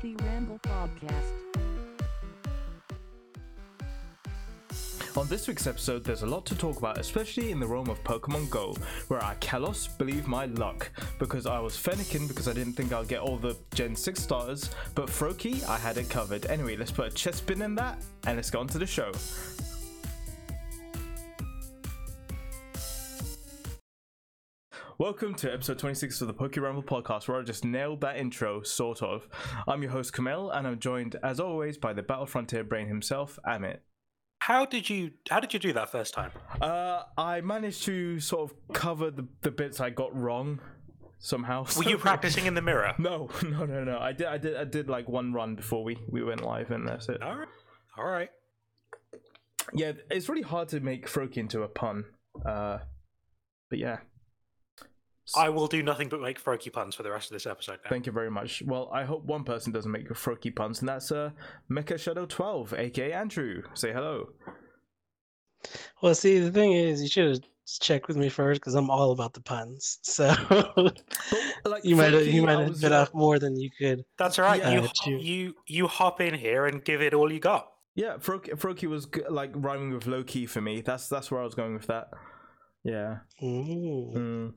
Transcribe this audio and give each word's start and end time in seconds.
Poke 0.00 0.20
Ramble 0.22 0.60
Podcast. 0.60 1.32
On 5.16 5.26
this 5.26 5.48
week's 5.48 5.66
episode, 5.66 6.04
there's 6.04 6.22
a 6.22 6.26
lot 6.26 6.46
to 6.46 6.54
talk 6.54 6.78
about, 6.78 6.98
especially 6.98 7.50
in 7.50 7.58
the 7.58 7.66
realm 7.66 7.90
of 7.90 8.02
Pokemon 8.04 8.48
Go, 8.48 8.76
where 9.08 9.24
I 9.24 9.34
Kalos 9.40 9.96
believe 9.98 10.28
my 10.28 10.46
luck 10.46 10.90
because 11.18 11.46
I 11.46 11.58
was 11.58 11.76
fennekin 11.76 12.28
because 12.28 12.46
I 12.46 12.52
didn't 12.52 12.74
think 12.74 12.92
I'd 12.92 13.08
get 13.08 13.20
all 13.20 13.38
the 13.38 13.56
Gen 13.74 13.96
6 13.96 14.22
starters, 14.22 14.70
but 14.94 15.08
Froakie, 15.08 15.66
I 15.68 15.78
had 15.78 15.96
it 15.96 16.08
covered. 16.08 16.46
Anyway, 16.46 16.76
let's 16.76 16.92
put 16.92 17.08
a 17.08 17.10
Chespin 17.10 17.64
in 17.64 17.74
that 17.74 17.98
and 18.26 18.36
let's 18.36 18.50
get 18.50 18.58
on 18.58 18.68
to 18.68 18.78
the 18.78 18.86
show. 18.86 19.10
Welcome 25.08 25.36
to 25.36 25.50
episode 25.50 25.78
26 25.78 26.20
of 26.20 26.26
the 26.26 26.34
Poke 26.34 26.58
Ramble 26.58 26.82
podcast, 26.82 27.28
where 27.28 27.40
I 27.40 27.42
just 27.42 27.64
nailed 27.64 28.02
that 28.02 28.18
intro, 28.18 28.60
sort 28.60 29.02
of. 29.02 29.26
I'm 29.66 29.80
your 29.80 29.90
host, 29.90 30.12
Kumail, 30.12 30.54
and 30.54 30.66
I'm 30.66 30.78
joined, 30.78 31.16
as 31.22 31.40
always, 31.40 31.78
by 31.78 31.94
the 31.94 32.02
Battle 32.02 32.26
Frontier 32.26 32.62
brain 32.62 32.88
himself, 32.88 33.38
Amit. 33.48 33.78
How 34.40 34.66
did 34.66 34.90
you 34.90 35.12
How 35.30 35.40
did 35.40 35.54
you 35.54 35.60
do 35.60 35.72
that 35.72 35.90
first 35.90 36.12
time? 36.12 36.30
Uh, 36.60 37.04
I 37.16 37.40
managed 37.40 37.84
to 37.84 38.20
sort 38.20 38.50
of 38.50 38.74
cover 38.74 39.10
the, 39.10 39.26
the 39.40 39.50
bits 39.50 39.80
I 39.80 39.88
got 39.88 40.14
wrong 40.14 40.60
somehow. 41.20 41.64
Were 41.78 41.84
you 41.84 41.96
practicing 42.08 42.44
in 42.44 42.52
the 42.52 42.60
mirror? 42.60 42.92
No, 42.98 43.30
no, 43.42 43.64
no, 43.64 43.84
no. 43.84 43.98
I 43.98 44.12
did, 44.12 44.26
I 44.26 44.36
did, 44.36 44.56
I 44.56 44.64
did 44.64 44.90
like 44.90 45.08
one 45.08 45.32
run 45.32 45.54
before 45.54 45.84
we 45.84 45.96
we 46.06 46.22
went 46.22 46.42
live, 46.42 46.70
and 46.70 46.86
that's 46.86 47.08
it. 47.08 47.22
All 47.22 47.34
right, 47.34 47.48
all 47.96 48.04
right. 48.04 48.28
Yeah, 49.72 49.92
it's 50.10 50.28
really 50.28 50.42
hard 50.42 50.68
to 50.68 50.80
make 50.80 51.08
Froakie 51.08 51.38
into 51.38 51.62
a 51.62 51.68
pun. 51.68 52.04
Uh, 52.44 52.80
but 53.70 53.78
yeah. 53.78 54.00
I 55.36 55.48
will 55.48 55.66
do 55.66 55.82
nothing 55.82 56.08
but 56.08 56.20
make 56.20 56.42
Froakie 56.42 56.72
puns 56.72 56.94
for 56.94 57.02
the 57.02 57.10
rest 57.10 57.30
of 57.30 57.34
this 57.34 57.46
episode. 57.46 57.78
Now. 57.84 57.90
Thank 57.90 58.06
you 58.06 58.12
very 58.12 58.30
much. 58.30 58.62
Well, 58.66 58.90
I 58.92 59.04
hope 59.04 59.24
one 59.24 59.44
person 59.44 59.72
doesn't 59.72 59.90
make 59.90 60.08
Froakie 60.10 60.54
puns, 60.54 60.80
and 60.80 60.88
that's 60.88 61.12
uh, 61.12 61.30
Mecha 61.70 61.98
Shadow 61.98 62.26
12, 62.26 62.74
aka 62.74 63.12
Andrew. 63.12 63.62
Say 63.74 63.92
hello. 63.92 64.28
Well, 66.02 66.14
see, 66.14 66.38
the 66.38 66.50
thing 66.52 66.72
is, 66.72 67.02
you 67.02 67.08
should 67.08 67.26
have 67.32 67.42
checked 67.80 68.08
with 68.08 68.16
me 68.16 68.28
first 68.28 68.60
because 68.60 68.74
I'm 68.74 68.90
all 68.90 69.10
about 69.10 69.34
the 69.34 69.40
puns. 69.40 69.98
So 70.04 70.28
like, 71.64 71.84
you 71.84 71.96
might 71.96 72.12
have, 72.12 72.26
you 72.26 72.42
might 72.42 72.58
have 72.60 72.68
was, 72.70 72.80
bit 72.80 72.92
uh, 72.92 73.02
off 73.02 73.12
more 73.12 73.38
than 73.38 73.58
you 73.58 73.68
could. 73.78 74.04
That's 74.16 74.38
all 74.38 74.44
right. 74.46 74.60
Yeah, 74.60 74.80
you, 74.80 74.88
you- 75.06 75.18
you 75.18 75.54
you 75.66 75.86
hop 75.86 76.20
in 76.20 76.32
here 76.34 76.66
and 76.66 76.82
give 76.84 77.02
it 77.02 77.12
all 77.12 77.30
you 77.30 77.40
got. 77.40 77.68
Yeah, 77.94 78.16
Froakie, 78.18 78.50
Froakie 78.54 78.88
was 78.88 79.08
like 79.28 79.50
rhyming 79.54 79.92
with 79.92 80.06
low 80.06 80.22
key 80.22 80.46
for 80.46 80.60
me. 80.60 80.80
That's 80.80 81.08
that's 81.08 81.30
where 81.30 81.40
I 81.40 81.44
was 81.44 81.54
going 81.54 81.74
with 81.74 81.88
that. 81.88 82.08
Yeah. 82.84 83.18
Mm. 83.42 84.54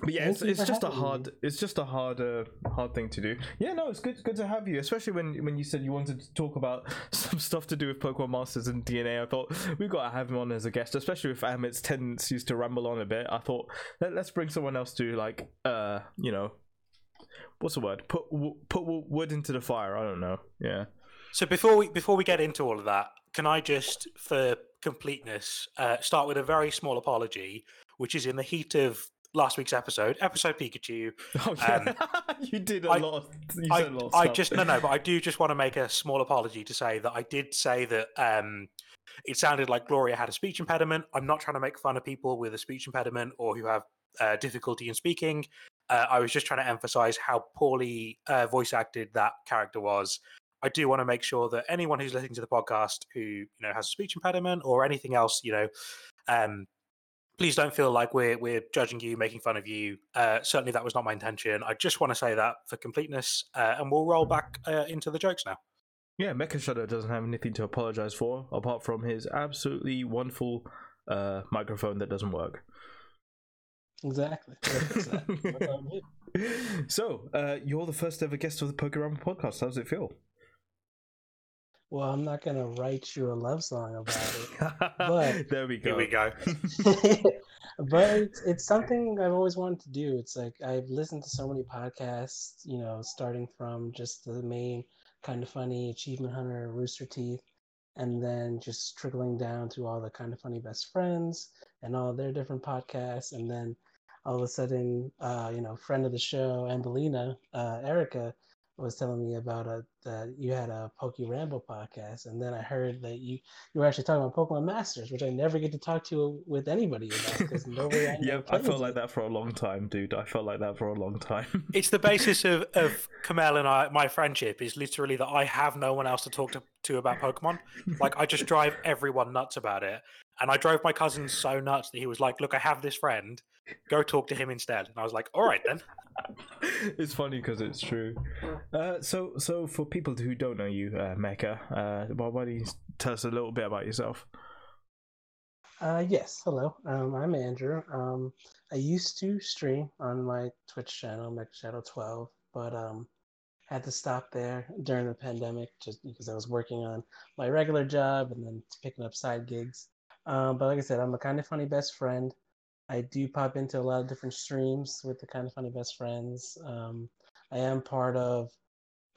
But 0.00 0.12
yeah, 0.12 0.24
Thank 0.24 0.42
it's, 0.42 0.60
it's 0.60 0.64
just 0.64 0.82
a 0.84 0.86
having 0.86 1.00
me. 1.02 1.06
hard 1.08 1.28
it's 1.42 1.56
just 1.56 1.78
a 1.78 1.84
hard 1.84 2.20
uh, 2.20 2.44
hard 2.70 2.94
thing 2.94 3.08
to 3.10 3.20
do. 3.20 3.36
Yeah, 3.58 3.72
no, 3.74 3.88
it's 3.88 4.00
good 4.00 4.22
good 4.22 4.36
to 4.36 4.46
have 4.46 4.68
you, 4.68 4.78
especially 4.78 5.12
when 5.12 5.44
when 5.44 5.58
you 5.58 5.64
said 5.64 5.82
you 5.82 5.92
wanted 5.92 6.20
to 6.20 6.32
talk 6.34 6.56
about 6.56 6.84
some 7.12 7.38
stuff 7.38 7.66
to 7.68 7.76
do 7.76 7.88
with 7.88 7.98
Pokemon 7.98 8.30
Masters 8.30 8.68
and 8.68 8.84
DNA. 8.84 9.22
I 9.22 9.26
thought 9.26 9.52
we've 9.78 9.90
got 9.90 10.04
to 10.04 10.10
have 10.10 10.30
him 10.30 10.36
on 10.38 10.52
as 10.52 10.64
a 10.66 10.70
guest, 10.70 10.94
especially 10.94 11.30
with 11.30 11.40
Amit's 11.42 11.80
tendencies 11.80 12.44
to 12.44 12.56
ramble 12.56 12.86
on 12.86 13.00
a 13.00 13.06
bit. 13.06 13.26
I 13.30 13.38
thought 13.38 13.66
Let, 14.00 14.14
let's 14.14 14.30
bring 14.30 14.48
someone 14.50 14.76
else 14.76 14.94
to 14.94 15.16
like 15.16 15.50
uh 15.64 16.00
you 16.16 16.32
know 16.32 16.52
what's 17.60 17.74
the 17.74 17.80
word 17.80 18.04
put 18.08 18.30
w- 18.30 18.54
put 18.68 18.82
w- 18.84 19.04
wood 19.08 19.32
into 19.32 19.52
the 19.52 19.60
fire. 19.60 19.96
I 19.96 20.02
don't 20.04 20.20
know. 20.20 20.38
Yeah. 20.60 20.84
So 21.32 21.44
before 21.44 21.76
we 21.76 21.88
before 21.88 22.16
we 22.16 22.24
get 22.24 22.40
into 22.40 22.62
all 22.64 22.78
of 22.78 22.84
that, 22.84 23.08
can 23.32 23.46
I 23.46 23.60
just, 23.60 24.08
for 24.16 24.56
completeness, 24.80 25.68
uh, 25.76 25.98
start 26.00 26.26
with 26.28 26.36
a 26.36 26.42
very 26.42 26.70
small 26.70 26.98
apology, 26.98 27.64
which 27.98 28.14
is 28.14 28.26
in 28.26 28.36
the 28.36 28.42
heat 28.42 28.74
of 28.74 29.06
last 29.34 29.58
week's 29.58 29.72
episode, 29.72 30.16
episode 30.20 30.58
Pikachu. 30.58 31.12
Oh 31.46 31.54
yeah, 31.56 31.92
you 32.40 32.58
did 32.58 32.84
a 32.84 32.90
I- 32.90 32.98
lot. 32.98 33.14
Of, 33.14 33.28
you 33.56 33.68
said 33.74 33.92
a 33.92 33.98
lot 33.98 34.14
I 34.14 34.28
just 34.28 34.52
no 34.52 34.64
no, 34.64 34.80
but 34.80 34.88
I 34.88 34.98
do 34.98 35.20
just 35.20 35.38
want 35.38 35.50
to 35.50 35.54
make 35.54 35.76
a 35.76 35.88
small 35.88 36.20
apology 36.20 36.64
to 36.64 36.74
say 36.74 36.98
that 37.00 37.12
I 37.14 37.22
did 37.22 37.54
say 37.54 37.84
that 37.86 38.08
um, 38.16 38.68
it 39.24 39.36
sounded 39.36 39.68
like 39.68 39.88
Gloria 39.88 40.16
had 40.16 40.28
a 40.28 40.32
speech 40.32 40.60
impediment. 40.60 41.04
I'm 41.14 41.26
not 41.26 41.40
trying 41.40 41.54
to 41.54 41.60
make 41.60 41.78
fun 41.78 41.96
of 41.96 42.04
people 42.04 42.38
with 42.38 42.54
a 42.54 42.58
speech 42.58 42.86
impediment 42.86 43.32
or 43.38 43.56
who 43.56 43.66
have 43.66 43.82
uh, 44.20 44.36
difficulty 44.36 44.88
in 44.88 44.94
speaking. 44.94 45.44
Uh, 45.90 46.06
I 46.10 46.20
was 46.20 46.30
just 46.30 46.46
trying 46.46 46.60
to 46.60 46.68
emphasize 46.68 47.16
how 47.16 47.44
poorly 47.56 48.18
uh, 48.26 48.46
voice 48.46 48.72
acted 48.72 49.08
that 49.14 49.32
character 49.46 49.80
was. 49.80 50.20
I 50.62 50.68
do 50.68 50.88
want 50.88 51.00
to 51.00 51.04
make 51.04 51.22
sure 51.22 51.48
that 51.50 51.64
anyone 51.68 52.00
who's 52.00 52.12
listening 52.12 52.34
to 52.34 52.40
the 52.40 52.46
podcast 52.46 52.98
who 53.14 53.20
you 53.20 53.46
know 53.60 53.72
has 53.74 53.86
a 53.86 53.90
speech 53.90 54.16
impediment 54.16 54.62
or 54.64 54.84
anything 54.84 55.14
else, 55.14 55.40
you 55.44 55.52
know, 55.52 55.68
um, 56.26 56.66
please 57.38 57.54
don't 57.54 57.74
feel 57.74 57.90
like 57.90 58.12
we're 58.12 58.36
we're 58.36 58.62
judging 58.74 59.00
you, 59.00 59.16
making 59.16 59.40
fun 59.40 59.56
of 59.56 59.66
you. 59.66 59.98
Uh, 60.14 60.40
certainly, 60.42 60.72
that 60.72 60.84
was 60.84 60.94
not 60.94 61.04
my 61.04 61.12
intention. 61.12 61.62
I 61.64 61.74
just 61.74 62.00
want 62.00 62.10
to 62.10 62.14
say 62.14 62.34
that 62.34 62.56
for 62.66 62.76
completeness, 62.76 63.44
uh, 63.54 63.76
and 63.78 63.90
we'll 63.90 64.06
roll 64.06 64.26
back 64.26 64.58
uh, 64.66 64.84
into 64.88 65.10
the 65.10 65.18
jokes 65.18 65.44
now. 65.46 65.56
Yeah, 66.18 66.32
Mecha 66.32 66.60
Shadow 66.60 66.84
doesn't 66.84 67.10
have 67.10 67.22
anything 67.22 67.52
to 67.54 67.62
apologize 67.62 68.12
for 68.12 68.48
apart 68.50 68.84
from 68.84 69.04
his 69.04 69.26
absolutely 69.28 70.02
wonderful 70.02 70.64
uh, 71.06 71.42
microphone 71.52 71.98
that 71.98 72.10
doesn't 72.10 72.32
work. 72.32 72.64
Exactly. 74.02 74.54
That's 74.62 75.06
that. 75.06 75.24
That's 75.42 75.66
how 75.66 75.82
it 75.92 76.02
is. 76.34 76.94
so, 76.94 77.30
uh, 77.32 77.56
you're 77.64 77.86
the 77.86 77.92
first 77.92 78.22
ever 78.22 78.36
guest 78.36 78.62
of 78.62 78.68
the 78.68 78.74
Pokemon 78.74 79.22
podcast. 79.22 79.60
How 79.60 79.68
does 79.68 79.78
it 79.78 79.88
feel? 79.88 80.12
Well, 81.90 82.10
I'm 82.10 82.22
not 82.22 82.42
gonna 82.42 82.66
write 82.66 83.16
you 83.16 83.32
a 83.32 83.34
love 83.34 83.64
song 83.64 83.96
about 83.96 84.36
it. 84.60 84.94
But- 84.98 85.48
there 85.50 85.66
we 85.66 85.78
go. 85.78 85.90
Here 85.90 85.96
we 85.96 86.06
go. 86.06 86.32
but 87.78 88.10
it's, 88.10 88.42
it's 88.42 88.64
something 88.66 89.18
I've 89.20 89.32
always 89.32 89.56
wanted 89.56 89.80
to 89.80 89.90
do. 89.90 90.18
It's 90.18 90.36
like 90.36 90.52
I've 90.64 90.88
listened 90.90 91.22
to 91.24 91.30
so 91.30 91.48
many 91.48 91.62
podcasts, 91.62 92.60
you 92.64 92.78
know, 92.78 93.00
starting 93.02 93.48
from 93.56 93.92
just 93.96 94.24
the 94.24 94.42
main 94.42 94.84
Kinda 95.24 95.46
Funny 95.46 95.90
Achievement 95.90 96.34
Hunter, 96.34 96.70
Rooster 96.72 97.06
Teeth, 97.06 97.40
and 97.96 98.22
then 98.22 98.60
just 98.60 98.98
trickling 98.98 99.38
down 99.38 99.70
to 99.70 99.86
all 99.86 100.00
the 100.00 100.10
Kinda 100.10 100.36
Funny 100.36 100.60
best 100.60 100.92
friends 100.92 101.48
and 101.82 101.96
all 101.96 102.12
their 102.12 102.32
different 102.32 102.62
podcasts. 102.62 103.32
And 103.32 103.50
then 103.50 103.74
all 104.26 104.36
of 104.36 104.42
a 104.42 104.48
sudden, 104.48 105.10
uh, 105.20 105.50
you 105.54 105.62
know, 105.62 105.74
friend 105.74 106.04
of 106.04 106.12
the 106.12 106.18
show, 106.18 106.66
Ambelina, 106.68 107.34
uh, 107.54 107.80
Erica, 107.82 108.34
was 108.82 108.96
telling 108.96 109.20
me 109.20 109.34
about 109.34 109.66
a 109.66 109.84
that 110.04 110.34
you 110.38 110.52
had 110.52 110.70
a 110.70 110.90
Poke 110.98 111.16
Ramble 111.18 111.64
podcast, 111.68 112.26
and 112.26 112.40
then 112.40 112.54
I 112.54 112.62
heard 112.62 113.02
that 113.02 113.18
you 113.18 113.38
you 113.74 113.80
were 113.80 113.86
actually 113.86 114.04
talking 114.04 114.22
about 114.22 114.36
Pokemon 114.36 114.64
Masters, 114.64 115.10
which 115.10 115.22
I 115.22 115.30
never 115.30 115.58
get 115.58 115.72
to 115.72 115.78
talk 115.78 116.04
to 116.04 116.40
with 116.46 116.68
anybody 116.68 117.08
about 117.08 117.38
because 117.38 117.66
nobody. 117.66 118.06
I 118.06 118.16
know 118.20 118.42
I 118.48 118.58
felt 118.58 118.80
like 118.80 118.94
that 118.94 119.10
for 119.10 119.20
a 119.20 119.28
long 119.28 119.52
time, 119.52 119.88
dude. 119.88 120.14
I 120.14 120.24
felt 120.24 120.44
like 120.44 120.60
that 120.60 120.78
for 120.78 120.88
a 120.88 120.94
long 120.94 121.18
time. 121.18 121.66
It's 121.74 121.90
the 121.90 121.98
basis 121.98 122.44
of 122.44 122.62
of 122.74 123.08
Kumail 123.24 123.58
and 123.58 123.68
I. 123.68 123.88
My 123.90 124.08
friendship 124.08 124.62
is 124.62 124.76
literally 124.76 125.16
that 125.16 125.28
I 125.28 125.44
have 125.44 125.76
no 125.76 125.92
one 125.92 126.06
else 126.06 126.22
to 126.22 126.30
talk 126.30 126.52
to, 126.52 126.62
to 126.84 126.98
about 126.98 127.18
Pokemon. 127.18 127.58
Like 128.00 128.14
I 128.16 128.26
just 128.26 128.46
drive 128.46 128.76
everyone 128.84 129.32
nuts 129.32 129.56
about 129.56 129.82
it, 129.82 130.00
and 130.40 130.50
I 130.50 130.56
drove 130.56 130.80
my 130.84 130.92
cousin 130.92 131.28
so 131.28 131.60
nuts 131.60 131.90
that 131.90 131.98
he 131.98 132.06
was 132.06 132.20
like, 132.20 132.40
"Look, 132.40 132.54
I 132.54 132.58
have 132.58 132.82
this 132.82 132.94
friend. 132.94 133.40
Go 133.90 134.02
talk 134.02 134.28
to 134.28 134.34
him 134.34 134.50
instead." 134.50 134.86
And 134.88 134.96
I 134.96 135.02
was 135.02 135.12
like, 135.12 135.28
"All 135.34 135.46
right 135.46 135.60
then." 135.64 135.80
it's 136.98 137.14
funny 137.14 137.38
because 137.38 137.60
it's 137.60 137.80
true. 137.80 138.14
Uh, 138.72 139.00
so, 139.00 139.32
so 139.38 139.66
for 139.66 139.86
people 139.86 140.14
who 140.14 140.34
don't 140.34 140.56
know 140.56 140.66
you, 140.66 140.92
uh, 140.96 141.14
Mecha, 141.14 141.58
uh, 141.70 142.14
why, 142.14 142.28
why 142.28 142.44
don't 142.44 142.54
you 142.54 142.66
tell 142.98 143.12
us 143.12 143.24
a 143.24 143.30
little 143.30 143.52
bit 143.52 143.66
about 143.66 143.86
yourself? 143.86 144.26
Uh, 145.80 146.04
yes, 146.08 146.40
hello. 146.44 146.74
Um, 146.86 147.14
I'm 147.14 147.34
Andrew. 147.36 147.82
Um, 147.92 148.32
I 148.72 148.76
used 148.76 149.18
to 149.20 149.38
stream 149.38 149.88
on 150.00 150.24
my 150.24 150.50
Twitch 150.68 151.00
channel, 151.00 151.30
Mech 151.30 151.54
Shadow 151.54 151.82
12, 151.86 152.28
but 152.52 152.74
um, 152.74 153.06
had 153.68 153.84
to 153.84 153.92
stop 153.92 154.30
there 154.32 154.66
during 154.82 155.06
the 155.06 155.14
pandemic 155.14 155.68
just 155.80 156.02
because 156.02 156.28
I 156.28 156.34
was 156.34 156.48
working 156.48 156.84
on 156.84 157.04
my 157.36 157.48
regular 157.48 157.84
job 157.84 158.32
and 158.32 158.44
then 158.44 158.62
picking 158.82 159.04
up 159.04 159.14
side 159.14 159.46
gigs. 159.46 159.88
Um, 160.28 160.58
but 160.58 160.66
like 160.66 160.78
I 160.78 160.82
said, 160.82 161.00
I'm 161.00 161.14
a 161.14 161.18
Kinda 161.20 161.42
Funny 161.44 161.66
best 161.66 161.96
friend. 161.96 162.34
I 162.88 163.02
do 163.02 163.28
pop 163.28 163.56
into 163.56 163.80
a 163.80 163.82
lot 163.82 164.02
of 164.02 164.08
different 164.08 164.34
streams 164.34 165.02
with 165.04 165.20
the 165.20 165.26
Kinda 165.28 165.50
Funny 165.50 165.70
best 165.70 165.96
friends. 165.96 166.58
Um, 166.64 167.10
I 167.52 167.58
am 167.58 167.82
part 167.82 168.16
of 168.16 168.52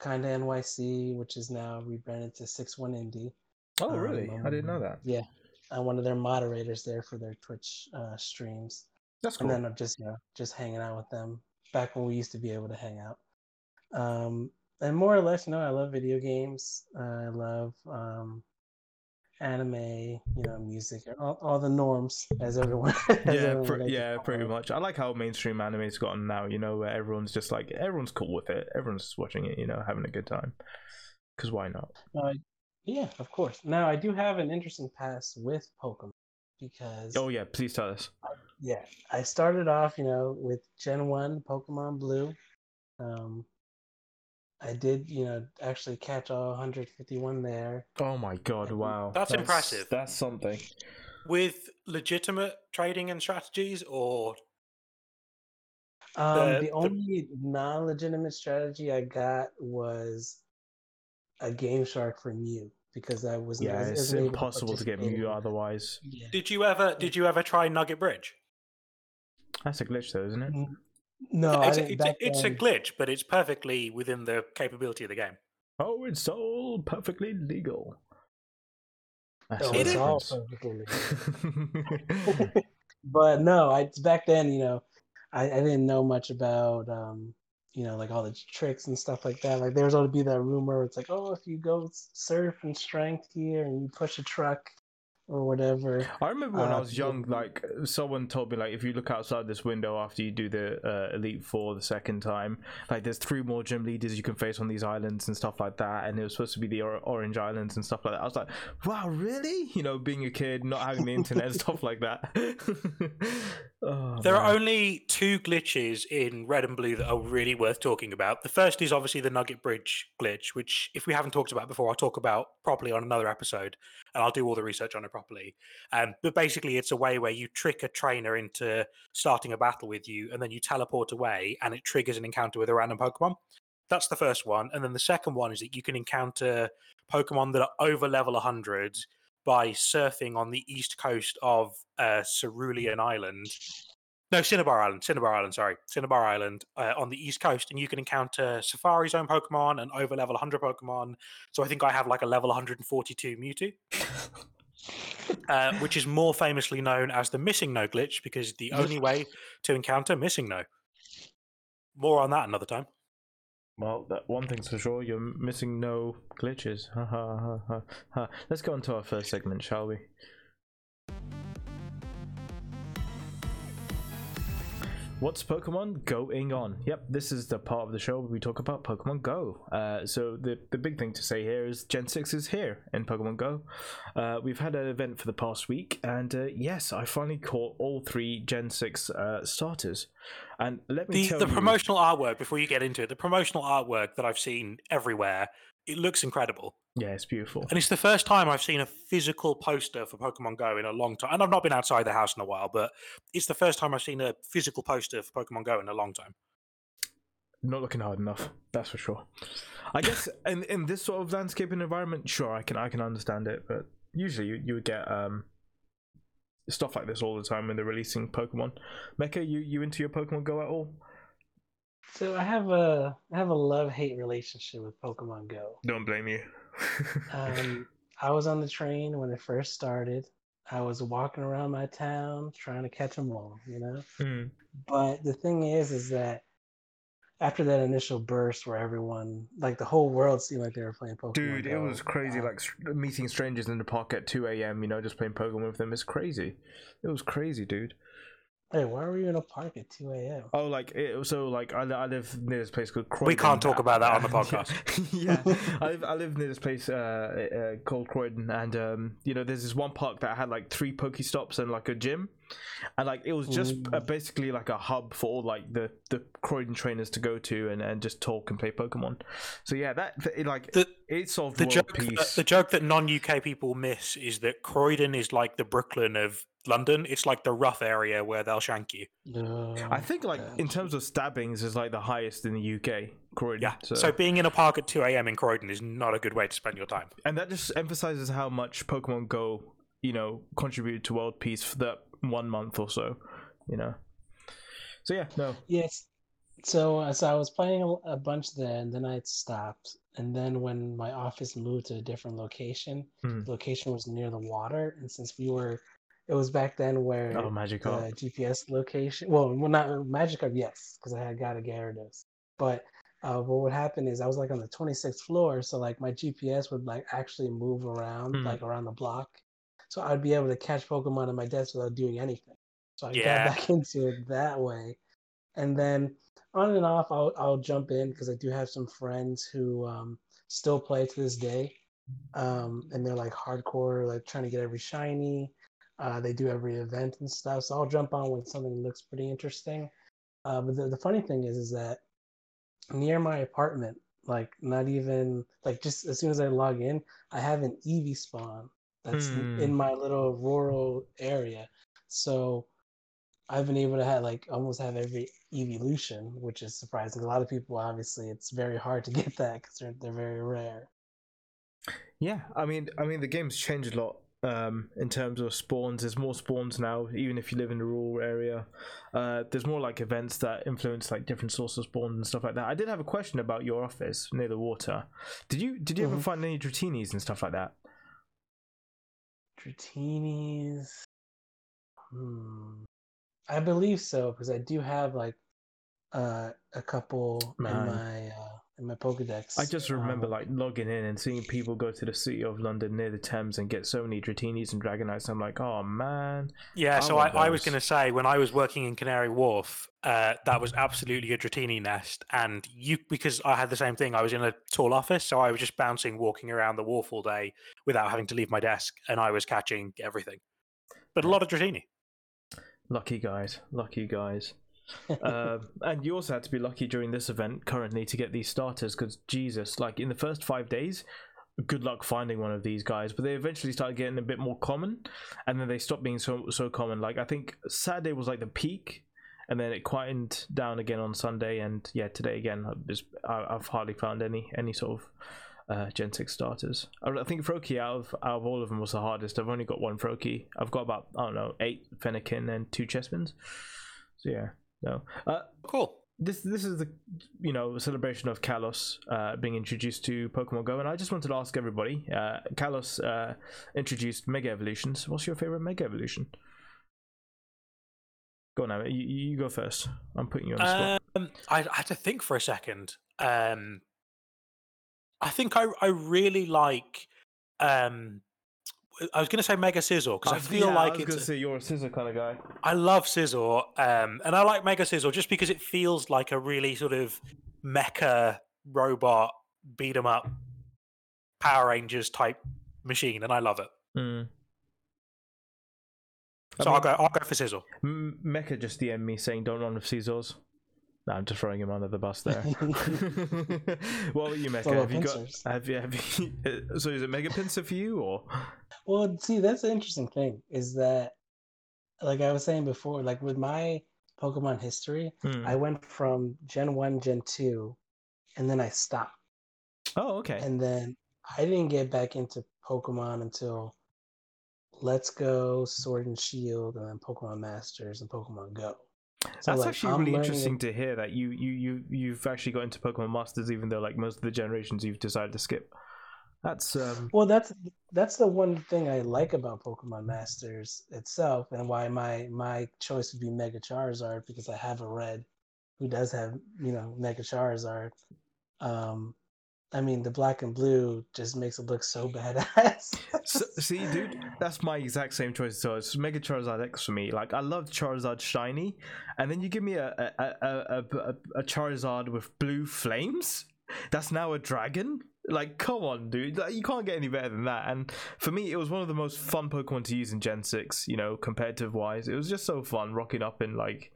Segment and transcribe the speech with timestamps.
[0.02, 3.34] Kinda NYC, which is now rebranded to Six One Indie.
[3.82, 4.38] Oh, really?
[4.42, 5.02] I didn't know Um, that.
[5.02, 5.24] Yeah,
[5.70, 8.88] I'm one of their moderators there for their Twitch uh, streams,
[9.22, 9.40] That's cool.
[9.40, 11.42] and then I'm just you know just hanging out with them
[11.72, 13.18] back when we used to be able to hang out.
[13.94, 16.86] Um, and more or less, you know, I love video games.
[16.98, 18.44] Uh, I love um,
[19.42, 22.94] anime, you know, music, all, all the norms as everyone.
[23.08, 24.70] as yeah, everyone to yeah, pretty much.
[24.70, 26.46] I like how mainstream anime's gotten now.
[26.46, 28.68] You know, where everyone's just like everyone's cool with it.
[28.74, 29.58] Everyone's just watching it.
[29.58, 30.52] You know, having a good time.
[31.36, 31.90] Because why not?
[32.14, 32.34] No, I,
[32.84, 33.58] yeah, of course.
[33.64, 36.10] Now I do have an interesting past with Pokemon
[36.60, 38.10] because Oh yeah, please tell us.
[38.60, 42.32] yeah, I started off, you know, with Gen One Pokemon Blue.
[42.98, 43.44] Um,
[44.64, 47.86] I did, you know, actually catch all 151 there.
[48.00, 48.70] Oh my god!
[48.70, 49.88] Wow, That's impressive.
[49.90, 50.58] That's something.
[51.26, 54.36] With legitimate trading and strategies, or
[56.14, 60.40] Um, The- the, the- only non-legitimate strategy I got was
[61.40, 65.18] a Game Shark for Mew because I was Yeah, I it's impossible to get participate
[65.20, 66.00] Mew otherwise.
[66.02, 66.28] Yeah.
[66.30, 68.34] did you ever did you ever try Nugget Bridge?
[69.64, 70.52] That's a glitch, though, isn't it?
[71.30, 75.04] No, I it's, didn't, it's, back it's a glitch, but it's perfectly within the capability
[75.04, 75.36] of the game.
[75.78, 77.96] Oh, it's all perfectly legal.
[79.48, 79.96] That's Oh, it's is.
[79.96, 80.84] all perfectly
[83.04, 84.82] but no, I back then, you know,
[85.32, 87.34] I, I didn't know much about um,
[87.74, 89.60] you know, like all the tricks and stuff like that.
[89.60, 90.84] Like there's always be that rumor.
[90.84, 94.70] It's like, oh, if you go surf and strength here and you push a truck
[95.28, 96.06] or whatever.
[96.20, 99.10] I remember when I Uh, was young, like someone told me, like if you look
[99.10, 102.58] outside this window after you do the uh, Elite Four the second time,
[102.90, 105.76] like there's three more gym leaders you can face on these islands and stuff like
[105.78, 108.20] that, and it was supposed to be the or- Orange Islands and stuff like that.
[108.20, 108.48] I was like,
[108.84, 109.70] wow, really?
[109.74, 112.30] You know, being a kid, not having the internet and stuff like that.
[113.82, 118.12] oh, There are only two glitches in Red and Blue that are really worth talking
[118.12, 118.42] about.
[118.42, 121.88] The first is obviously the Nugget Bridge glitch, which, if we haven't talked about before,
[121.88, 123.76] I'll talk about properly on another episode,
[124.14, 125.54] and I'll do all the research on it properly.
[125.92, 129.88] Um, but basically, it's a way where you trick a trainer into starting a battle
[129.88, 132.98] with you, and then you teleport away, and it triggers an encounter with a random
[132.98, 133.34] Pokemon.
[133.88, 136.70] That's the first one, and then the second one is that you can encounter
[137.12, 138.96] Pokemon that are over level 100
[139.44, 143.46] by surfing on the east coast of uh, Cerulean Island.
[144.32, 145.04] No, Cinnabar Island.
[145.04, 145.76] Cinnabar Island, sorry.
[145.86, 147.70] Cinnabar Island uh, on the east coast.
[147.70, 151.14] And you can encounter Safari Zone Pokemon and over level 100 Pokemon.
[151.52, 153.72] So I think I have like a level 142 Mewtwo,
[155.50, 159.26] uh, which is more famously known as the Missing No glitch because the only way
[159.64, 160.62] to encounter Missing No.
[161.94, 162.86] More on that another time.
[163.76, 166.88] Well, that one thing's for sure, you're missing no glitches.
[166.94, 167.80] Ha ha ha ha
[168.10, 168.28] ha.
[168.48, 169.96] Let's go on to our first segment, shall we?
[175.22, 176.78] What's Pokemon going on?
[176.84, 179.64] Yep, this is the part of the show where we talk about Pokemon Go.
[179.70, 183.04] Uh, so the the big thing to say here is Gen Six is here in
[183.04, 183.60] Pokemon Go.
[184.16, 187.76] Uh, we've had an event for the past week, and uh, yes, I finally caught
[187.78, 190.08] all three Gen Six uh, starters.
[190.58, 193.16] And let me The, tell the you, promotional artwork, before you get into it, the
[193.16, 195.48] promotional artwork that I've seen everywhere,
[195.86, 196.74] it looks incredible.
[196.96, 197.64] yeah, it's beautiful.
[197.70, 200.92] And it's the first time I've seen a physical poster for Pokemon Go in a
[200.92, 201.30] long time.
[201.32, 202.90] And I've not been outside the house in a while, but
[203.32, 206.12] it's the first time I've seen a physical poster for Pokemon Go in a long
[206.14, 206.34] time.
[207.62, 209.24] not looking hard enough that's for sure
[209.94, 213.00] i guess in in this sort of landscape and environment sure i can i can
[213.00, 215.44] understand it but usually you, you would get um
[216.72, 218.72] stuff like this all the time when they're releasing pokemon
[219.20, 220.92] Mecha, you you into your pokemon go at all
[222.14, 225.78] So I have a I have a love hate relationship with Pokemon Go.
[225.86, 226.40] don't blame you
[227.32, 227.86] Um,
[228.20, 230.26] I was on the train when it first started.
[230.70, 234.02] I was walking around my town trying to catch them all, you know.
[234.18, 234.42] Hmm.
[234.86, 236.44] But the thing is, is that
[237.42, 241.16] after that initial burst where everyone, like the whole world, seemed like they were playing
[241.16, 241.34] Pokemon.
[241.34, 244.88] dude it was crazy like s- meeting strangers in the park at 2 a.m you
[244.88, 246.54] know just playing pokemon with them it's crazy
[247.02, 247.94] it was crazy dude
[248.72, 250.44] Hey, why were you in a park at 2 a.m.?
[250.54, 253.06] Oh, like it, so, like I, I live near this place called.
[253.10, 253.26] Croydon.
[253.26, 254.72] We can't talk about that on the podcast.
[255.12, 255.42] yeah,
[255.82, 256.94] I live, I live near this place uh,
[257.54, 260.90] uh, called Croydon, and um, you know, there's this one park that had like three
[260.96, 262.30] Pokestops and like a gym,
[262.98, 266.22] and like it was just uh, basically like a hub for all like the the
[266.42, 269.20] Croydon trainers to go to and, and just talk and play Pokemon.
[269.64, 272.82] So yeah, that it, like The- it solved The world joke, that, the joke that
[272.82, 277.06] non UK people miss is that Croydon is like the Brooklyn of London.
[277.08, 279.06] It's like the rough area where they'll shank you.
[279.26, 279.76] No.
[279.90, 283.10] I think like in terms of stabbings is like the highest in the UK.
[283.34, 283.62] Croydon.
[283.62, 283.74] Yeah.
[283.82, 285.26] So, being in a park at 2 a.m.
[285.26, 287.08] in Croydon is not a good way to spend your time.
[287.24, 291.78] and that just emphasizes how much Pokemon Go, you know, contributed to world peace for
[291.78, 293.16] that one month or so,
[293.68, 293.94] you know.
[295.04, 296.06] So yeah, no, Yes.
[296.64, 299.96] So, uh, so I was playing a, a bunch there, and then I stopped.
[300.16, 303.42] And then when my office moved to a different location, Hmm.
[303.44, 304.94] the location was near the water.
[305.00, 305.80] And since we were,
[306.28, 308.10] it was back then where oh Magikarp.
[308.10, 312.26] the GPS location, well, well not Magikarp, yes, because I had got a Gyarados.
[312.58, 312.84] But
[313.24, 316.12] uh, what would happen is I was like on the 26th floor, so like my
[316.12, 318.44] GPS would like actually move around, Hmm.
[318.46, 319.30] like around the block.
[319.92, 322.56] So I'd be able to catch Pokemon on my desk without doing anything.
[322.96, 323.18] So I Yeah.
[323.18, 324.98] got back into it that way.
[325.56, 326.16] And then
[326.54, 330.18] on and off, I'll, I'll jump in because I do have some friends who um,
[330.48, 331.76] still play to this day.
[332.32, 335.52] Um, and they're like hardcore, like trying to get every shiny.
[335.98, 337.64] Uh, they do every event and stuff.
[337.64, 339.90] So I'll jump on when something looks pretty interesting.
[340.46, 341.98] Uh, but the, the funny thing is, is that
[342.92, 347.40] near my apartment, Like not even like just as soon as I log in, I
[347.40, 348.70] have an Eevee spawn
[349.04, 349.60] that's Hmm.
[349.60, 351.68] in my little rural area.
[352.08, 352.66] So
[353.48, 357.22] I've been able to have like almost have every evolution, which is surprising.
[357.22, 360.42] A lot of people obviously it's very hard to get that because they're they're very
[360.42, 360.88] rare.
[362.20, 366.02] Yeah, I mean, I mean, the game's changed a lot um, in terms of spawns.
[366.02, 368.66] There's more spawns now, even if you live in a rural area.
[369.12, 372.54] Uh, there's more like events that influence like different sources of spawns and stuff like
[372.54, 372.66] that.
[372.66, 375.04] I did have a question about your office near the water.
[375.48, 376.22] Did you did you ever Mhm.
[376.22, 377.74] find any Dratinis and stuff like that?
[379.62, 380.88] Dratinis.
[382.10, 382.84] Hmm.
[383.48, 385.34] I believe so because I do have like
[386.12, 389.58] uh, a couple in my uh, in my Pokedex.
[389.58, 392.58] I just remember Um, like logging in and seeing people go to the city of
[392.58, 395.28] London near the Thames and get so many Dratinis and Dragonites.
[395.28, 396.50] I'm like, oh man.
[396.74, 399.28] Yeah, I so I, I was going to say when I was working in Canary
[399.28, 403.94] Wharf, uh, that was absolutely a Dratini nest, and you because I had the same
[403.94, 404.14] thing.
[404.14, 407.12] I was in a tall office, so I was just bouncing, walking around the wharf
[407.12, 407.52] all day
[407.86, 410.38] without having to leave my desk, and I was catching everything.
[411.14, 411.84] But a lot of Dratini.
[412.88, 414.54] Lucky guys, lucky guys.
[415.22, 418.48] Um, and you also had to be lucky during this event currently to get these
[418.48, 421.04] starters because Jesus, like in the first five days,
[421.66, 423.12] good luck finding one of these guys.
[423.12, 424.98] But they eventually started getting a bit more common,
[425.46, 427.00] and then they stopped being so so common.
[427.00, 429.04] Like I think Saturday was like the peak,
[429.48, 433.46] and then it quietened down again on Sunday, and yeah, today again, I've, just, I-
[433.50, 435.08] I've hardly found any any sort of.
[435.68, 436.88] Uh, Gen 6 starters.
[437.02, 439.38] I think Froakie out of out of all of them was the hardest.
[439.38, 440.46] I've only got one Froakie.
[440.58, 443.32] I've got about I don't know eight Fennekin and two Chespins.
[444.18, 444.48] So yeah,
[444.82, 445.02] no.
[445.26, 445.94] Uh, Cool.
[446.18, 446.88] this this is the
[447.40, 451.28] you know celebration of Kalos uh, being introduced to Pokemon Go, and I just wanted
[451.28, 452.06] to ask everybody.
[452.10, 453.34] Uh, Kalos uh,
[453.74, 455.08] introduced Mega Evolutions.
[455.08, 456.26] What's your favorite Mega Evolution?
[458.56, 458.84] Go on, now.
[458.84, 459.00] You,
[459.32, 459.88] you go first.
[460.14, 461.02] I'm putting you on the spot.
[461.16, 462.96] Um, I, I had to think for a second.
[463.18, 463.80] Um,
[465.20, 467.08] I think I I really like.
[467.60, 468.20] Um,
[469.14, 471.10] I was going to say Mega Scizor because I, feel yeah, like I was it's.
[471.14, 472.36] gonna say you're a scissor kind of guy.
[472.62, 476.38] I love Scizor, um, and I like Mega Scizor just because it feels like a
[476.38, 477.18] really sort of
[477.64, 478.38] mecha
[478.70, 479.32] robot
[479.76, 480.28] beat 'em up
[481.40, 482.38] Power Rangers type
[482.84, 483.68] machine, and I love it.
[483.98, 484.28] Mm.
[486.60, 486.90] I So I'll mean, go.
[487.02, 487.62] I'll go for Scizor.
[487.82, 490.34] M- Mecha just DM'd me saying don't run with Caesars.
[491.06, 492.42] No, I'm just throwing him under the bus there.
[494.12, 494.66] what about you, Mecha?
[494.66, 495.16] all Have you got?
[495.44, 495.76] Have you?
[495.80, 496.32] Have you?
[496.46, 498.22] uh, So is it Mega Pinsir for you or?
[498.86, 501.12] Well, see, that's the interesting thing is that,
[502.02, 503.80] like I was saying before, like with my
[504.20, 505.44] Pokemon history, Hmm.
[505.44, 507.76] I went from Gen 1, Gen 2,
[508.36, 509.16] and then I stopped.
[509.96, 510.38] Oh, okay.
[510.40, 510.96] And then
[511.36, 513.74] I didn't get back into Pokemon until
[514.80, 518.76] Let's Go, Sword and Shield, and then Pokemon Masters and Pokemon Go.
[519.40, 522.26] So, That's like, actually I'm really learning interesting to hear that you you you you've
[522.26, 525.38] actually got into Pokemon Masters, even though like most of the generations you've decided to
[525.38, 525.72] skip.
[526.42, 527.08] That's um.
[527.12, 527.52] Well, that's
[527.92, 533.12] that's the one thing I like about Pokemon Masters itself, and why my my choice
[533.12, 535.24] would be Mega Charizard because I have a red
[535.78, 537.90] who does have you know Mega Charizard.
[538.60, 539.14] Um,
[539.74, 542.94] I mean the black and blue just makes it look so badass.
[543.24, 545.60] So, see, dude, that's my exact same choice.
[545.60, 547.10] So it's Mega Charizard X for me.
[547.10, 548.76] Like I love Charizard Shiny,
[549.18, 553.46] and then you give me a a, a, a, a, Charizard with blue flames.
[553.90, 555.00] That's now a dragon.
[555.28, 556.36] Like, come on, dude!
[556.36, 557.70] Like, you can't get any better than that.
[557.70, 560.42] And for me, it was one of the most fun Pokemon to use in Gen
[560.42, 560.88] Six.
[560.88, 563.92] You know, competitive wise, it was just so fun rocking up in like,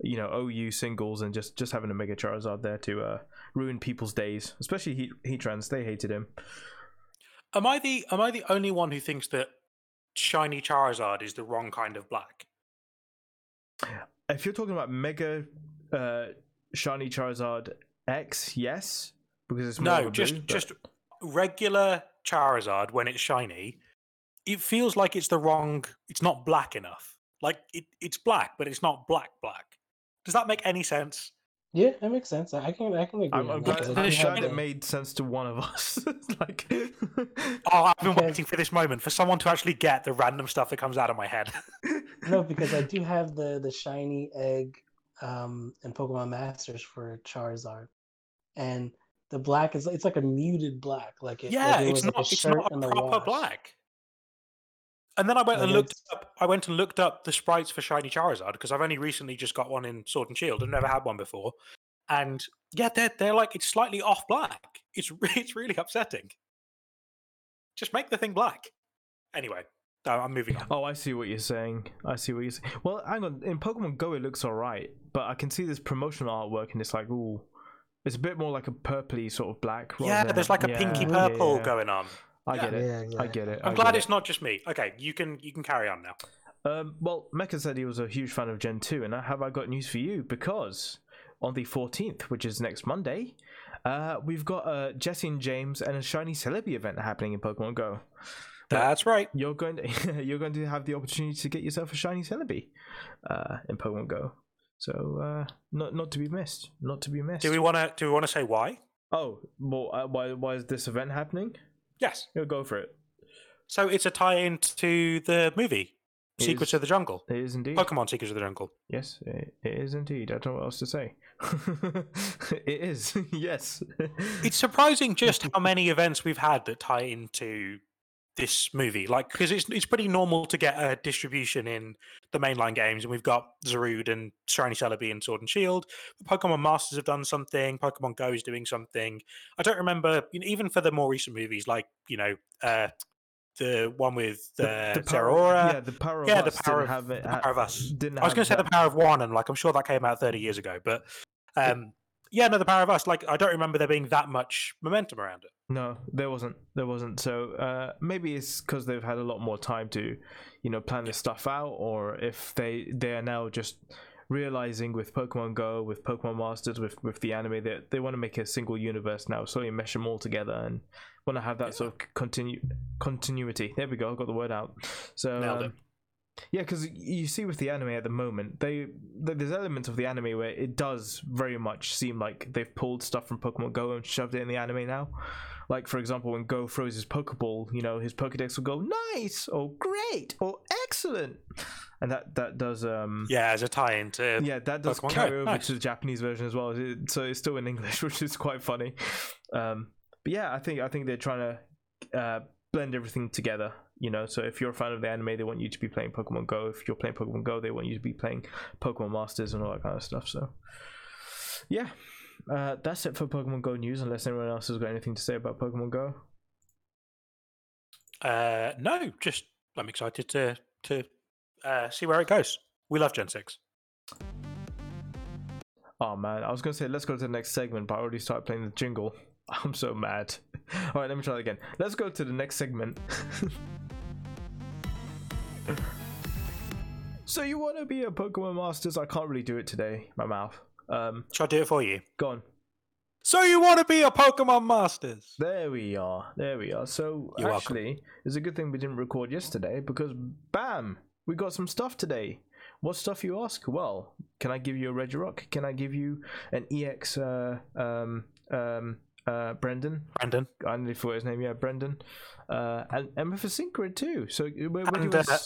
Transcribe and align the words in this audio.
you 0.00 0.18
know, 0.18 0.30
OU 0.30 0.72
singles 0.72 1.22
and 1.22 1.32
just 1.32 1.56
just 1.56 1.72
having 1.72 1.90
a 1.90 1.94
Mega 1.94 2.14
Charizard 2.14 2.60
there 2.60 2.76
to 2.78 3.00
uh, 3.00 3.18
ruin 3.56 3.78
people's 3.80 4.12
days, 4.12 4.54
especially 4.60 4.94
Heat 4.94 5.12
Heatrans. 5.26 5.68
They 5.70 5.82
hated 5.82 6.10
him. 6.10 6.28
Am 7.54 7.66
I 7.66 7.78
the 7.78 8.04
Am 8.12 8.20
I 8.20 8.30
the 8.30 8.44
only 8.48 8.70
one 8.70 8.92
who 8.92 9.00
thinks 9.00 9.26
that 9.28 9.48
shiny 10.14 10.60
Charizard 10.60 11.22
is 11.22 11.34
the 11.34 11.42
wrong 11.42 11.70
kind 11.70 11.96
of 11.96 12.08
black? 12.08 12.46
if 14.28 14.44
you're 14.44 14.54
talking 14.54 14.72
about 14.72 14.90
Mega 14.90 15.44
uh, 15.92 16.26
Shiny 16.74 17.08
Charizard 17.08 17.72
X, 18.08 18.56
yes, 18.56 19.12
because 19.48 19.68
it's 19.68 19.80
No, 19.80 20.10
just 20.10 20.32
blue, 20.32 20.40
but- 20.42 20.48
just 20.48 20.72
regular 21.22 22.02
Charizard 22.24 22.90
when 22.92 23.08
it's 23.08 23.20
shiny. 23.20 23.78
It 24.44 24.60
feels 24.60 24.94
like 24.96 25.16
it's 25.16 25.28
the 25.28 25.38
wrong. 25.38 25.84
It's 26.08 26.22
not 26.22 26.46
black 26.46 26.76
enough. 26.76 27.16
Like 27.42 27.58
it, 27.72 27.84
it's 28.00 28.16
black, 28.16 28.52
but 28.58 28.68
it's 28.68 28.82
not 28.82 29.08
black 29.08 29.30
black. 29.42 29.64
Does 30.24 30.34
that 30.34 30.46
make 30.46 30.60
any 30.64 30.82
sense? 30.82 31.32
Yeah, 31.76 31.90
that 32.00 32.10
makes 32.10 32.28
sense. 32.28 32.54
I 32.54 32.72
can 32.72 32.94
I 32.94 33.04
can 33.04 33.22
agree. 33.22 33.30
I'm, 33.38 33.50
I'm 33.50 33.62
that, 33.62 33.64
glad, 33.64 33.78
'cause 33.78 33.88
I 33.90 33.92
the 33.94 34.00
I'm 34.00 34.06
do 34.06 34.10
shiny- 34.10 34.22
glad 34.24 34.34
have 34.36 34.44
it 34.44 34.48
the- 34.48 34.54
made 34.54 34.84
sense 34.84 35.12
to 35.14 35.24
one 35.24 35.46
of 35.46 35.58
us. 35.58 35.98
like, 36.40 36.66
Oh, 37.72 37.84
I've 37.84 37.96
been 37.98 38.12
Because- 38.14 38.22
waiting 38.22 38.44
for 38.44 38.56
this 38.56 38.72
moment 38.72 39.02
for 39.02 39.10
someone 39.10 39.38
to 39.40 39.48
actually 39.50 39.74
get 39.74 40.04
the 40.04 40.12
random 40.12 40.46
stuff 40.48 40.70
that 40.70 40.78
comes 40.78 40.96
out 40.98 41.10
of 41.10 41.16
my 41.16 41.26
head. 41.26 41.52
No, 42.28 42.42
because 42.42 42.74
I 42.74 42.82
do 42.82 43.04
have 43.04 43.36
the 43.36 43.60
the 43.62 43.70
shiny 43.70 44.30
egg 44.34 44.76
um 45.22 45.72
in 45.84 45.92
Pokemon 45.92 46.30
Masters 46.30 46.82
for 46.82 47.20
Charizard, 47.24 47.86
and 48.56 48.90
the 49.30 49.38
black 49.38 49.76
is 49.76 49.86
it's 49.86 50.04
like 50.04 50.16
a 50.16 50.20
muted 50.22 50.80
black, 50.80 51.14
like 51.22 51.44
it, 51.44 51.52
yeah, 51.52 51.76
like 51.76 51.80
it 51.86 51.90
it's 51.90 52.04
was 52.04 52.04
like 52.06 52.14
not. 52.16 52.26
a 52.26 52.32
It's 52.32 52.44
not 52.46 52.72
a 52.84 52.88
proper 52.88 53.10
wash. 53.10 53.24
black. 53.26 53.72
And 55.18 55.28
then 55.28 55.38
I 55.38 55.42
went 55.42 55.62
and 55.62 55.72
looked 55.72 55.94
up. 56.12 56.32
I 56.40 56.46
went 56.46 56.68
and 56.68 56.76
looked 56.76 57.00
up 57.00 57.24
the 57.24 57.32
sprites 57.32 57.70
for 57.70 57.80
shiny 57.80 58.10
Charizard 58.10 58.52
because 58.52 58.70
I've 58.70 58.82
only 58.82 58.98
recently 58.98 59.36
just 59.36 59.54
got 59.54 59.70
one 59.70 59.84
in 59.84 60.04
Sword 60.06 60.28
and 60.28 60.36
Shield 60.36 60.62
and 60.62 60.70
never 60.70 60.86
had 60.86 61.04
one 61.04 61.16
before. 61.16 61.52
And 62.08 62.44
yeah, 62.72 62.90
they're 62.94 63.10
they're 63.18 63.34
like 63.34 63.54
it's 63.54 63.66
slightly 63.66 64.02
off 64.02 64.26
black. 64.28 64.80
It's 64.94 65.10
it's 65.36 65.56
really 65.56 65.74
upsetting. 65.76 66.30
Just 67.76 67.92
make 67.92 68.10
the 68.10 68.16
thing 68.16 68.32
black. 68.32 68.64
Anyway, 69.34 69.62
I'm 70.06 70.32
moving 70.32 70.56
on. 70.56 70.66
oh, 70.70 70.84
I 70.84 70.92
see 70.92 71.14
what 71.14 71.28
you're 71.28 71.38
saying. 71.38 71.88
I 72.04 72.16
see 72.16 72.32
what 72.32 72.40
you're 72.40 72.50
saying. 72.50 72.72
Well, 72.82 73.02
hang 73.06 73.24
on. 73.24 73.42
In 73.44 73.58
Pokemon 73.58 73.98
Go, 73.98 74.14
it 74.14 74.22
looks 74.22 74.44
alright, 74.44 74.90
but 75.12 75.24
I 75.24 75.34
can 75.34 75.50
see 75.50 75.64
this 75.64 75.78
promotional 75.78 76.34
artwork, 76.34 76.72
and 76.72 76.80
it's 76.80 76.94
like, 76.94 77.10
ooh, 77.10 77.40
It's 78.04 78.16
a 78.16 78.20
bit 78.20 78.38
more 78.38 78.50
like 78.50 78.68
a 78.68 78.70
purpley 78.70 79.30
sort 79.30 79.50
of 79.54 79.60
black. 79.60 79.94
Yeah, 79.98 80.24
than 80.24 80.34
there's 80.34 80.50
like 80.50 80.64
a 80.64 80.70
yeah, 80.70 80.78
pinky 80.78 81.00
yeah, 81.00 81.28
purple 81.28 81.56
yeah. 81.56 81.64
going 81.64 81.88
on. 81.88 82.06
I 82.46 82.56
get 82.56 82.74
it. 82.74 82.86
Yeah, 82.86 83.02
yeah. 83.08 83.22
I 83.22 83.26
get 83.26 83.48
it. 83.48 83.60
I'm 83.64 83.72
I 83.72 83.74
glad 83.74 83.92
get 83.92 83.96
it's 83.96 84.08
not 84.08 84.24
just 84.24 84.40
me. 84.40 84.60
Okay, 84.68 84.92
you 84.98 85.12
can 85.12 85.38
you 85.42 85.52
can 85.52 85.62
carry 85.62 85.88
on 85.88 86.02
now. 86.02 86.14
Um, 86.64 86.96
well, 87.00 87.28
Mecha 87.32 87.60
said 87.60 87.76
he 87.76 87.84
was 87.84 87.98
a 87.98 88.08
huge 88.08 88.32
fan 88.32 88.48
of 88.48 88.58
Gen 88.58 88.80
2, 88.80 89.04
and 89.04 89.14
I 89.14 89.22
have 89.22 89.40
I 89.40 89.50
got 89.50 89.68
news 89.68 89.88
for 89.88 89.98
you 89.98 90.24
because 90.24 90.98
on 91.40 91.54
the 91.54 91.64
14th, 91.64 92.22
which 92.22 92.44
is 92.44 92.60
next 92.60 92.86
Monday, 92.86 93.36
uh, 93.84 94.16
we've 94.24 94.44
got 94.44 94.66
a 94.66 94.92
Jesse 94.94 95.28
and 95.28 95.40
James 95.40 95.80
and 95.80 95.96
a 95.96 96.02
Shiny 96.02 96.32
Celebi 96.32 96.74
event 96.74 96.98
happening 96.98 97.34
in 97.34 97.40
Pokemon 97.40 97.74
Go. 97.74 98.00
That's 98.68 99.06
right. 99.06 99.28
You're 99.32 99.54
going 99.54 99.76
to 99.76 100.24
you're 100.24 100.38
going 100.38 100.54
to 100.54 100.66
have 100.66 100.84
the 100.84 100.94
opportunity 100.94 101.36
to 101.36 101.48
get 101.48 101.62
yourself 101.62 101.92
a 101.92 101.96
Shiny 101.96 102.22
Celebi 102.22 102.68
uh, 103.28 103.58
in 103.68 103.76
Pokemon 103.76 104.08
Go. 104.08 104.32
So 104.78 105.20
uh, 105.22 105.52
not 105.72 105.94
not 105.94 106.10
to 106.12 106.18
be 106.18 106.28
missed. 106.28 106.70
Not 106.80 107.00
to 107.02 107.10
be 107.10 107.22
missed. 107.22 107.42
Do 107.42 107.50
we 107.50 107.58
want 107.58 107.76
to 107.76 107.92
do 107.96 108.06
we 108.06 108.12
want 108.12 108.24
to 108.24 108.32
say 108.32 108.42
why? 108.42 108.80
Oh, 109.12 109.38
well, 109.60 109.90
uh, 109.92 110.06
why 110.06 110.32
why 110.32 110.54
is 110.54 110.64
this 110.66 110.88
event 110.88 111.12
happening? 111.12 111.54
Yes. 111.98 112.28
Yeah, 112.34 112.44
go 112.44 112.64
for 112.64 112.78
it. 112.78 112.94
So 113.66 113.88
it's 113.88 114.06
a 114.06 114.10
tie-in 114.10 114.58
to 114.58 115.20
the 115.20 115.52
movie 115.56 115.94
It 116.38 116.44
Secrets 116.44 116.70
is- 116.70 116.74
of 116.74 116.80
the 116.82 116.86
Jungle. 116.86 117.24
It 117.28 117.36
is 117.38 117.54
indeed. 117.54 117.76
Pokemon 117.76 118.08
Secrets 118.10 118.30
of 118.30 118.34
the 118.36 118.40
Jungle. 118.40 118.72
Yes, 118.88 119.18
it, 119.26 119.54
it 119.64 119.72
is 119.78 119.94
indeed. 119.94 120.30
I 120.30 120.34
don't 120.38 120.46
know 120.46 120.52
what 120.54 120.64
else 120.64 120.78
to 120.80 120.86
say. 120.86 121.14
it 122.66 122.80
is. 122.80 123.16
yes. 123.32 123.82
It's 124.44 124.56
surprising 124.56 125.14
just 125.14 125.46
how 125.54 125.60
many 125.60 125.88
events 125.88 126.24
we've 126.24 126.38
had 126.38 126.64
that 126.66 126.80
tie 126.80 127.02
into 127.02 127.78
this 128.36 128.72
movie. 128.74 129.06
Like, 129.06 129.30
because 129.32 129.50
it's 129.50 129.68
it's 129.70 129.86
pretty 129.86 130.08
normal 130.08 130.46
to 130.46 130.58
get 130.58 130.74
a 130.78 130.96
distribution 131.02 131.66
in 131.66 131.96
the 132.32 132.38
mainline 132.38 132.74
games, 132.74 133.04
and 133.04 133.10
we've 133.10 133.22
got 133.22 133.48
Zarude 133.64 134.08
and 134.08 134.32
Shiny 134.46 134.74
Celebi 134.74 135.10
and 135.10 135.22
Sword 135.22 135.40
and 135.40 135.48
Shield. 135.50 135.86
Pokemon 136.28 136.60
Masters 136.60 136.96
have 136.96 137.04
done 137.04 137.24
something. 137.24 137.78
Pokemon 137.78 138.16
Go 138.16 138.32
is 138.32 138.42
doing 138.42 138.66
something. 138.66 139.22
I 139.58 139.62
don't 139.62 139.78
remember, 139.78 140.22
you 140.32 140.40
know, 140.40 140.46
even 140.46 140.68
for 140.68 140.80
the 140.80 140.92
more 140.92 141.08
recent 141.10 141.34
movies, 141.36 141.66
like 141.66 141.86
you 142.08 142.16
know, 142.16 142.36
uh, 142.62 142.88
the 143.58 143.92
one 143.96 144.14
with 144.14 144.50
uh, 144.58 144.92
the 144.94 145.02
power, 145.06 145.30
Zeraora. 145.30 145.72
yeah, 145.74 145.80
the 145.80 145.92
power 145.92 146.22
of 146.22 146.28
Yeah, 146.28 146.42
the 146.42 146.48
us 146.48 146.60
power 146.62 146.80
didn't 146.82 146.90
of- 146.96 147.06
have 147.06 147.10
it. 147.10 147.22
the 147.22 147.28
Power 147.40 147.52
of 147.52 147.58
Us. 147.58 147.80
Didn't 147.90 148.18
I 148.18 148.24
was 148.24 148.34
going 148.34 148.44
to 148.44 148.48
say 148.50 148.56
the 148.56 148.64
Power 148.70 148.86
of 148.86 148.94
One, 148.94 149.22
and 149.22 149.32
like 149.32 149.48
I'm 149.48 149.54
sure 149.54 149.72
that 149.72 149.86
came 149.86 150.04
out 150.04 150.20
30 150.20 150.38
years 150.38 150.58
ago, 150.58 150.78
but 150.84 151.04
um, 151.56 151.92
yeah, 152.30 152.48
no, 152.48 152.58
the 152.58 152.64
Power 152.64 152.82
of 152.82 152.90
Us. 152.90 153.06
Like 153.06 153.24
I 153.28 153.36
don't 153.36 153.52
remember 153.52 153.78
there 153.78 153.88
being 153.88 154.08
that 154.08 154.28
much 154.28 154.74
momentum 154.82 155.20
around 155.20 155.44
it. 155.44 155.50
No, 155.68 155.96
there 156.12 156.30
wasn't. 156.30 156.56
There 156.74 156.86
wasn't. 156.86 157.18
So 157.20 157.52
uh, 157.52 157.92
maybe 158.00 158.34
it's 158.34 158.60
because 158.60 158.86
they've 158.86 159.02
had 159.02 159.18
a 159.18 159.24
lot 159.24 159.40
more 159.40 159.58
time 159.58 159.88
to, 159.90 160.16
you 160.62 160.70
know, 160.70 160.80
plan 160.80 161.04
this 161.04 161.16
stuff 161.16 161.46
out, 161.46 161.70
or 161.70 162.16
if 162.16 162.54
they 162.54 162.86
they 162.94 163.12
are 163.14 163.22
now 163.22 163.48
just 163.48 163.76
realizing 164.28 164.92
with 164.92 165.14
Pokemon 165.14 165.54
Go, 165.54 165.82
with 165.82 166.04
Pokemon 166.04 166.36
Masters, 166.38 166.78
with 166.78 167.02
with 167.02 167.20
the 167.20 167.32
anime 167.32 167.64
that 167.64 167.90
they 167.90 168.00
want 168.00 168.14
to 168.14 168.18
make 168.18 168.38
a 168.38 168.46
single 168.46 168.78
universe 168.78 169.28
now, 169.28 169.44
so 169.44 169.60
you 169.60 169.72
mesh 169.72 169.92
them 169.92 170.06
all 170.06 170.18
together 170.18 170.52
and 170.52 170.80
want 171.26 171.36
to 171.36 171.40
have 171.40 171.58
that 171.58 171.74
sort 171.74 171.92
of 171.92 172.14
continue 172.14 172.60
continuity. 173.00 173.74
There 173.76 173.88
we 173.88 173.96
go. 173.96 174.12
I 174.12 174.14
got 174.16 174.26
the 174.28 174.32
word 174.32 174.52
out. 174.52 174.74
So 175.16 175.40
Nailed 175.40 175.62
it. 175.62 175.66
um, 175.66 175.72
yeah, 176.50 176.62
because 176.62 176.86
you 176.90 177.26
see 177.26 177.44
with 177.44 177.58
the 177.58 177.70
anime 177.70 177.90
at 177.90 178.04
the 178.04 178.10
moment, 178.10 178.60
they 178.60 178.86
th- 179.24 179.38
there's 179.38 179.52
elements 179.52 179.88
of 179.88 179.96
the 179.96 180.06
anime 180.06 180.36
where 180.36 180.50
it 180.50 180.76
does 180.76 181.22
very 181.26 181.58
much 181.58 181.94
seem 181.94 182.18
like 182.18 182.52
they've 182.52 182.74
pulled 182.74 183.02
stuff 183.02 183.26
from 183.26 183.38
Pokemon 183.38 183.72
Goh 183.72 183.96
and 183.96 184.04
shoved 184.06 184.34
it 184.34 184.42
in 184.42 184.48
the 184.48 184.56
anime 184.56 184.86
now. 184.86 185.08
Like 185.68 185.88
for 185.88 185.98
example, 185.98 186.32
when 186.32 186.44
Go 186.44 186.68
throws 186.68 186.94
his 186.94 187.04
Pokeball, 187.04 187.68
you 187.72 187.82
know 187.82 187.98
his 187.98 188.14
Pokedex 188.14 188.56
will 188.56 188.64
go 188.64 188.86
nice 189.14 189.48
or 189.48 189.72
great 189.78 190.34
or 190.40 190.58
excellent, 190.84 191.38
and 192.00 192.12
that 192.12 192.34
that 192.36 192.56
does 192.58 192.84
um 192.84 193.26
Yeah, 193.28 193.50
as 193.50 193.62
a 193.62 193.68
tie-in 193.68 194.12
to 194.12 194.40
yeah 194.44 194.60
that 194.60 194.82
does 194.82 195.00
Pokemon 195.00 195.08
Go, 195.08 195.14
carry 195.14 195.36
over 195.40 195.44
nice. 195.46 195.66
to 195.66 195.72
the 195.72 195.80
Japanese 195.80 196.20
version 196.20 196.46
as 196.46 196.54
well. 196.54 196.72
So 197.08 197.24
it's 197.24 197.38
still 197.40 197.56
in 197.56 197.66
English, 197.66 198.02
which 198.04 198.22
is 198.22 198.36
quite 198.36 198.62
funny. 198.62 198.92
Um, 199.52 199.88
but 200.22 200.32
yeah, 200.32 200.52
I 200.54 200.58
think 200.60 200.80
I 200.80 200.88
think 200.88 201.06
they're 201.06 201.16
trying 201.16 201.58
to 202.12 202.18
uh, 202.18 202.40
blend 202.72 202.94
everything 202.94 203.30
together. 203.30 203.72
You 203.98 204.10
know, 204.10 204.26
so 204.26 204.42
if 204.42 204.60
you're 204.60 204.70
a 204.70 204.74
fan 204.74 204.92
of 204.92 205.00
the 205.00 205.08
anime, 205.08 205.36
they 205.38 205.44
want 205.44 205.60
you 205.60 205.70
to 205.70 205.78
be 205.78 205.88
playing 205.88 206.12
Pokemon 206.12 206.46
Go. 206.46 206.66
If 206.66 206.86
you're 206.86 206.96
playing 206.96 207.16
Pokemon 207.16 207.44
Go, 207.44 207.60
they 207.60 207.70
want 207.70 207.86
you 207.86 207.94
to 207.94 208.00
be 208.00 208.12
playing 208.12 208.44
Pokemon 208.80 209.10
Masters 209.10 209.54
and 209.54 209.62
all 209.62 209.72
that 209.72 209.82
kind 209.82 209.96
of 209.96 210.02
stuff. 210.02 210.28
So 210.28 210.50
yeah, 211.68 211.88
uh, 212.50 212.76
that's 212.82 213.06
it 213.06 213.16
for 213.16 213.26
Pokemon 213.26 213.62
Go 213.62 213.74
news. 213.76 214.02
Unless 214.02 214.26
anyone 214.26 214.48
else 214.48 214.68
has 214.68 214.78
got 214.78 214.90
anything 214.90 215.14
to 215.14 215.22
say 215.22 215.36
about 215.36 215.58
Pokemon 215.58 215.90
Go. 215.90 216.14
Uh, 218.22 218.72
no, 218.78 219.12
just 219.20 219.44
I'm 219.76 219.88
excited 219.88 220.28
to 220.28 220.56
to 220.84 221.04
uh, 221.64 221.90
see 221.90 222.06
where 222.06 222.20
it 222.20 222.28
goes. 222.28 222.58
We 222.88 222.98
love 222.98 223.12
Gen 223.12 223.28
Six. 223.28 223.58
Oh 226.00 226.16
man, 226.16 226.44
I 226.44 226.50
was 226.50 226.60
gonna 226.60 226.74
say 226.74 226.88
let's 226.88 227.04
go 227.04 227.14
to 227.16 227.22
the 227.22 227.28
next 227.28 227.52
segment, 227.52 227.88
but 227.88 227.94
I 227.94 227.98
already 227.98 228.18
started 228.18 228.44
playing 228.44 228.64
the 228.64 228.72
jingle. 228.76 229.14
I'm 229.48 229.74
so 229.74 229.94
mad. 229.94 230.34
All 230.94 231.00
right, 231.00 231.08
let 231.08 231.16
me 231.16 231.22
try 231.22 231.34
that 231.34 231.40
again. 231.40 231.58
Let's 231.78 231.94
go 231.94 232.08
to 232.08 232.24
the 232.24 232.32
next 232.32 232.56
segment. 232.56 232.98
so 237.24 237.42
you 237.42 237.58
want 237.58 237.78
to 237.78 237.84
be 237.84 238.04
a 238.04 238.10
Pokemon 238.10 238.54
Masters? 238.56 238.96
I 238.96 239.06
can't 239.06 239.28
really 239.28 239.42
do 239.42 239.56
it 239.58 239.66
today. 239.66 240.10
My 240.16 240.26
mouth. 240.26 240.58
Um, 240.88 241.24
Shall 241.32 241.44
I 241.44 241.48
do 241.48 241.62
it 241.62 241.68
for 241.68 241.82
you? 241.82 242.00
go 242.16 242.28
on. 242.28 242.42
So 243.22 243.42
you 243.42 243.60
want 243.60 243.80
to 243.80 243.84
be 243.84 244.02
a 244.02 244.10
Pokemon 244.10 244.66
Masters? 244.66 245.34
There 245.38 245.68
we 245.70 245.96
are. 245.96 246.32
There 246.36 246.58
we 246.58 246.72
are. 246.72 246.86
So 246.86 247.34
You're 247.38 247.50
welcome. 247.50 247.76
actually, 247.76 248.02
it's 248.24 248.36
a 248.36 248.40
good 248.40 248.54
thing 248.54 248.70
we 248.70 248.78
didn't 248.78 248.96
record 248.96 249.32
yesterday 249.32 249.80
because 249.80 250.12
bam, 250.52 250.98
we 251.26 251.34
got 251.34 251.52
some 251.52 251.66
stuff 251.66 251.96
today. 251.96 252.38
What 252.82 252.94
stuff 252.94 253.24
you 253.24 253.42
ask? 253.42 253.66
Well, 253.66 254.14
can 254.38 254.52
I 254.52 254.58
give 254.58 254.76
you 254.76 254.90
a 254.90 254.94
Regirock? 254.94 255.50
Can 255.50 255.64
I 255.64 255.72
give 255.72 255.92
you 255.92 256.20
an 256.52 256.66
EX 256.70 257.18
uh, 257.18 257.58
um, 257.74 258.26
um, 258.52 258.98
uh, 259.26 259.54
Brendan? 259.54 260.02
Brandon. 260.18 260.46
I 260.66 260.76
nearly 260.76 260.94
forgot 260.94 261.14
his 261.16 261.24
name. 261.24 261.40
Yeah, 261.40 261.52
Brendan. 261.54 262.00
Uh, 262.48 262.84
and 262.90 263.08
and 263.16 263.40
for 263.40 263.48
sync 263.48 263.72
grid 263.74 263.96
too. 263.96 264.26
So 264.28 264.44
where, 264.48 264.68
where 264.70 264.84
do 264.84 265.00
you 265.00 265.04
And, 265.06 265.14
want 265.14 265.26
to, 265.26 265.32
uh, 265.32 265.38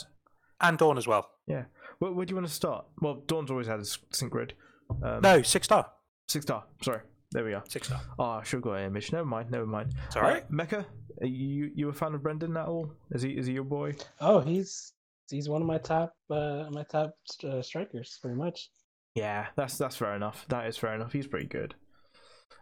And 0.61 0.79
Dawn 0.79 0.99
as 0.99 1.07
well. 1.07 1.31
yeah? 1.47 1.65
Where, 1.99 2.13
where 2.13 2.27
do 2.27 2.33
you 2.33 2.37
want 2.37 2.47
to 2.49 2.53
start? 2.53 2.85
Well, 3.01 3.23
Dawn's 3.27 3.51
always 3.51 3.67
had 3.67 3.81
a 3.81 3.85
sync 3.85 4.33
grid. 4.33 4.55
Um, 5.03 5.21
No, 5.23 5.43
six 5.43 5.65
star. 5.67 5.87
six 6.29 6.45
star. 6.45 6.65
Sorry, 6.83 7.01
there 7.33 7.45
we 7.45 7.55
are. 7.55 7.63
Six 7.69 7.87
star. 7.89 8.01
Oh, 8.19 8.25
I 8.25 8.43
should 8.43 8.57
have 8.59 8.65
got 8.65 8.75
an 8.75 8.87
image. 8.87 9.13
Never 9.13 9.25
mind. 9.25 9.51
Never 9.51 9.67
mind. 9.67 9.95
It's 10.07 10.17
all 10.17 10.23
right. 10.23 10.43
Uh, 10.43 10.47
Mecha, 10.53 10.85
are 11.21 11.27
you 11.27 11.71
you 11.75 11.89
a 11.89 11.93
fan 11.93 12.15
of 12.15 12.23
Brendan 12.23 12.57
at 12.57 12.67
all? 12.67 12.93
Is 13.13 13.23
he 13.23 13.31
is 13.31 13.47
he 13.47 13.53
your 13.55 13.65
boy? 13.65 13.95
Oh, 14.21 14.41
he's 14.41 14.93
he's 15.31 15.49
one 15.49 15.63
of 15.63 15.69
my 15.69 15.79
top 15.79 16.13
uh, 16.31 16.65
my 16.71 16.83
top 16.91 17.15
uh, 17.45 17.63
strikers, 17.63 18.19
pretty 18.21 18.37
much. 18.37 18.69
Yeah, 19.15 19.47
that's 19.57 19.79
that's 19.79 19.97
fair 19.97 20.15
enough. 20.15 20.45
That 20.49 20.67
is 20.67 20.77
fair 20.77 20.95
enough. 20.95 21.13
He's 21.13 21.27
pretty 21.27 21.47
good. 21.49 21.75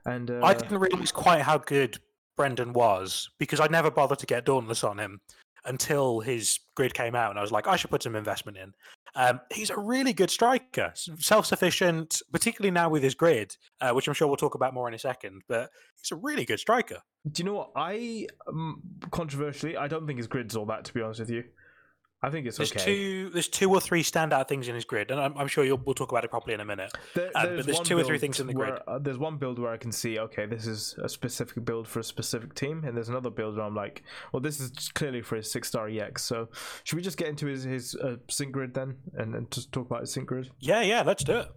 And 0.06 0.30
uh, 0.30 0.40
I 0.42 0.54
didn't 0.54 0.78
realize 0.78 1.12
quite 1.12 1.42
how 1.42 1.58
good 1.58 1.98
Brendan 2.36 2.72
was 2.72 3.28
because 3.38 3.60
I 3.60 3.66
never 3.66 3.90
bothered 3.90 4.20
to 4.20 4.26
get 4.26 4.44
Dauntless 4.44 4.84
on 4.84 4.98
him 4.98 5.20
until 5.64 6.20
his 6.20 6.60
grid 6.74 6.94
came 6.94 7.14
out, 7.14 7.30
and 7.30 7.38
I 7.38 7.42
was 7.42 7.52
like, 7.52 7.66
I 7.66 7.76
should 7.76 7.90
put 7.90 8.02
some 8.02 8.16
investment 8.16 8.56
in. 8.56 8.72
Um, 9.14 9.40
he's 9.52 9.70
a 9.70 9.78
really 9.78 10.12
good 10.12 10.30
striker, 10.30 10.92
self 10.94 11.46
sufficient, 11.46 12.22
particularly 12.32 12.70
now 12.70 12.88
with 12.88 13.02
his 13.02 13.14
grid, 13.14 13.56
uh, 13.80 13.90
which 13.92 14.06
I'm 14.08 14.14
sure 14.14 14.28
we'll 14.28 14.36
talk 14.36 14.54
about 14.54 14.74
more 14.74 14.88
in 14.88 14.94
a 14.94 14.98
second. 14.98 15.42
But 15.48 15.70
he's 16.00 16.12
a 16.12 16.16
really 16.16 16.44
good 16.44 16.60
striker. 16.60 16.98
do 17.30 17.42
you 17.42 17.48
know 17.48 17.54
what? 17.54 17.70
I 17.76 18.26
um, 18.46 18.82
controversially, 19.10 19.76
I 19.76 19.88
don't 19.88 20.06
think 20.06 20.18
his 20.18 20.26
grid's 20.26 20.56
all 20.56 20.66
that. 20.66 20.84
To 20.84 20.94
be 20.94 21.02
honest 21.02 21.20
with 21.20 21.30
you, 21.30 21.44
I 22.20 22.30
think 22.30 22.48
it's 22.48 22.56
There's 22.56 22.72
okay. 22.72 22.84
two, 22.84 23.30
there's 23.30 23.46
two 23.46 23.70
or 23.70 23.80
three 23.80 24.02
standout 24.02 24.48
things 24.48 24.66
in 24.66 24.74
his 24.74 24.84
grid, 24.84 25.12
and 25.12 25.20
I'm, 25.20 25.38
I'm 25.38 25.46
sure 25.46 25.64
you'll, 25.64 25.80
we'll 25.84 25.94
talk 25.94 26.10
about 26.10 26.24
it 26.24 26.30
properly 26.30 26.52
in 26.52 26.58
a 26.60 26.64
minute. 26.64 26.90
There- 27.14 27.30
Um, 27.36 27.56
but 27.56 27.64
there's 27.66 27.78
two 27.78 27.96
or 27.96 28.02
three 28.02 28.18
things 28.18 28.40
in 28.40 28.48
the 28.48 28.54
grid. 28.54 28.70
where, 28.70 28.90
uh, 28.90 28.98
there's 28.98 29.18
one 29.18 29.36
build 29.36 29.60
where 29.60 29.72
I 29.72 29.76
can 29.76 29.92
see, 29.92 30.18
okay, 30.18 30.44
this 30.44 30.66
is 30.66 30.96
a 31.00 31.08
specific 31.08 31.64
build 31.64 31.86
for 31.86 32.00
a 32.00 32.04
specific 32.04 32.54
team, 32.56 32.82
and 32.84 32.96
there's 32.96 33.08
another 33.08 33.30
build 33.30 33.56
where 33.56 33.64
I'm 33.64 33.76
like, 33.76 34.02
well, 34.32 34.40
this 34.40 34.58
is 34.58 34.72
clearly 34.94 35.22
for 35.22 35.36
his 35.36 35.48
six 35.48 35.68
star 35.68 35.88
EX. 35.88 36.24
So 36.24 36.48
should 36.82 36.96
we 36.96 37.02
just 37.02 37.18
get 37.18 37.28
into 37.28 37.46
his 37.46 37.62
his 37.62 37.94
uh, 37.94 38.16
sync 38.28 38.50
grid 38.50 38.74
then, 38.74 38.96
and, 39.14 39.36
and 39.36 39.48
just 39.52 39.70
talk 39.70 39.86
about 39.86 40.00
his 40.00 40.12
sync 40.12 40.26
grid? 40.26 40.50
Yeah, 40.58 40.80
yeah, 40.82 41.02
let's 41.02 41.22
do 41.22 41.36
it. 41.38 41.48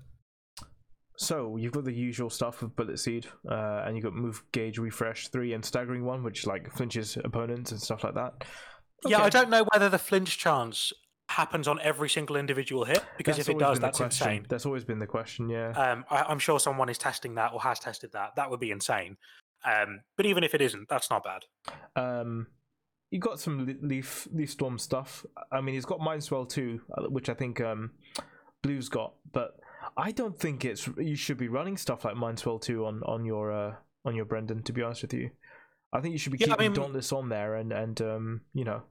So 1.17 1.57
you've 1.57 1.73
got 1.73 1.85
the 1.85 1.93
usual 1.93 2.29
stuff 2.29 2.61
with 2.61 2.75
Bullet 2.75 2.97
Seed, 2.99 3.27
uh, 3.49 3.83
and 3.85 3.95
you've 3.95 4.03
got 4.03 4.13
Move 4.13 4.43
Gauge 4.51 4.79
Refresh 4.79 5.27
three 5.27 5.53
and 5.53 5.63
Staggering 5.63 6.03
one, 6.03 6.23
which 6.23 6.47
like 6.47 6.71
flinches 6.71 7.17
opponents 7.23 7.71
and 7.71 7.81
stuff 7.81 8.03
like 8.03 8.15
that. 8.15 8.43
Yeah, 9.05 9.21
I 9.21 9.29
don't 9.29 9.49
know 9.49 9.65
whether 9.73 9.89
the 9.89 9.97
flinch 9.97 10.37
chance 10.37 10.93
happens 11.29 11.67
on 11.67 11.79
every 11.81 12.09
single 12.09 12.35
individual 12.35 12.83
hit 12.83 13.03
because 13.17 13.37
That's 13.37 13.47
if 13.47 13.55
it 13.55 13.59
does, 13.59 13.79
that's 13.79 13.99
insane. 13.99 14.45
That's 14.49 14.65
always 14.65 14.83
been 14.83 14.99
the 14.99 15.07
question. 15.07 15.49
Yeah. 15.49 15.69
Um, 15.69 16.05
I, 16.09 16.23
I'm 16.23 16.39
sure 16.39 16.59
someone 16.59 16.89
is 16.89 16.97
testing 16.97 17.35
that 17.35 17.53
or 17.53 17.61
has 17.61 17.79
tested 17.79 18.11
that. 18.13 18.35
That 18.35 18.49
would 18.49 18.59
be 18.59 18.71
insane. 18.71 19.17
Um, 19.63 20.01
but 20.17 20.25
even 20.25 20.43
if 20.43 20.53
it 20.53 20.61
isn't, 20.61 20.89
that's 20.89 21.09
not 21.09 21.23
bad. 21.23 21.45
Um, 21.95 22.47
you 23.11 23.19
got 23.19 23.39
some 23.39 23.77
leaf 23.81 24.27
leaf 24.31 24.51
storm 24.51 24.77
stuff. 24.77 25.25
I 25.51 25.61
mean, 25.61 25.75
he's 25.75 25.85
got 25.85 25.99
Mindswell 25.99 26.47
too, 26.49 26.81
uh, 26.97 27.03
which 27.03 27.29
I 27.29 27.33
think 27.33 27.61
um, 27.61 27.91
Blue's 28.61 28.89
got, 28.89 29.13
but 29.31 29.59
I 29.97 30.11
don't 30.11 30.37
think 30.37 30.65
it's 30.65 30.87
you 30.97 31.15
should 31.15 31.37
be 31.37 31.47
running 31.47 31.77
stuff 31.77 32.05
like 32.05 32.15
Mindswell 32.15 32.61
two 32.61 32.85
on 32.85 33.03
on 33.03 33.25
your 33.25 33.51
uh, 33.51 33.75
on 34.05 34.15
your 34.15 34.25
Brendan. 34.25 34.63
To 34.63 34.73
be 34.73 34.81
honest 34.81 35.03
with 35.03 35.13
you, 35.13 35.29
I 35.93 36.01
think 36.01 36.13
you 36.13 36.17
should 36.17 36.31
be 36.31 36.37
Yeah, 36.39 36.47
I 36.47 36.49
keeping 36.51 36.71
mean- 36.71 36.81
Dauntless 36.81 37.11
on 37.11 37.29
there 37.29 37.55
and 37.55 37.71
and 37.71 38.01
um, 38.01 38.41
you 38.53 38.63
know 38.63 38.83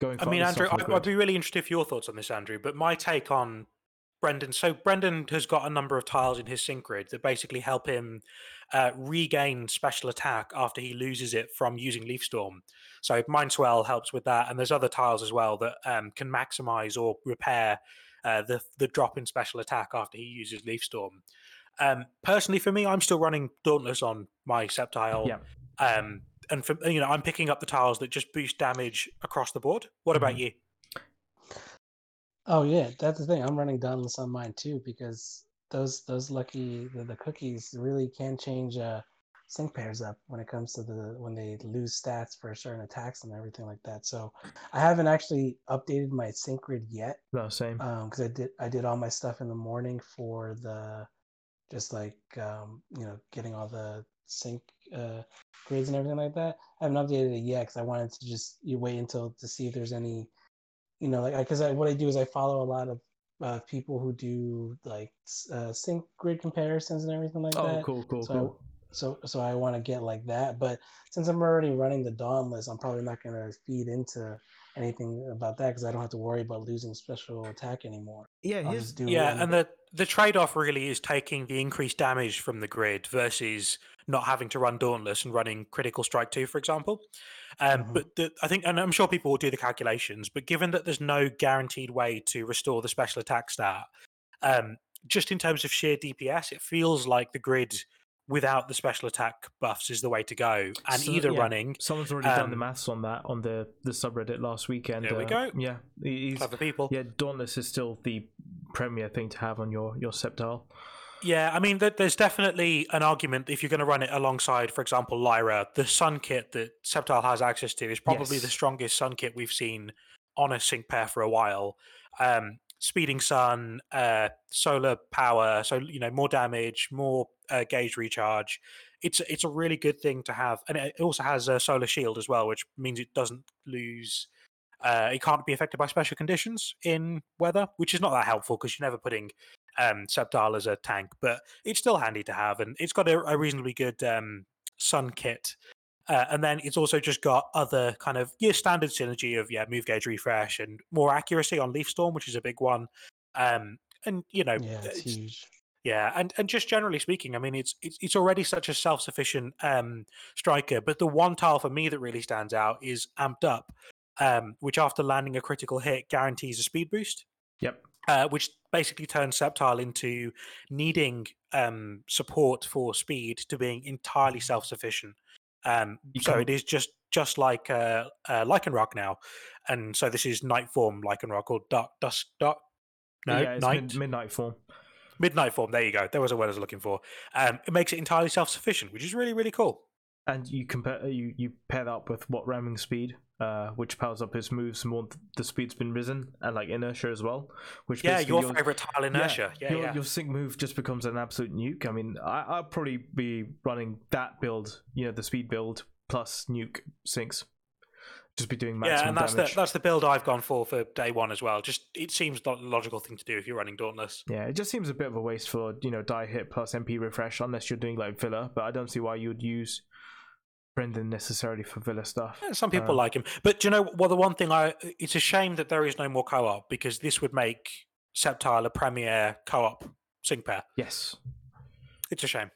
going. 0.00 0.18
For 0.18 0.28
I 0.28 0.30
mean, 0.30 0.42
Andrew, 0.42 0.68
I, 0.70 0.94
I'd 0.94 1.02
be 1.02 1.14
really 1.14 1.34
interested 1.36 1.64
for 1.64 1.72
your 1.72 1.84
thoughts 1.84 2.08
on 2.08 2.16
this, 2.16 2.30
Andrew. 2.30 2.58
But 2.62 2.76
my 2.76 2.94
take 2.94 3.30
on 3.30 3.66
Brendan. 4.20 4.52
So 4.52 4.72
Brendan 4.72 5.26
has 5.30 5.46
got 5.46 5.66
a 5.66 5.70
number 5.70 5.98
of 5.98 6.04
tiles 6.04 6.38
in 6.38 6.46
his 6.46 6.64
sync 6.64 6.84
grid 6.84 7.08
that 7.10 7.22
basically 7.22 7.60
help 7.60 7.88
him 7.88 8.22
uh, 8.72 8.92
regain 8.96 9.66
special 9.68 10.08
attack 10.08 10.52
after 10.54 10.80
he 10.80 10.94
loses 10.94 11.34
it 11.34 11.50
from 11.54 11.76
using 11.76 12.06
Leaf 12.06 12.22
Storm. 12.22 12.62
So 13.02 13.22
Mindswell 13.24 13.84
helps 13.86 14.12
with 14.12 14.24
that, 14.24 14.48
and 14.48 14.58
there's 14.58 14.70
other 14.70 14.88
tiles 14.88 15.22
as 15.24 15.32
well 15.32 15.56
that 15.58 15.74
um, 15.84 16.12
can 16.14 16.28
maximize 16.28 16.96
or 16.96 17.16
repair 17.26 17.80
uh, 18.24 18.42
the 18.42 18.60
the 18.78 18.86
drop 18.86 19.18
in 19.18 19.26
special 19.26 19.58
attack 19.58 19.90
after 19.92 20.16
he 20.18 20.24
uses 20.24 20.64
Leaf 20.64 20.84
Storm. 20.84 21.22
Um, 21.80 22.04
personally, 22.22 22.60
for 22.60 22.70
me, 22.70 22.86
I'm 22.86 23.00
still 23.00 23.18
running 23.18 23.50
Dauntless 23.64 24.02
on 24.02 24.28
my 24.46 24.68
Sceptile. 24.68 25.26
Yeah. 25.26 25.38
Um, 25.82 26.22
and 26.50 26.64
for 26.64 26.76
you 26.88 27.00
know, 27.00 27.06
I'm 27.06 27.22
picking 27.22 27.50
up 27.50 27.60
the 27.60 27.66
tiles 27.66 27.98
that 27.98 28.10
just 28.10 28.32
boost 28.32 28.58
damage 28.58 29.10
across 29.22 29.52
the 29.52 29.60
board. 29.60 29.86
What 30.04 30.16
about 30.16 30.38
you? 30.38 30.52
Oh 32.46 32.62
yeah, 32.62 32.90
that's 32.98 33.18
the 33.18 33.26
thing. 33.26 33.42
I'm 33.42 33.58
running 33.58 33.78
Dauntless 33.78 34.18
on 34.18 34.30
mine 34.30 34.54
too 34.56 34.80
because 34.84 35.44
those 35.70 36.04
those 36.04 36.30
lucky 36.30 36.88
the, 36.94 37.04
the 37.04 37.16
cookies 37.16 37.74
really 37.78 38.08
can 38.16 38.36
change 38.36 38.76
uh 38.76 39.00
sync 39.48 39.74
pairs 39.74 40.00
up 40.00 40.16
when 40.28 40.40
it 40.40 40.48
comes 40.48 40.72
to 40.72 40.82
the 40.82 41.14
when 41.18 41.34
they 41.34 41.58
lose 41.64 42.00
stats 42.00 42.38
for 42.40 42.54
certain 42.54 42.84
attacks 42.84 43.24
and 43.24 43.32
everything 43.32 43.66
like 43.66 43.82
that. 43.84 44.06
So 44.06 44.32
I 44.72 44.80
haven't 44.80 45.08
actually 45.08 45.58
updated 45.68 46.10
my 46.10 46.30
sync 46.30 46.62
grid 46.62 46.86
yet 46.88 47.16
No, 47.32 47.48
same. 47.48 47.78
because 47.78 48.20
I 48.20 48.28
did 48.28 48.50
I 48.60 48.68
did 48.68 48.84
all 48.84 48.96
my 48.96 49.08
stuff 49.08 49.40
in 49.40 49.48
the 49.48 49.54
morning 49.54 50.00
for 50.16 50.56
the 50.62 51.06
just 51.70 51.92
like 51.92 52.18
um, 52.40 52.82
you 52.98 53.04
know 53.04 53.18
getting 53.32 53.54
all 53.54 53.68
the 53.68 54.04
sync 54.26 54.62
uh, 54.94 55.22
grids 55.66 55.88
and 55.88 55.96
everything 55.96 56.18
like 56.18 56.34
that. 56.34 56.56
I 56.80 56.84
haven't 56.84 56.98
updated 56.98 57.36
it 57.36 57.44
yet 57.44 57.60
because 57.60 57.76
I 57.76 57.82
wanted 57.82 58.12
to 58.12 58.26
just 58.26 58.58
you 58.62 58.78
wait 58.78 58.98
until 58.98 59.34
to 59.38 59.48
see 59.48 59.66
if 59.66 59.74
there's 59.74 59.92
any 59.92 60.28
you 61.00 61.08
know 61.08 61.22
like 61.22 61.36
because 61.38 61.60
I, 61.60 61.72
what 61.72 61.88
I 61.88 61.94
do 61.94 62.08
is 62.08 62.16
I 62.16 62.24
follow 62.24 62.62
a 62.62 62.64
lot 62.64 62.88
of 62.88 63.00
uh, 63.42 63.58
people 63.68 63.98
who 63.98 64.12
do 64.12 64.78
like 64.84 65.12
uh, 65.52 65.72
sync 65.72 66.04
grid 66.16 66.40
comparisons 66.40 67.04
and 67.04 67.12
everything 67.12 67.42
like 67.42 67.54
that. 67.54 67.60
oh, 67.60 67.76
that. 67.76 67.84
cool, 67.84 68.02
cool, 68.04 68.22
So 68.24 68.32
cool. 68.32 68.60
so 68.92 69.18
so 69.24 69.40
I 69.40 69.54
want 69.54 69.74
to 69.74 69.80
get 69.80 70.02
like 70.02 70.24
that. 70.26 70.58
But 70.58 70.78
since 71.10 71.28
I'm 71.28 71.42
already 71.42 71.70
running 71.70 72.04
the 72.04 72.12
Dauntless, 72.12 72.68
I'm 72.68 72.78
probably 72.78 73.02
not 73.02 73.22
going 73.22 73.34
to 73.34 73.56
feed 73.66 73.88
into 73.88 74.38
anything 74.76 75.28
about 75.30 75.58
that 75.58 75.68
because 75.68 75.84
I 75.84 75.92
don't 75.92 76.00
have 76.00 76.10
to 76.10 76.16
worry 76.16 76.42
about 76.42 76.62
losing 76.62 76.94
special 76.94 77.44
attack 77.46 77.84
anymore. 77.84 78.28
Yeah, 78.42 78.58
I'll 78.58 78.70
here's 78.70 78.84
just 78.84 78.96
do 78.96 79.08
Yeah, 79.08 79.42
and 79.42 79.52
the 79.52 79.68
the 79.92 80.06
trade 80.06 80.36
off 80.36 80.56
really 80.56 80.88
is 80.88 81.00
taking 81.00 81.46
the 81.46 81.60
increased 81.60 81.98
damage 81.98 82.40
from 82.40 82.60
the 82.60 82.68
grid 82.68 83.06
versus 83.08 83.78
not 84.06 84.24
having 84.24 84.48
to 84.50 84.58
run 84.58 84.78
Dauntless 84.78 85.24
and 85.24 85.32
running 85.34 85.66
Critical 85.70 86.02
Strike 86.04 86.30
2, 86.30 86.46
for 86.46 86.58
example. 86.58 87.00
Um, 87.60 87.84
Mhm. 87.84 87.94
But 87.94 88.16
the, 88.16 88.32
I 88.42 88.48
think, 88.48 88.64
and 88.66 88.78
I'm 88.80 88.92
sure 88.92 89.06
people 89.08 89.30
will 89.30 89.38
do 89.38 89.50
the 89.50 89.56
calculations, 89.56 90.28
but 90.28 90.46
given 90.46 90.70
that 90.72 90.84
there's 90.84 91.00
no 91.00 91.28
guaranteed 91.28 91.90
way 91.90 92.20
to 92.26 92.46
restore 92.46 92.82
the 92.82 92.88
special 92.88 93.20
attack 93.20 93.50
stat, 93.50 93.84
um, 94.42 94.78
just 95.06 95.30
in 95.32 95.38
terms 95.38 95.64
of 95.64 95.72
sheer 95.72 95.96
DPS, 95.96 96.52
it 96.52 96.60
feels 96.60 97.06
like 97.06 97.32
the 97.32 97.38
grid 97.38 97.84
without 98.28 98.68
the 98.68 98.74
special 98.74 99.08
attack 99.08 99.48
buffs 99.60 99.90
is 99.90 100.00
the 100.00 100.08
way 100.08 100.22
to 100.22 100.34
go. 100.34 100.72
And 100.88 101.00
So, 101.02 101.10
either 101.10 101.32
yeah. 101.32 101.40
running 101.40 101.76
Someone's 101.80 102.12
already 102.12 102.28
done 102.28 102.50
the 102.50 102.54
Um, 102.54 102.60
maths 102.60 102.88
on 102.88 103.02
that 103.02 103.22
on 103.24 103.42
the 103.42 103.68
the 103.82 103.90
subreddit 103.90 104.40
last 104.40 104.68
weekend. 104.68 105.04
There 105.04 105.16
we 105.18 105.24
uh, 105.24 105.28
go. 105.28 105.50
Yeah, 105.58 105.78
he's, 106.02 106.38
clever 106.38 106.56
people. 106.56 106.88
yeah. 106.92 107.02
Dauntless 107.16 107.58
is 107.58 107.66
still 107.68 107.98
the 108.04 108.28
premier 108.74 109.08
thing 109.08 109.28
to 109.30 109.38
have 109.38 109.58
on 109.58 109.72
your 109.72 109.96
your 109.98 110.12
Sceptile. 110.12 110.62
Yeah, 111.22 111.50
I 111.52 111.60
mean, 111.60 111.78
there's 111.78 112.16
definitely 112.16 112.86
an 112.92 113.02
argument 113.02 113.48
if 113.48 113.62
you're 113.62 113.70
going 113.70 113.80
to 113.80 113.86
run 113.86 114.02
it 114.02 114.10
alongside, 114.12 114.72
for 114.72 114.82
example, 114.82 115.18
Lyra. 115.18 115.68
The 115.74 115.86
Sun 115.86 116.18
kit 116.18 116.52
that 116.52 116.72
Sceptile 116.82 117.22
has 117.22 117.40
access 117.40 117.74
to 117.74 117.90
is 117.90 118.00
probably 118.00 118.38
the 118.38 118.48
strongest 118.48 118.96
Sun 118.96 119.14
kit 119.14 119.36
we've 119.36 119.52
seen 119.52 119.92
on 120.36 120.52
a 120.52 120.58
sync 120.58 120.88
pair 120.88 121.06
for 121.06 121.22
a 121.22 121.30
while. 121.30 121.76
Um, 122.18 122.58
speeding 122.80 123.20
Sun, 123.20 123.80
uh, 123.92 124.30
solar 124.50 124.96
power, 125.12 125.62
so 125.64 125.76
you 125.76 126.00
know 126.00 126.10
more 126.10 126.28
damage, 126.28 126.88
more 126.90 127.28
uh, 127.50 127.64
gauge 127.68 127.96
recharge. 127.96 128.60
It's 129.02 129.20
it's 129.20 129.44
a 129.44 129.48
really 129.48 129.76
good 129.76 130.00
thing 130.00 130.22
to 130.24 130.32
have, 130.32 130.60
and 130.68 130.76
it 130.76 131.00
also 131.00 131.22
has 131.22 131.48
a 131.48 131.60
solar 131.60 131.86
shield 131.86 132.18
as 132.18 132.28
well, 132.28 132.48
which 132.48 132.64
means 132.76 132.98
it 132.98 133.14
doesn't 133.14 133.44
lose. 133.66 134.26
Uh, 134.82 135.10
it 135.12 135.22
can't 135.22 135.46
be 135.46 135.52
affected 135.52 135.76
by 135.76 135.86
special 135.86 136.16
conditions 136.16 136.74
in 136.84 137.22
weather, 137.38 137.68
which 137.76 137.94
is 137.94 138.00
not 138.00 138.10
that 138.10 138.24
helpful 138.24 138.56
because 138.56 138.76
you're 138.76 138.84
never 138.84 138.98
putting 138.98 139.30
um, 139.78 140.06
Sceptile 140.06 140.56
as 140.56 140.66
a 140.66 140.76
tank, 140.76 141.10
but 141.20 141.40
it's 141.64 141.78
still 141.80 141.96
handy 141.96 142.22
to 142.24 142.32
have, 142.32 142.60
and 142.60 142.76
it's 142.78 142.92
got 142.92 143.08
a, 143.08 143.18
a 143.24 143.36
reasonably 143.36 143.72
good 143.72 144.02
um, 144.02 144.44
sun 144.76 145.10
kit. 145.10 145.56
Uh, 146.08 146.24
and 146.30 146.42
then 146.42 146.60
it's 146.64 146.76
also 146.76 146.98
just 146.98 147.22
got 147.22 147.46
other 147.54 147.94
kind 148.00 148.18
of 148.18 148.32
your 148.40 148.52
standard 148.52 148.90
synergy 148.90 149.38
of 149.38 149.50
yeah, 149.50 149.64
move 149.68 149.86
gauge 149.86 150.06
refresh 150.06 150.58
and 150.58 150.80
more 150.90 151.14
accuracy 151.14 151.58
on 151.58 151.72
Leaf 151.72 151.88
Storm, 151.88 152.12
which 152.12 152.26
is 152.28 152.34
a 152.34 152.40
big 152.40 152.60
one. 152.60 152.88
Um, 153.36 153.78
and 154.04 154.24
you 154.30 154.44
know, 154.44 154.58
yeah, 154.60 154.80
it's 154.84 154.98
it's- 154.98 155.14
huge. 155.14 155.46
yeah, 155.84 156.12
and 156.16 156.32
and 156.36 156.48
just 156.48 156.68
generally 156.68 156.98
speaking, 156.98 157.36
I 157.36 157.38
mean, 157.38 157.54
it's 157.54 157.76
it's, 157.82 157.98
it's 158.00 158.16
already 158.16 158.42
such 158.42 158.68
a 158.68 158.74
self 158.74 159.00
sufficient 159.00 159.54
um, 159.62 160.04
striker. 160.36 160.80
But 160.80 160.98
the 160.98 161.06
one 161.06 161.36
tile 161.36 161.60
for 161.60 161.70
me 161.70 161.88
that 161.88 162.00
really 162.00 162.20
stands 162.20 162.52
out 162.52 162.78
is 162.82 163.06
Amped 163.18 163.44
Up, 163.44 163.72
um, 164.18 164.56
which 164.58 164.78
after 164.78 165.04
landing 165.04 165.36
a 165.36 165.40
critical 165.40 165.78
hit 165.78 166.08
guarantees 166.08 166.58
a 166.58 166.62
speed 166.64 166.90
boost 166.90 167.24
Yep. 167.60 167.80
Uh, 168.08 168.28
which 168.28 168.50
basically 168.72 169.06
turns 169.06 169.38
Sceptile 169.38 169.80
into 169.80 170.32
needing 170.70 171.26
um, 171.52 172.02
support 172.08 172.64
for 172.64 172.94
speed 172.94 173.38
to 173.48 173.58
being 173.58 173.84
entirely 173.84 174.40
self-sufficient. 174.40 175.14
Um, 175.64 175.98
so 176.20 176.38
it 176.38 176.50
is 176.50 176.64
just 176.64 176.90
just 177.12 177.38
like 177.38 177.70
uh, 177.70 178.04
uh, 178.28 178.44
Lycanroc 178.44 178.94
now, 178.96 179.18
and 179.68 179.94
so 179.94 180.08
this 180.08 180.26
is 180.26 180.42
night 180.42 180.70
form 180.70 181.02
Lycanroc 181.02 181.44
or 181.48 181.60
dark 181.70 181.90
dusk 182.00 182.26
dark. 182.40 182.58
No, 183.26 183.40
yeah, 183.40 183.52
it's 183.52 183.62
night 183.62 183.82
mid- 183.82 183.96
midnight 183.96 184.32
form. 184.32 184.54
midnight 185.20 185.52
form. 185.52 185.70
There 185.70 185.82
you 185.84 185.92
go. 185.92 186.08
There 186.10 186.20
was 186.20 186.32
a 186.32 186.36
word 186.36 186.46
I 186.46 186.48
was 186.48 186.58
looking 186.58 186.80
for. 186.80 187.00
Um, 187.34 187.60
it 187.66 187.72
makes 187.72 187.92
it 187.92 187.98
entirely 187.98 188.28
self-sufficient, 188.28 188.92
which 188.92 189.04
is 189.04 189.14
really 189.14 189.34
really 189.34 189.52
cool. 189.52 189.82
and 190.26 190.48
you 190.48 190.66
compare 190.66 191.06
you 191.06 191.34
you 191.36 191.52
pair 191.68 191.84
that 191.84 191.90
up 191.90 192.08
with 192.10 192.28
what 192.30 192.46
ramming 192.46 192.76
speed 192.76 193.14
uh 193.40 193.68
which 193.70 193.98
powers 193.98 194.20
up 194.22 194.34
his 194.34 194.52
moves 194.52 194.84
more 194.84 195.04
th- 195.04 195.14
the 195.36 195.44
speed's 195.44 195.74
been 195.74 195.92
risen 195.92 196.28
and 196.42 196.54
like 196.54 196.68
inertia 196.68 197.08
as 197.08 197.22
well 197.22 197.48
which 197.86 198.04
Yeah, 198.04 198.20
your 198.20 198.42
favorite 198.54 198.76
tile 198.76 199.04
inertia. 199.04 199.52
Yeah, 199.60 199.72
yeah. 199.72 199.78
your, 199.86 199.94
your 199.94 200.04
sync 200.04 200.28
move 200.28 200.58
just 200.58 200.76
becomes 200.76 201.06
an 201.06 201.16
absolute 201.16 201.52
nuke 201.54 201.86
i 201.86 201.90
mean 201.92 202.16
I, 202.22 202.44
i'll 202.48 202.64
probably 202.64 202.98
be 203.14 203.44
running 203.64 203.98
that 204.10 204.40
build 204.40 204.82
you 204.94 205.06
know 205.06 205.12
the 205.12 205.22
speed 205.22 205.48
build 205.48 205.84
plus 206.08 206.46
nuke 206.50 206.80
syncs 207.08 207.44
just 208.36 208.48
be 208.48 208.56
doing 208.56 208.78
maximum 208.78 208.98
Yeah, 209.02 209.08
and 209.08 209.16
that's 209.16 209.34
damage 209.34 209.50
the 209.50 209.56
that's 209.60 209.72
the 209.72 209.80
build 209.80 210.04
I've 210.04 210.24
gone 210.24 210.40
for 210.40 210.64
for 210.64 210.84
day 210.94 211.10
one 211.10 211.30
as 211.32 211.42
well. 211.42 211.60
Just 211.60 211.82
it 211.94 212.10
seems 212.10 212.40
the 212.40 212.52
logical 212.52 212.98
thing 212.98 213.18
to 213.18 213.24
do 213.26 213.36
if 213.36 213.46
you're 213.46 213.58
running 213.58 213.76
Dauntless. 213.76 214.24
yeah 214.26 214.44
it 214.44 214.54
just 214.54 214.70
seems 214.70 214.88
a 214.88 214.94
bit 214.94 215.06
of 215.08 215.16
a 215.16 215.20
waste 215.20 215.50
for 215.50 215.74
you 215.82 215.90
know 215.90 216.00
die 216.00 216.24
hit 216.24 216.50
plus 216.50 216.72
mp 216.72 216.98
refresh 216.98 217.40
unless 217.40 217.68
you're 217.68 217.76
doing 217.78 217.96
like 217.98 218.18
villa 218.18 218.50
but 218.54 218.64
i 218.64 218.70
don't 218.70 218.90
see 218.90 219.00
why 219.00 219.16
you 219.16 219.28
would 219.28 219.42
use 219.42 219.82
brendan 220.74 221.08
necessarily 221.10 221.62
for 221.62 221.80
villa 221.80 222.04
stuff 222.04 222.38
Yeah, 222.42 222.52
Some 222.52 222.70
people 222.70 222.90
Um, 222.92 222.96
like 222.96 223.14
him, 223.14 223.24
but 223.42 223.60
do 223.60 223.66
you 223.66 223.70
know? 223.70 223.90
Well, 223.96 224.08
the 224.08 224.16
one 224.16 224.34
thing 224.34 224.50
I 224.50 224.74
it's 224.98 225.14
a 225.14 225.20
shame 225.20 225.56
that 225.56 225.68
there 225.68 225.84
is 225.84 225.98
no 225.98 226.08
more 226.08 226.24
co-op 226.24 226.68
because 226.68 226.98
this 227.00 227.20
would 227.20 227.32
make 227.32 227.70
Sceptile 228.14 228.64
a 228.66 228.70
premier 228.70 229.36
co-op 229.46 229.84
sync 230.22 230.44
pair. 230.44 230.62
yes 230.76 231.16
It's 232.10 232.24
a 232.24 232.26
shame, 232.26 232.50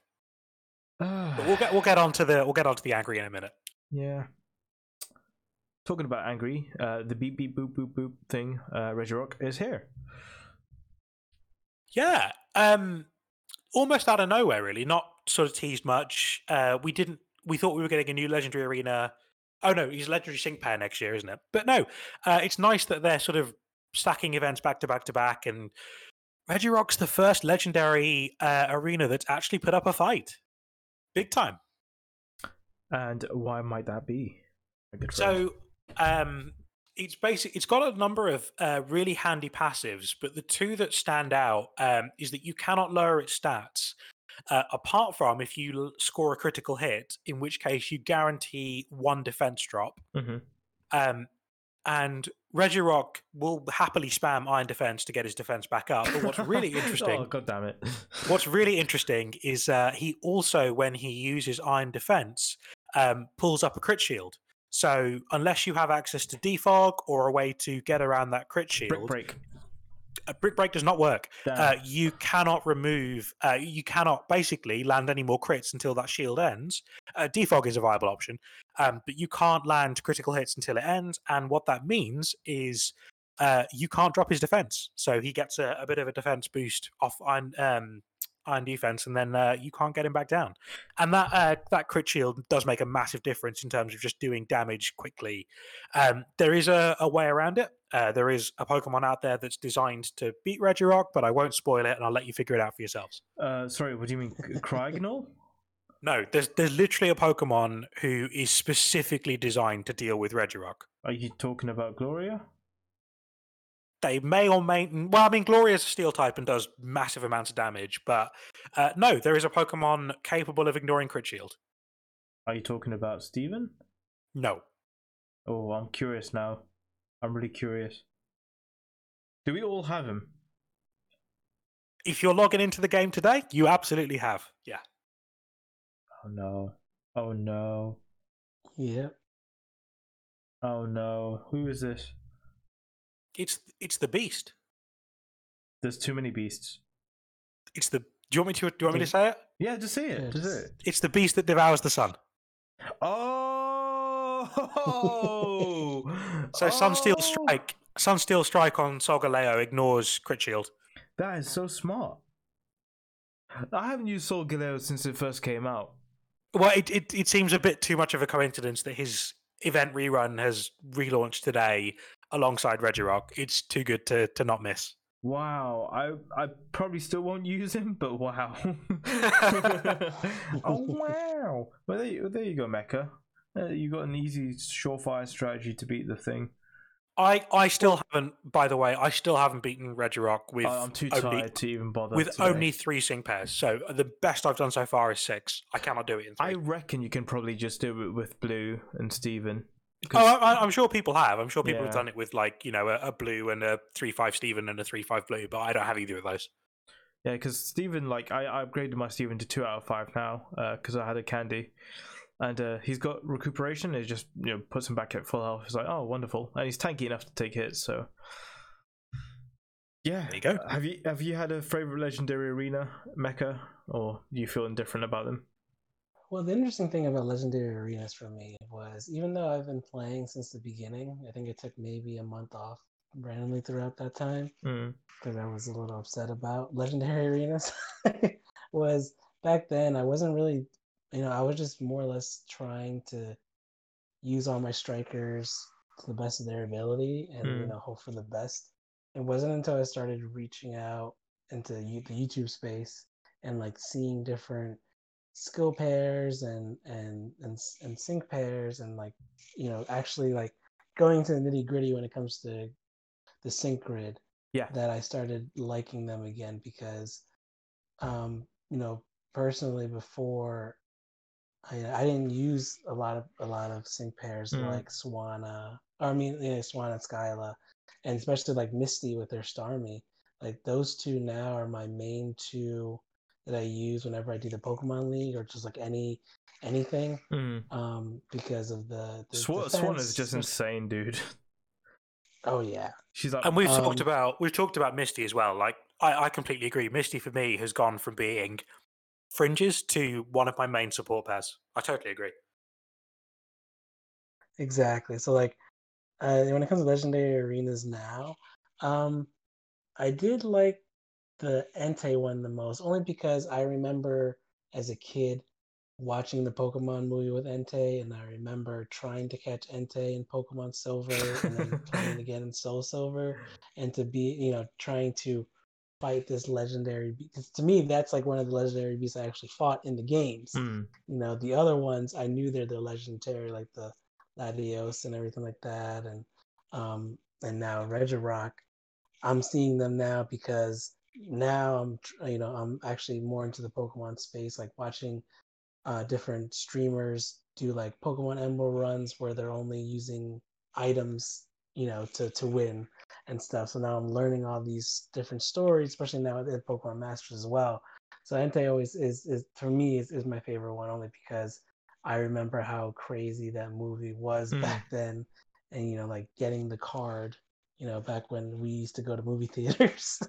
but 0.99 1.47
we'll 1.47 1.57
get 1.63 1.73
we'll 1.73 1.83
get 1.83 1.99
on 1.99 2.13
to 2.13 2.25
the 2.25 2.45
we'll 2.45 2.53
get 2.55 2.67
on 2.67 2.77
to 2.77 2.83
the 2.83 2.93
angry 2.95 3.19
in 3.19 3.25
a 3.25 3.31
minute. 3.31 3.53
Yeah. 3.91 4.25
Talking 5.85 6.07
about 6.07 6.27
angry, 6.27 6.71
uh, 6.81 7.03
the 7.07 7.15
beep 7.15 7.37
beep 7.39 7.57
boop 7.57 7.73
boop 7.75 7.93
boop 7.95 8.13
thing, 8.29 8.59
uh, 8.73 8.91
Regirock 8.91 9.35
is 9.41 9.59
here. 9.59 9.89
Yeah, 11.95 12.33
um, 12.55 13.07
almost 13.73 14.09
out 14.09 14.19
of 14.21 14.29
nowhere, 14.29 14.63
really. 14.63 14.85
Not 14.85 15.05
sort 15.29 15.49
of 15.49 15.55
teased 15.55 15.85
much. 15.85 16.43
Uh, 16.49 16.79
we 16.83 16.91
didn't. 16.93 17.21
We 17.47 17.57
thought 17.57 17.77
we 17.77 17.83
were 17.83 17.89
getting 17.89 18.11
a 18.11 18.15
new 18.15 18.29
legendary 18.29 18.65
arena. 18.65 19.13
Oh 19.63 19.73
no, 19.73 19.89
he's 19.89 20.09
legendary 20.09 20.39
sync 20.39 20.61
pair 20.61 20.77
next 20.77 21.01
year, 21.01 21.15
isn't 21.15 21.29
it? 21.29 21.39
But 21.53 21.67
no, 21.67 21.87
uh, 22.25 22.41
it's 22.43 22.59
nice 22.59 22.85
that 22.87 23.03
they're 23.03 23.19
sort 23.19 23.37
of 23.37 23.55
stacking 23.95 24.35
events 24.35 24.61
back 24.61 24.81
to 24.81 24.87
back 24.87 25.05
to 25.05 25.13
back, 25.13 25.47
and 25.47 25.71
Regirock's 26.51 26.97
the 26.97 27.07
first 27.07 27.45
legendary 27.45 28.37
uh, 28.41 28.67
arena 28.69 29.09
that's 29.09 29.27
actually 29.29 29.59
put 29.59 29.75
up 29.75 29.87
a 29.87 29.93
fight, 29.93 30.37
big 31.15 31.31
time. 31.31 31.59
And 32.91 33.25
why 33.33 33.63
might 33.63 33.87
that 33.87 34.07
be? 34.07 34.43
my 34.93 34.99
good 34.99 35.13
friend? 35.13 35.49
So 35.49 35.55
um, 35.97 36.53
it's 36.97 37.15
basic. 37.15 37.57
It's 37.57 37.67
got 37.67 37.95
a 37.95 37.99
number 37.99 38.29
of 38.29 38.51
uh, 38.59 38.83
really 38.89 39.15
handy 39.15 39.49
passives, 39.49 40.15
but 40.21 40.35
the 40.35 40.43
two 40.43 40.77
that 40.77 40.95
stand 40.95 41.33
out 41.33 41.69
um, 41.79 42.11
is 42.19 42.31
that 42.31 42.45
you 42.45 42.55
cannot 42.55 42.93
lower 42.93 43.21
its 43.21 43.39
stats. 43.39 43.95
Uh, 44.51 44.63
apart 44.73 45.17
from 45.17 45.41
if 45.41 45.57
you 45.57 45.93
score 45.99 46.33
a 46.33 46.37
critical 46.37 46.77
hit, 46.77 47.19
in 47.27 47.41
which 47.41 47.61
case 47.61 47.91
you 47.91 47.99
guarantee 47.99 48.87
one 48.91 49.23
defense 49.23 49.63
drop. 49.63 50.01
Mhm. 50.15 50.43
Um, 50.93 51.29
and 51.87 52.29
Regirock 52.55 53.17
will 53.33 53.65
happily 53.71 54.11
spam 54.11 54.49
Iron 54.49 54.67
Defense 54.67 55.05
to 55.05 55.13
get 55.13 55.25
his 55.25 55.35
defense 55.35 55.67
back 55.67 55.91
up. 55.91 56.07
But 56.07 56.25
what's 56.25 56.39
really 56.39 56.69
interesting 56.75 57.21
oh 57.21 57.27
god 57.27 57.47
damn 57.47 57.65
it! 57.65 57.83
What's 58.29 58.47
really 58.47 58.79
interesting 58.79 59.35
is 59.45 59.69
uh, 59.69 59.93
he 59.95 60.17
also, 60.23 60.73
when 60.73 60.95
he 60.95 61.11
uses 61.11 61.61
Iron 61.61 61.91
Defense, 61.91 62.57
um, 62.95 63.29
pulls 63.37 63.63
up 63.63 63.77
a 63.77 63.81
crit 63.81 64.01
shield. 64.01 64.37
So 64.71 65.21
unless 65.33 65.67
you 65.67 65.75
have 65.75 65.91
access 65.91 66.27
to 66.27 66.39
defog 66.39 66.95
or 67.07 67.29
a 67.29 67.33
way 67.33 67.53
to 67.61 67.81
get 67.83 68.03
around 68.03 68.31
that 68.31 68.49
crit 68.49 68.69
brick 68.69 68.91
shield, 68.91 69.07
break. 69.07 69.35
Uh, 70.29 70.33
Brick 70.41 70.57
Break 70.57 70.73
does 70.73 70.83
not 70.83 70.99
work. 70.99 71.29
Uh, 71.47 71.77
you 71.85 72.11
cannot 72.13 72.67
remove. 72.67 73.33
Uh, 73.43 73.59
you 73.61 73.83
cannot 73.83 74.29
basically 74.29 74.85
land 74.85 75.11
any 75.11 75.23
more 75.23 75.41
crits 75.41 75.73
until 75.73 75.95
that 75.95 76.09
shield 76.09 76.39
ends. 76.39 76.83
Uh, 77.15 77.29
defog 77.29 77.67
is 77.67 77.77
a 77.77 77.81
viable 77.81 78.09
option, 78.09 78.39
um, 78.79 79.01
but 79.07 79.19
you 79.19 79.29
can't 79.29 79.67
land 79.67 80.03
critical 80.03 80.33
hits 80.33 80.57
until 80.57 80.77
it 80.77 80.85
ends. 80.85 81.21
And 81.29 81.49
what 81.51 81.67
that 81.67 81.87
means 81.87 82.35
is 82.45 82.93
uh, 83.39 83.65
you 83.73 83.89
can't 83.89 84.15
drop 84.15 84.31
his 84.31 84.41
defense. 84.41 84.91
So 84.95 85.21
he 85.21 85.33
gets 85.33 85.59
a, 85.59 85.77
a 85.81 85.87
bit 85.87 85.99
of 85.99 86.09
a 86.09 86.13
defense 86.13 86.49
boost 86.49 86.91
off 87.01 87.17
on 87.21 87.53
um, 87.59 88.03
iron 88.47 88.65
defense, 88.65 89.07
and 89.07 89.17
then 89.17 89.35
uh, 89.35 89.57
you 89.61 89.71
can't 89.71 89.95
get 89.95 90.07
him 90.07 90.13
back 90.13 90.29
down. 90.29 90.55
And 90.99 91.13
that 91.15 91.29
uh, 91.33 91.57
that 91.71 91.89
crit 91.89 92.09
shield 92.09 92.43
does 92.49 92.67
make 92.67 92.81
a 92.81 92.87
massive 92.87 93.23
difference 93.23 93.65
in 93.65 93.71
terms 93.71 93.95
of 93.95 94.01
just 94.01 94.19
doing 94.21 94.47
damage 94.49 94.95
quickly. 94.97 95.47
Um, 95.95 96.25
there 96.39 96.55
is 96.55 96.69
a, 96.69 96.97
a 97.01 97.09
way 97.09 97.27
around 97.27 97.59
it. 97.59 97.71
Uh, 97.93 98.13
there 98.13 98.31
is 98.31 98.53
a 98.59 98.67
Pokemon 98.67 99.05
out 99.05 99.23
there 99.23 99.39
that's 99.39 99.57
designed 99.57 100.05
to 100.17 100.33
beat 100.45 100.61
Regirock, 100.61 101.07
but 101.15 101.25
I 101.25 101.31
won't 101.31 101.55
spoil 101.55 101.87
it, 101.87 101.97
and 101.97 102.05
I'll 102.05 102.13
let 102.13 102.27
you 102.27 102.33
figure 102.33 102.57
it 102.57 102.61
out 102.61 102.75
for 102.77 102.83
yourselves. 102.83 103.23
Uh, 103.41 103.69
sorry, 103.69 103.95
what 103.95 104.09
do 104.09 104.15
you 104.15 104.19
mean, 104.19 104.33
Cryogonal? 104.61 105.27
No, 106.03 106.25
there's 106.31 106.49
there's 106.57 106.77
literally 106.77 107.11
a 107.11 107.15
Pokemon 107.15 107.85
who 108.01 108.29
is 108.33 108.51
specifically 108.51 109.37
designed 109.37 109.87
to 109.87 109.93
deal 109.93 110.19
with 110.19 110.33
Regirock. 110.33 110.85
Are 111.05 111.13
you 111.13 111.31
talking 111.39 111.69
about 111.69 111.97
Gloria? 111.97 112.43
They 114.07 114.21
may 114.21 114.47
or 114.49 114.63
may 114.63 114.89
well. 114.93 115.27
I 115.27 115.29
mean, 115.31 115.43
Gloria 115.43 115.75
is 115.75 115.83
a 115.83 115.87
steel 115.87 116.13
type 116.13 116.39
and 116.39 116.47
does 116.47 116.69
massive 116.81 117.25
amounts 117.25 117.51
of 117.51 117.57
damage, 117.57 118.03
but 118.07 118.31
uh, 118.77 118.91
no, 118.97 119.19
there 119.19 119.37
is 119.37 119.45
a 119.45 119.49
Pokemon 119.49 120.13
capable 120.23 120.69
of 120.69 120.77
ignoring 120.77 121.09
crit 121.09 121.27
shield. 121.27 121.57
Are 122.47 122.55
you 122.55 122.61
talking 122.61 122.93
about 122.93 123.23
Steven? 123.25 123.71
No, 124.33 124.61
Oh, 125.49 125.73
I'm 125.73 125.89
curious 125.89 126.33
now. 126.33 126.61
I'm 127.21 127.35
really 127.35 127.49
curious. 127.49 128.05
Do 129.45 129.53
we 129.53 129.63
all 129.63 129.83
have 129.85 130.05
him? 130.07 130.29
if 132.05 132.23
you're 132.23 132.35
logging 132.35 132.61
into 132.61 132.81
the 132.81 132.87
game 132.87 133.11
today, 133.11 133.43
you 133.51 133.67
absolutely 133.67 134.19
have. 134.19 134.45
Yeah, 134.65 134.79
Oh 136.25 136.29
no. 136.29 136.73
Oh 137.17 137.33
no. 137.33 137.99
Yep. 138.77 139.17
Oh 140.63 140.87
no. 140.87 141.43
Who 141.51 141.67
is 141.67 141.81
this? 141.81 142.13
It's 143.37 143.61
it's 143.81 143.97
the 143.99 144.09
beast. 144.09 144.55
There's 145.83 145.99
too 145.99 146.15
many 146.15 146.31
beasts. 146.31 146.81
It's 147.75 147.89
the. 147.89 148.01
Do 148.01 148.05
you 148.33 148.41
want 148.41 148.49
me 148.49 148.55
to? 148.55 148.71
Do 148.71 148.77
you 148.81 148.87
want 148.87 148.95
me 148.95 149.01
to 149.01 149.07
say 149.07 149.29
it? 149.29 149.37
Yeah, 149.59 149.77
just 149.77 149.95
say 149.95 150.11
it. 150.11 150.23
Yeah, 150.23 150.31
just 150.31 150.45
say 150.45 150.59
it. 150.61 150.73
It's 150.85 151.01
the 151.01 151.09
beast 151.09 151.35
that 151.37 151.47
devours 151.47 151.81
the 151.81 151.91
sun. 151.91 152.15
Oh. 153.03 153.73
So 156.55 156.69
Sunsteel 156.69 157.15
Oh! 157.19 157.21
Strike, 157.21 157.75
Sunsteel 157.99 158.45
Strike 158.45 158.79
on 158.79 158.99
Solgaleo 158.99 159.61
ignores 159.63 160.19
crit 160.21 160.41
shield. 160.43 160.71
That 161.19 161.39
is 161.39 161.49
so 161.51 161.67
smart. 161.67 162.19
I 163.73 163.89
haven't 163.89 164.07
used 164.07 164.31
Solgaleo 164.31 164.81
since 164.81 165.05
it 165.07 165.17
first 165.17 165.43
came 165.43 165.67
out. 165.67 165.93
Well, 166.55 166.73
it, 166.75 166.91
it 166.91 167.13
it 167.15 167.29
seems 167.29 167.53
a 167.53 167.59
bit 167.59 167.83
too 167.83 167.97
much 167.97 168.15
of 168.15 168.23
a 168.23 168.27
coincidence 168.27 168.83
that 168.83 168.95
his 168.95 169.35
event 169.63 169.95
rerun 169.95 170.39
has 170.39 170.71
relaunched 170.91 171.43
today 171.43 171.97
alongside 172.31 172.81
Regirock. 172.81 173.31
It's 173.37 173.63
too 173.63 173.85
good 173.85 174.07
to 174.07 174.27
to 174.29 174.45
not 174.45 174.63
miss. 174.63 174.95
Wow, 175.23 175.91
I 175.93 176.43
I 176.43 176.49
probably 176.73 177.01
still 177.01 177.23
won't 177.23 177.47
use 177.47 177.75
him, 177.75 177.97
but 177.99 178.19
wow. 178.19 178.57
oh 180.65 180.81
wow! 180.89 181.69
Well, 181.87 181.99
there 181.99 182.07
you, 182.07 182.29
there 182.29 182.45
you 182.45 182.55
go, 182.55 182.67
Mecha. 182.67 183.09
Uh, 183.59 183.67
you 183.67 183.91
got 183.91 184.05
an 184.05 184.15
easy, 184.15 184.55
surefire 184.55 185.27
strategy 185.27 185.75
to 185.75 185.87
beat 185.87 186.07
the 186.07 186.17
thing. 186.17 186.51
I 187.19 187.47
I 187.51 187.69
still 187.69 188.03
haven't. 188.13 188.35
By 188.45 188.69
the 188.69 188.77
way, 188.77 188.95
I 188.95 189.09
still 189.09 189.37
haven't 189.37 189.63
beaten 189.63 189.97
Regirock 189.97 190.53
with 190.53 190.67
I'm 190.67 190.91
too 190.91 191.09
only, 191.13 191.39
tired 191.39 191.55
to 191.57 191.67
even 191.67 191.91
bother. 191.91 192.15
with 192.15 192.33
today. 192.33 192.45
only 192.45 192.71
three 192.71 193.01
sync 193.01 193.25
pairs. 193.25 193.51
So 193.51 193.81
the 193.89 194.11
best 194.21 194.45
I've 194.45 194.57
done 194.57 194.71
so 194.71 194.85
far 194.85 195.11
is 195.11 195.21
six. 195.21 195.63
I 195.73 195.79
cannot 195.79 196.07
do 196.07 196.19
it 196.19 196.27
in 196.27 196.35
I 196.39 196.53
reckon 196.53 197.01
you 197.01 197.09
can 197.09 197.25
probably 197.25 197.55
just 197.55 197.81
do 197.81 198.03
it 198.03 198.13
with 198.13 198.39
Blue 198.41 198.81
and 198.95 199.11
Steven. 199.13 199.65
Oh, 200.15 200.25
I, 200.25 200.61
I'm 200.61 200.71
sure 200.71 200.89
people 200.89 201.15
have. 201.15 201.39
I'm 201.39 201.49
sure 201.49 201.63
people 201.63 201.85
have 201.85 201.95
done 201.95 202.09
it 202.09 202.17
with 202.17 202.35
like 202.35 202.65
you 202.65 202.73
know 202.73 202.89
a, 202.89 203.09
a 203.09 203.13
blue 203.13 203.51
and 203.51 203.63
a 203.63 203.81
three 203.95 204.13
five 204.13 204.37
Steven 204.37 204.69
and 204.69 204.79
a 204.79 204.85
three 204.85 205.03
five 205.03 205.27
blue, 205.27 205.49
but 205.49 205.59
I 205.59 205.73
don't 205.73 205.87
have 205.87 205.99
either 205.99 206.19
of 206.19 206.25
those. 206.25 206.49
Yeah, 207.27 207.33
because 207.33 207.59
Steven, 207.59 208.09
like, 208.09 208.31
I, 208.31 208.47
I 208.47 208.65
upgraded 208.65 208.95
my 208.95 209.09
Steven 209.09 209.37
to 209.39 209.47
2 209.47 209.65
out 209.65 209.79
of 209.79 209.85
5 209.85 210.11
now 210.15 210.47
because 210.81 210.95
I 210.95 211.05
had 211.05 211.17
a 211.17 211.25
candy. 211.25 211.73
And 212.39 212.61
uh, 212.61 212.79
he's 212.85 212.99
got 212.99 213.27
recuperation. 213.27 213.97
It 213.97 214.05
just 214.05 214.27
you 214.37 214.53
know 214.53 214.61
puts 214.71 214.89
him 214.89 214.95
back 214.95 215.15
at 215.17 215.27
full 215.27 215.43
health. 215.43 215.63
It's 215.65 215.75
like, 215.75 215.87
oh, 215.89 216.05
wonderful. 216.05 216.53
And 216.55 216.67
he's 216.67 216.79
tanky 216.79 217.07
enough 217.07 217.25
to 217.25 217.35
take 217.35 217.55
hits. 217.55 217.83
So, 217.83 218.07
yeah. 220.05 220.27
There 220.27 220.35
you 220.35 220.41
go. 220.41 220.59
Have 220.69 220.85
you 220.85 221.01
have 221.05 221.23
you 221.23 221.35
had 221.35 221.51
a 221.51 221.63
favorite 221.63 221.99
legendary 221.99 222.51
arena 222.51 222.91
mecha, 223.19 223.59
or 223.89 224.21
do 224.33 224.41
you 224.41 224.47
feel 224.47 224.67
indifferent 224.67 225.05
about 225.05 225.25
them? 225.25 225.47
Well, 226.31 226.43
the 226.43 226.53
interesting 226.53 226.91
thing 226.91 227.07
about 227.07 227.27
Legendary 227.27 227.75
Arenas 227.77 228.13
for 228.15 228.29
me 228.29 228.57
was 228.71 229.09
even 229.09 229.33
though 229.33 229.49
I've 229.49 229.67
been 229.67 229.81
playing 229.83 230.27
since 230.27 230.51
the 230.51 230.59
beginning, 230.59 231.25
I 231.29 231.31
think 231.33 231.49
it 231.49 231.59
took 231.59 231.79
maybe 231.79 232.17
a 232.17 232.25
month 232.25 232.55
off 232.55 232.81
randomly 233.15 233.61
throughout 233.61 233.97
that 233.99 234.15
time 234.15 234.51
Mm. 234.65 234.95
because 235.21 235.37
I 235.37 235.47
was 235.47 235.69
a 235.69 235.73
little 235.73 235.99
upset 235.99 236.31
about 236.31 236.75
Legendary 236.75 237.27
Arenas. 237.29 237.73
was 238.73 239.15
back 239.45 239.69
then 239.69 239.95
I 239.97 240.03
wasn't 240.03 240.35
really, 240.35 240.67
you 241.13 241.21
know, 241.21 241.31
I 241.31 241.43
was 241.43 241.57
just 241.57 241.81
more 241.81 242.03
or 242.03 242.07
less 242.07 242.43
trying 242.49 243.03
to 243.09 243.37
use 244.23 244.49
all 244.49 244.59
my 244.61 244.73
strikers 244.73 245.55
to 246.01 246.07
the 246.09 246.15
best 246.15 246.41
of 246.41 246.47
their 246.47 246.65
ability 246.65 247.29
and 247.33 247.61
you 247.61 247.67
Mm. 247.67 247.69
know 247.69 247.79
hope 247.79 248.01
for 248.01 248.13
the 248.13 248.23
best. 248.23 248.73
It 249.15 249.21
wasn't 249.21 249.53
until 249.53 249.77
I 249.77 249.85
started 249.85 250.23
reaching 250.25 250.75
out 250.75 251.15
into 251.51 251.75
the 251.75 252.03
YouTube 252.11 252.51
space 252.51 253.07
and 253.45 253.61
like 253.61 253.79
seeing 253.79 254.25
different 254.25 254.79
skill 255.39 255.71
pairs 255.71 256.43
and 256.43 256.79
and 256.87 257.31
and 257.43 257.59
and 257.83 257.99
sync 257.99 258.27
pairs 258.31 258.81
and 258.81 258.97
like 258.97 259.13
you 259.55 259.69
know 259.69 259.85
actually 259.91 260.33
like 260.33 260.55
going 260.97 261.23
to 261.23 261.35
the 261.35 261.41
nitty 261.41 261.67
gritty 261.67 261.93
when 261.93 262.05
it 262.05 262.15
comes 262.15 262.39
to 262.39 262.71
the 263.45 263.51
sync 263.51 263.85
grid 263.85 264.19
Yeah. 264.55 264.69
that 264.73 264.89
I 264.89 265.01
started 265.01 265.51
liking 265.55 266.07
them 266.07 266.25
again 266.25 266.61
because 266.65 267.23
um 268.01 268.47
you 268.71 268.79
know 268.79 269.03
personally 269.35 269.87
before 269.89 270.77
I 271.71 271.77
I 272.01 272.05
didn't 272.05 272.31
use 272.31 272.79
a 272.89 272.95
lot 272.95 273.19
of 273.19 273.25
a 273.39 273.47
lot 273.47 273.71
of 273.71 273.87
sync 273.87 274.17
pairs 274.17 274.55
Mm. 274.55 274.63
like 274.63 274.89
Swanna 274.89 275.79
or 276.01 276.09
I 276.09 276.15
mean 276.15 276.39
yeah, 276.41 276.63
Swan 276.63 276.93
and 276.93 277.01
Skyla 277.03 277.55
and 278.05 278.17
especially 278.17 278.55
like 278.55 278.73
Misty 278.73 279.17
with 279.17 279.29
their 279.29 279.43
Starmie 279.43 280.03
like 280.41 280.63
those 280.65 280.97
two 280.97 281.21
now 281.21 281.53
are 281.59 281.69
my 281.69 281.87
main 281.87 282.35
two 282.39 282.99
that 283.47 283.55
I 283.55 283.63
use 283.63 284.05
whenever 284.05 284.33
I 284.33 284.39
do 284.39 284.49
the 284.49 284.59
Pokemon 284.59 285.11
League 285.11 285.37
or 285.37 285.45
just 285.45 285.65
like 285.65 285.79
any 285.79 286.21
anything 286.63 287.21
Mm. 287.33 287.71
um 287.73 288.21
because 288.33 288.71
of 288.71 288.89
the, 288.89 289.25
the 289.31 289.37
Swan, 289.37 289.69
Swan 289.71 289.97
is 289.97 290.15
just 290.15 290.33
insane, 290.33 290.89
dude. 290.89 291.19
oh 292.45 292.61
yeah 292.61 292.91
She's 293.13 293.33
like, 293.33 293.45
And 293.45 293.57
we've 293.57 293.69
talked 293.69 294.01
Um, 294.01 294.07
about 294.07 294.41
we've 294.41 294.53
talked 294.53 294.77
about 294.77 294.95
Misty 294.95 295.25
as 295.25 295.33
well. 295.35 295.55
Like 295.57 295.77
I, 296.01 296.25
I 296.25 296.29
completely 296.29 296.67
agree. 296.67 296.89
Misty 296.89 297.19
for 297.19 297.31
me 297.31 297.57
has 297.59 297.73
gone 297.73 297.99
from 297.99 298.15
being 298.15 298.59
fringes 299.31 299.83
to 299.83 300.27
one 300.31 300.49
of 300.49 300.57
my 300.59 300.67
main 300.67 300.91
support 300.91 301.27
pairs. 301.27 301.59
I 301.75 301.81
totally 301.81 302.11
agree. 302.11 302.33
Exactly. 304.59 305.19
So 305.19 305.33
like 305.33 305.57
uh, 306.21 306.45
when 306.45 306.63
it 306.63 306.69
comes 306.69 306.81
to 306.81 306.87
legendary 306.87 307.37
arenas 307.37 307.85
now, 307.85 308.37
um 308.81 309.27
I 309.99 310.11
did 310.11 310.45
like 310.45 310.79
the 311.39 311.67
Entei 311.79 312.19
one 312.19 312.43
the 312.43 312.49
most, 312.49 312.81
only 312.81 313.01
because 313.01 313.47
I 313.47 313.63
remember 313.63 314.39
as 314.75 314.91
a 314.91 314.97
kid 314.97 315.43
watching 315.99 316.45
the 316.45 316.53
Pokemon 316.53 317.09
movie 317.09 317.31
with 317.31 317.47
Entei, 317.47 318.03
and 318.03 318.13
I 318.13 318.25
remember 318.25 318.87
trying 318.91 319.29
to 319.31 319.39
catch 319.39 319.69
Entei 319.69 320.17
in 320.17 320.25
Pokemon 320.25 320.75
Silver 320.75 321.15
and 321.45 321.57
then 321.57 321.81
playing 321.93 322.21
again 322.21 322.43
in 322.43 322.53
Soul 322.53 322.83
Silver, 322.83 323.41
and 323.77 323.93
to 323.95 324.05
be, 324.05 324.37
you 324.39 324.53
know, 324.53 324.67
trying 324.79 325.15
to 325.21 325.47
fight 326.01 326.27
this 326.27 326.49
legendary 326.49 327.13
because 327.13 327.49
to 327.51 327.63
me 327.63 327.81
that's 327.81 328.13
like 328.13 328.27
one 328.27 328.39
of 328.39 328.47
the 328.47 328.55
legendary 328.55 328.97
beasts 328.97 329.17
I 329.17 329.25
actually 329.25 329.49
fought 329.49 329.81
in 329.85 329.97
the 329.97 330.03
games 330.03 330.53
mm. 330.55 330.87
you 331.07 331.17
know 331.17 331.37
the 331.37 331.55
other 331.55 331.77
ones 331.77 332.15
i 332.15 332.27
knew 332.27 332.51
they're 332.51 332.67
the 332.67 332.79
legendary 332.79 333.51
like 333.51 333.69
the 333.75 333.91
latios 334.39 335.07
and 335.07 335.15
everything 335.15 335.43
like 335.43 335.61
that 335.63 336.05
and 336.05 336.25
um 336.73 337.17
and 337.43 337.59
now 337.59 337.83
regirock 337.85 338.53
i'm 339.23 339.41
seeing 339.41 339.79
them 339.79 339.97
now 339.97 340.27
because 340.31 340.93
now 341.29 341.77
i'm 341.77 341.99
you 342.31 342.39
know 342.39 342.55
i'm 342.55 342.79
actually 342.85 343.21
more 343.21 343.45
into 343.45 343.63
the 343.63 343.71
pokemon 343.71 344.19
space 344.19 344.59
like 344.59 344.71
watching 344.77 345.23
uh 345.87 346.03
different 346.05 346.53
streamers 346.55 347.41
do 347.57 347.73
like 347.73 347.99
pokemon 348.01 348.41
emerald 348.41 348.75
runs 348.75 349.15
where 349.19 349.35
they're 349.35 349.53
only 349.53 349.81
using 349.81 350.41
items 350.75 351.47
you 351.75 351.87
know 351.87 352.07
to 352.13 352.31
to 352.31 352.47
win 352.47 352.87
and 353.29 353.41
stuff 353.41 353.71
so 353.71 353.79
now 353.79 353.97
i'm 353.97 354.09
learning 354.09 354.45
all 354.45 354.63
these 354.63 355.09
different 355.13 355.43
stories 355.43 355.89
especially 355.91 356.21
now 356.21 356.39
at 356.41 356.67
pokemon 356.67 356.99
masters 356.99 357.39
as 357.39 357.47
well 357.47 357.83
so 358.25 358.37
Entei 358.37 358.69
always 358.69 358.97
is, 358.97 359.25
is 359.27 359.45
for 359.55 359.71
me 359.71 359.99
is, 359.99 360.11
is 360.11 360.27
my 360.27 360.41
favorite 360.41 360.75
one 360.75 360.91
only 360.91 361.09
because 361.29 361.61
I 362.05 362.17
remember 362.17 362.61
how 362.61 362.93
crazy 362.97 363.51
that 363.51 363.73
movie 363.73 364.15
was 364.15 364.53
Mm. 364.53 364.61
back 364.61 364.87
then, 364.91 365.27
and 365.73 365.91
you 365.91 365.97
know 365.97 366.07
like 366.07 366.29
getting 366.39 366.69
the 366.69 366.79
card 366.79 367.37
You 367.79 367.87
know, 367.87 368.01
back 368.01 368.31
when 368.31 368.59
we 368.59 368.71
used 368.71 368.97
to 368.97 369.03
go 369.03 369.17
to 369.17 369.23
movie 369.23 369.47
theaters. 369.55 370.21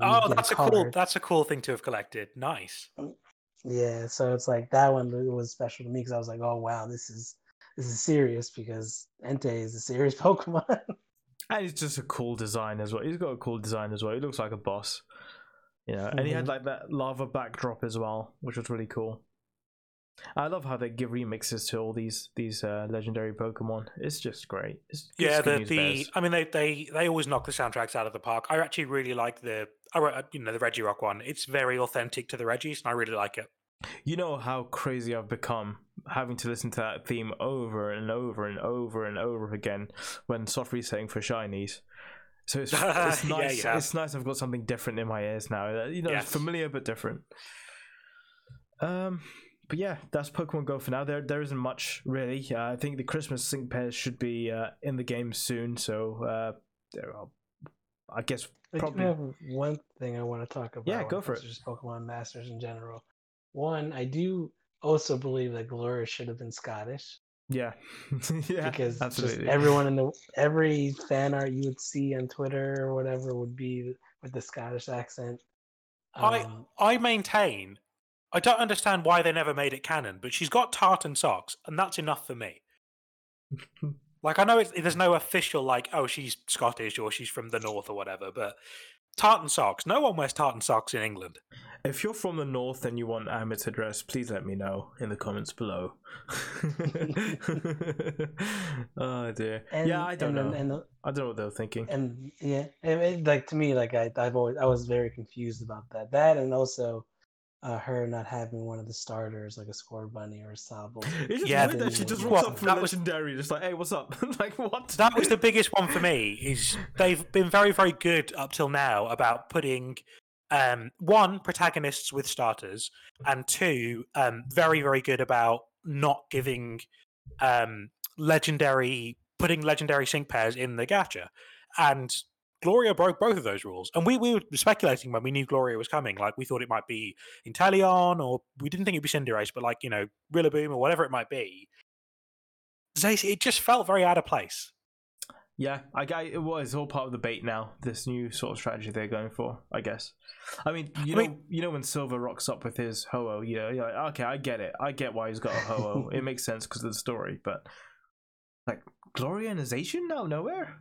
Oh, 0.00 0.32
that's 0.32 0.50
a 0.52 0.54
cool 0.54 0.90
that's 0.92 1.16
a 1.16 1.20
cool 1.20 1.44
thing 1.44 1.60
to 1.62 1.72
have 1.72 1.82
collected. 1.82 2.28
Nice. 2.36 2.90
Yeah, 3.64 4.06
so 4.06 4.34
it's 4.34 4.48
like 4.48 4.70
that 4.70 4.92
one 4.92 5.10
was 5.34 5.52
special 5.52 5.84
to 5.84 5.90
me 5.90 6.00
because 6.00 6.12
I 6.12 6.18
was 6.18 6.28
like, 6.28 6.40
oh 6.42 6.56
wow, 6.56 6.86
this 6.86 7.10
is 7.10 7.36
this 7.76 7.86
is 7.86 8.00
serious 8.02 8.50
because 8.50 9.08
Entei 9.26 9.64
is 9.64 9.74
a 9.74 9.80
serious 9.80 10.14
Pokemon. 10.20 10.80
And 11.50 11.66
it's 11.66 11.80
just 11.80 11.98
a 11.98 12.02
cool 12.02 12.36
design 12.36 12.80
as 12.80 12.94
well. 12.94 13.02
He's 13.02 13.16
got 13.16 13.30
a 13.30 13.36
cool 13.36 13.58
design 13.58 13.92
as 13.92 14.02
well. 14.02 14.14
He 14.14 14.20
looks 14.20 14.38
like 14.38 14.52
a 14.52 14.56
boss. 14.56 15.02
You 15.86 15.96
know, 15.96 16.06
and 16.06 16.24
he 16.26 16.32
had 16.32 16.44
Mhm. 16.44 16.48
like 16.48 16.64
that 16.64 16.92
lava 16.92 17.26
backdrop 17.26 17.82
as 17.82 17.98
well, 17.98 18.34
which 18.40 18.56
was 18.56 18.70
really 18.70 18.86
cool. 18.86 19.20
I 20.36 20.46
love 20.46 20.64
how 20.64 20.76
they 20.76 20.88
give 20.90 21.10
remixes 21.10 21.68
to 21.70 21.78
all 21.78 21.92
these 21.92 22.30
these 22.36 22.62
uh, 22.62 22.86
legendary 22.90 23.32
Pokemon. 23.32 23.86
It's 23.96 24.20
just 24.20 24.46
great. 24.48 24.80
It's, 24.90 25.10
Yeah, 25.18 25.40
the 25.40 25.64
the. 25.64 25.76
bears. 25.76 26.10
I 26.14 26.20
mean, 26.20 26.32
they 26.32 26.44
they 26.44 26.88
they 26.92 27.08
always 27.08 27.26
knock 27.26 27.44
the 27.46 27.52
soundtracks 27.52 27.96
out 27.96 28.06
of 28.06 28.12
the 28.12 28.18
park. 28.20 28.46
I 28.50 28.58
actually 28.58 28.84
really 28.86 29.14
like 29.14 29.40
the. 29.40 29.68
I 29.94 30.22
you 30.32 30.40
know, 30.40 30.52
the 30.52 30.58
Regirock 30.58 31.02
one. 31.02 31.20
It's 31.24 31.44
very 31.44 31.78
authentic 31.78 32.28
to 32.28 32.36
the 32.36 32.46
Regis, 32.46 32.82
and 32.82 32.90
I 32.90 32.92
really 32.92 33.14
like 33.14 33.36
it. 33.38 33.46
You 34.04 34.16
know 34.16 34.36
how 34.36 34.64
crazy 34.64 35.14
I've 35.14 35.28
become 35.28 35.78
having 36.08 36.36
to 36.36 36.48
listen 36.48 36.70
to 36.72 36.80
that 36.80 37.06
theme 37.06 37.32
over 37.40 37.90
and 37.92 38.10
over 38.10 38.46
and 38.46 38.58
over 38.58 39.04
and 39.06 39.18
over 39.18 39.52
again 39.52 39.88
when 40.26 40.46
soft 40.46 40.72
resetting 40.72 41.08
for 41.08 41.20
shinies. 41.20 41.80
So 42.46 42.60
it's, 42.60 42.72
it's 42.76 43.24
nice. 43.24 43.62
have. 43.64 43.76
it's 43.78 43.92
nice. 43.94 44.14
I've 44.14 44.24
got 44.24 44.36
something 44.36 44.64
different 44.64 44.98
in 44.98 45.08
my 45.08 45.22
ears 45.22 45.50
now. 45.50 45.66
Uh, 45.82 45.86
You 45.86 46.02
know, 46.02 46.10
Yes. 46.10 46.24
it's 46.24 46.32
familiar 46.32 46.68
but 46.68 46.84
different. 46.84 47.22
Um, 48.80 49.20
but 49.72 49.78
yeah, 49.78 49.96
that's 50.10 50.28
Pokemon 50.28 50.66
Go 50.66 50.78
for 50.78 50.90
now. 50.90 51.02
There, 51.02 51.22
there 51.22 51.40
isn't 51.40 51.56
much 51.56 52.02
really. 52.04 52.46
Uh, 52.54 52.72
I 52.72 52.76
think 52.76 52.98
the 52.98 53.04
Christmas 53.04 53.42
sync 53.42 53.70
pairs 53.70 53.94
should 53.94 54.18
be 54.18 54.50
uh, 54.50 54.66
in 54.82 54.96
the 54.96 55.02
game 55.02 55.32
soon. 55.32 55.78
So 55.78 56.22
uh, 56.24 56.52
there 56.92 57.16
are, 57.16 57.28
I 58.14 58.20
guess 58.20 58.48
I 58.74 58.76
do 58.76 58.80
Probably- 58.80 59.04
have 59.04 59.18
one 59.48 59.78
thing 59.98 60.18
I 60.18 60.24
want 60.24 60.42
to 60.42 60.52
talk 60.52 60.76
about. 60.76 60.86
Yeah, 60.86 61.08
go 61.08 61.22
for 61.22 61.32
it. 61.32 61.40
Just 61.40 61.64
Pokemon 61.64 62.04
Masters 62.04 62.50
in 62.50 62.60
general. 62.60 63.02
One, 63.52 63.94
I 63.94 64.04
do 64.04 64.52
also 64.82 65.16
believe 65.16 65.54
that 65.54 65.68
Gloria 65.68 66.04
should 66.04 66.28
have 66.28 66.38
been 66.38 66.52
Scottish 66.52 67.20
yeah, 67.48 67.72
yeah, 68.48 68.68
because 68.68 68.98
just 68.98 69.02
absolutely. 69.02 69.48
everyone 69.48 69.86
in 69.86 69.96
the 69.96 70.12
every 70.36 70.94
fan 71.08 71.32
art 71.32 71.50
you 71.50 71.62
would 71.64 71.80
see 71.80 72.14
on 72.14 72.28
Twitter 72.28 72.76
or 72.82 72.94
whatever 72.94 73.34
would 73.34 73.56
be 73.56 73.94
with 74.22 74.32
the 74.32 74.40
Scottish 74.42 74.90
accent. 74.90 75.40
I 76.14 76.40
Um, 76.40 76.66
I 76.78 76.98
maintain. 76.98 77.78
I 78.32 78.40
don't 78.40 78.58
understand 78.58 79.04
why 79.04 79.22
they 79.22 79.32
never 79.32 79.52
made 79.52 79.74
it 79.74 79.82
canon, 79.82 80.18
but 80.20 80.32
she's 80.32 80.48
got 80.48 80.72
tartan 80.72 81.14
socks, 81.16 81.56
and 81.66 81.78
that's 81.78 81.98
enough 81.98 82.26
for 82.26 82.34
me. 82.34 82.62
like 84.22 84.38
I 84.38 84.44
know 84.44 84.58
it's, 84.58 84.70
there's 84.70 84.96
no 84.96 85.14
official 85.14 85.62
like, 85.62 85.88
oh, 85.92 86.06
she's 86.06 86.36
Scottish 86.46 86.98
or 86.98 87.10
she's 87.10 87.28
from 87.28 87.50
the 87.50 87.60
north 87.60 87.90
or 87.90 87.96
whatever, 87.96 88.30
but 88.34 88.56
tartan 89.16 89.48
socks. 89.48 89.86
No 89.86 90.00
one 90.00 90.16
wears 90.16 90.32
tartan 90.32 90.62
socks 90.62 90.94
in 90.94 91.02
England. 91.02 91.38
If 91.84 92.04
you're 92.04 92.14
from 92.14 92.36
the 92.36 92.44
north 92.44 92.84
and 92.84 92.96
you 92.96 93.08
want 93.08 93.26
Amit's 93.28 93.66
address, 93.66 94.02
please 94.02 94.30
let 94.30 94.46
me 94.46 94.54
know 94.54 94.92
in 95.00 95.08
the 95.08 95.16
comments 95.16 95.52
below. 95.52 95.94
oh 98.96 99.32
dear. 99.32 99.64
and, 99.72 99.88
yeah, 99.88 100.04
I 100.04 100.14
don't 100.14 100.38
and, 100.38 100.50
know. 100.50 100.56
And, 100.56 100.72
and, 100.72 100.82
I 101.02 101.10
don't 101.10 101.24
know 101.24 101.26
what 101.28 101.36
they 101.36 101.44
were 101.44 101.50
thinking. 101.50 101.88
and 101.90 102.30
yeah, 102.40 102.66
and 102.84 103.02
it, 103.02 103.24
like 103.24 103.48
to 103.48 103.56
me, 103.56 103.74
like 103.74 103.94
I, 103.94 104.12
I've 104.16 104.36
always 104.36 104.56
I 104.58 104.64
was 104.64 104.86
very 104.86 105.10
confused 105.10 105.60
about 105.60 105.90
that. 105.90 106.12
That 106.12 106.36
and 106.36 106.54
also 106.54 107.04
uh, 107.62 107.78
her 107.78 108.06
not 108.06 108.26
having 108.26 108.64
one 108.64 108.78
of 108.78 108.86
the 108.86 108.92
starters 108.92 109.56
like 109.56 109.68
a 109.68 109.70
Scorbunny 109.70 110.44
or 110.44 110.52
a 110.52 110.54
Sobble. 110.56 111.04
It's 111.28 111.40
just 111.40 111.46
Yeah, 111.48 111.66
weird 111.66 111.78
that 111.80 111.92
she 111.92 112.04
just 112.04 112.22
that 112.22 112.30
walks 112.30 112.48
up 112.48 112.58
from 112.58 112.66
that 112.66 112.80
was- 112.82 112.92
legendary, 112.92 113.36
just 113.36 113.50
like, 113.50 113.62
"Hey, 113.62 113.74
what's 113.74 113.92
up?" 113.92 114.16
like, 114.40 114.58
what? 114.58 114.88
That 114.98 115.14
was 115.14 115.28
the 115.28 115.36
biggest 115.36 115.70
one 115.72 115.88
for 115.88 116.00
me. 116.00 116.32
Is 116.42 116.76
they've 116.98 117.30
been 117.32 117.48
very 117.50 117.72
very 117.72 117.92
good 117.92 118.32
up 118.36 118.52
till 118.52 118.68
now 118.68 119.06
about 119.06 119.48
putting. 119.50 119.96
Um, 120.50 120.90
one 120.98 121.38
protagonists 121.38 122.12
with 122.12 122.26
starters, 122.26 122.90
and 123.24 123.46
two, 123.48 124.04
um, 124.14 124.42
very 124.50 124.82
very 124.82 125.00
good 125.00 125.22
about 125.22 125.60
not 125.82 126.24
giving 126.30 126.80
um, 127.40 127.88
legendary 128.18 129.16
putting 129.38 129.62
legendary 129.62 130.06
sync 130.06 130.28
pairs 130.28 130.54
in 130.54 130.76
the 130.76 130.86
gacha, 130.86 131.28
and 131.78 132.14
Gloria 132.62 132.94
broke 132.94 133.18
both 133.20 133.36
of 133.36 133.44
those 133.44 133.64
rules. 133.64 133.90
And 133.94 134.06
we, 134.06 134.16
we 134.18 134.34
were 134.34 134.40
speculating 134.54 135.12
when 135.12 135.22
we 135.22 135.30
knew 135.30 135.44
Gloria 135.46 135.76
was 135.78 135.88
coming, 135.88 136.16
like 136.16 136.36
we 136.38 136.44
thought 136.44 136.62
it 136.62 136.68
might 136.68 136.86
be 136.86 137.16
Inteleon, 137.46 138.20
or 138.20 138.40
we 138.60 138.68
didn't 138.68 138.84
think 138.86 138.94
it'd 138.96 139.02
be 139.02 139.08
Cinderace, 139.08 139.50
but 139.54 139.62
like 139.62 139.78
you 139.82 139.90
know 139.90 140.06
Rillaboom 140.32 140.70
or 140.70 140.76
whatever 140.78 141.04
it 141.04 141.10
might 141.10 141.28
be. 141.28 141.68
Zace, 142.98 143.24
it 143.24 143.40
just 143.40 143.60
felt 143.60 143.86
very 143.86 144.04
out 144.04 144.18
of 144.18 144.26
place. 144.26 144.72
Yeah, 145.58 145.80
I 145.94 146.06
guess 146.06 146.24
it 146.32 146.38
was 146.42 146.74
all 146.74 146.86
part 146.86 147.06
of 147.06 147.12
the 147.12 147.18
bait 147.18 147.44
now. 147.44 147.72
This 147.82 148.06
new 148.06 148.30
sort 148.30 148.52
of 148.52 148.58
strategy 148.58 148.90
they're 148.90 149.06
going 149.06 149.30
for, 149.30 149.58
I 149.72 149.80
guess. 149.80 150.12
I 150.66 150.72
mean, 150.72 150.90
you 151.04 151.12
I 151.12 151.16
know, 151.16 151.22
mean- 151.22 151.42
you 151.48 151.62
know 151.62 151.70
when 151.70 151.82
Silver 151.82 152.18
rocks 152.18 152.48
up 152.48 152.64
with 152.64 152.76
his 152.76 153.04
Ho-Oh, 153.04 153.42
yeah, 153.42 153.70
yeah, 153.70 154.06
okay, 154.08 154.24
I 154.24 154.38
get 154.38 154.60
it. 154.60 154.72
I 154.80 154.92
get 154.92 155.14
why 155.14 155.28
he's 155.28 155.40
got 155.40 155.52
a 155.54 155.60
Ho-Oh. 155.60 156.08
it 156.08 156.24
makes 156.24 156.44
sense 156.44 156.66
because 156.66 156.82
of 156.82 156.90
the 156.92 156.98
story, 156.98 157.38
but 157.44 157.66
like 158.66 158.82
Gloria 159.14 159.50
and 159.50 159.60
a 159.60 159.64
Zacian 159.64 160.10
out 160.10 160.24
of 160.24 160.28
nowhere. 160.30 160.76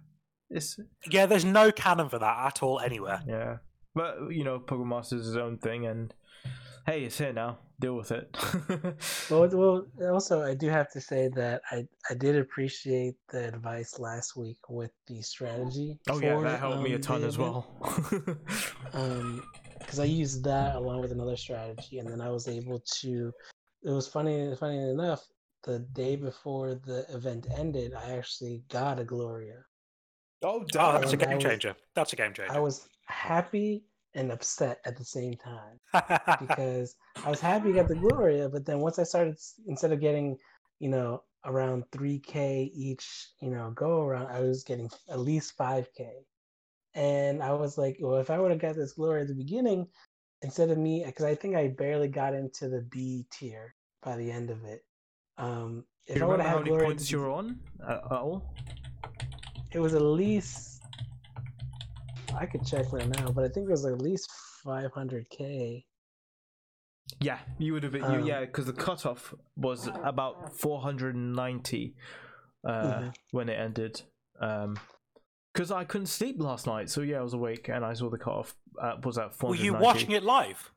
It's 0.51 0.79
Yeah, 1.09 1.25
there's 1.25 1.45
no 1.45 1.71
canon 1.71 2.09
for 2.09 2.19
that 2.19 2.45
at 2.47 2.61
all 2.63 2.79
anywhere. 2.79 3.21
yeah, 3.27 3.57
but 3.95 4.29
you 4.29 4.43
know, 4.43 4.59
Pokemon 4.59 4.87
Masters 4.87 5.21
is 5.21 5.27
his 5.27 5.37
own 5.37 5.57
thing, 5.57 5.85
and 5.85 6.13
hey, 6.85 7.03
it's 7.03 7.17
here 7.17 7.33
now. 7.33 7.59
Deal 7.79 7.95
with 7.95 8.11
it. 8.11 8.35
Well, 9.31 9.47
well, 9.53 9.87
also 10.13 10.43
I 10.43 10.53
do 10.53 10.69
have 10.69 10.91
to 10.91 11.01
say 11.01 11.29
that 11.35 11.61
I 11.71 11.87
I 12.09 12.13
did 12.13 12.35
appreciate 12.35 13.15
the 13.31 13.47
advice 13.47 13.97
last 13.97 14.35
week 14.35 14.59
with 14.69 14.91
the 15.07 15.21
strategy. 15.23 15.97
oh 16.09 16.19
yeah, 16.19 16.39
that 16.41 16.59
helped 16.59 16.83
me 16.83 16.91
a 16.91 16.95
um, 16.95 17.01
ton 17.01 17.21
the 17.21 17.27
as 17.27 17.35
event. 17.35 17.53
well. 17.53 18.37
um 18.93 19.43
because 19.79 19.99
i 19.99 20.03
used 20.03 20.43
that 20.43 20.75
along 20.75 21.01
with 21.01 21.11
another 21.11 21.35
strategy 21.35 21.97
and 21.99 22.07
then 22.09 22.21
i 22.21 22.29
was 22.29 22.47
able 22.47 22.79
to 22.99 23.31
it 23.83 23.89
was 23.89 24.07
funny 24.07 24.53
funny 24.55 24.77
enough 24.77 25.23
the 25.63 25.79
day 25.93 26.15
before 26.15 26.75
the 26.75 27.05
event 27.09 27.47
ended 27.57 27.93
i 27.95 28.11
actually 28.11 28.61
got 28.69 28.99
a 28.99 29.03
gloria 29.03 29.57
oh, 30.43 30.65
Oh, 30.77 30.91
that's 30.99 31.13
a 31.13 31.13
And 31.13 31.23
I 31.23 31.25
game 31.25 31.35
was- 31.35 31.43
changer. 31.43 31.75
That's 31.95 32.13
a 32.13 32.15
game 32.15 32.33
changer. 32.33 32.51
i 32.53 32.59
was 32.59 32.87
happy 33.05 33.83
and 34.13 34.31
upset 34.31 34.79
at 34.85 34.97
the 34.97 35.05
same 35.05 35.33
time 35.35 35.79
because 36.39 36.95
i 37.25 37.29
was 37.29 37.39
happy 37.39 37.69
to 37.69 37.73
get 37.73 37.87
the 37.87 37.95
gloria 37.95 38.49
but 38.49 38.65
then 38.65 38.79
once 38.79 38.99
i 38.99 39.03
started 39.03 39.37
instead 39.67 39.91
of 39.91 39.99
getting 40.01 40.37
you 40.79 40.89
know 40.89 41.21
around 41.45 41.83
3k 41.91 42.69
each 42.73 43.29
you 43.41 43.49
know 43.49 43.71
go 43.75 44.01
around 44.01 44.27
i 44.27 44.39
was 44.41 44.63
getting 44.63 44.89
at 45.09 45.19
least 45.19 45.57
5k 45.57 46.09
and 46.93 47.41
I 47.41 47.53
was 47.53 47.77
like, 47.77 47.95
well, 48.01 48.17
if 48.17 48.29
I 48.29 48.37
would 48.37 48.51
have 48.51 48.59
got 48.59 48.75
this 48.75 48.91
glory 48.91 49.21
at 49.21 49.29
the 49.29 49.33
beginning, 49.33 49.87
instead 50.41 50.71
of 50.71 50.77
me, 50.77 51.03
because 51.05 51.23
I 51.23 51.35
think 51.35 51.55
I 51.55 51.69
barely 51.69 52.09
got 52.09 52.33
into 52.33 52.67
the 52.67 52.81
B 52.91 53.25
tier 53.31 53.73
by 54.03 54.17
the 54.17 54.29
end 54.29 54.49
of 54.49 54.65
it. 54.65 54.81
Um, 55.37 55.85
Do 56.05 56.13
if 56.15 56.17
you 56.19 56.23
I 56.23 56.27
would 56.27 56.31
remember 56.33 56.43
have 56.43 56.51
how 56.51 56.57
had 56.57 56.63
many 56.65 56.69
glory, 56.71 56.85
points 56.87 57.09
you 57.09 57.17
be- 57.19 57.21
were 57.23 57.29
on 57.31 57.59
uh, 57.81 57.99
at 58.07 58.11
all? 58.11 58.53
It 59.73 59.79
was 59.79 59.93
at 59.93 60.01
least. 60.01 60.81
I 62.35 62.45
could 62.45 62.65
check 62.65 62.91
right 62.93 63.07
now, 63.07 63.31
but 63.31 63.43
I 63.43 63.49
think 63.49 63.67
it 63.67 63.71
was 63.71 63.85
at 63.85 64.01
least 64.01 64.29
500k. 64.65 65.83
Yeah, 67.19 67.39
you 67.57 67.73
would 67.73 67.83
have 67.83 67.91
been. 67.91 68.03
you, 68.03 68.07
Um, 68.19 68.25
yeah, 68.25 68.41
because 68.41 68.65
the 68.65 68.73
cutoff 68.73 69.33
was 69.55 69.87
about 70.03 70.53
490 70.57 71.95
uh, 72.63 72.69
Mhm. 72.71 73.13
when 73.31 73.49
it 73.49 73.59
ended. 73.59 74.01
Um, 74.39 74.77
because 75.53 75.69
I 75.71 75.83
couldn't 75.83 76.07
sleep 76.07 76.39
last 76.39 76.65
night, 76.65 76.89
so 76.89 77.01
yeah, 77.01 77.19
I 77.19 77.21
was 77.21 77.33
awake 77.33 77.67
and 77.67 77.83
I 77.83 77.93
saw 77.93 78.09
the 78.09 78.17
cutoff 78.17 78.55
uh, 78.81 78.95
was 79.03 79.17
at 79.17 79.33
Were 79.43 79.55
you 79.55 79.73
watching 79.73 80.11
it 80.11 80.23
live? 80.23 80.71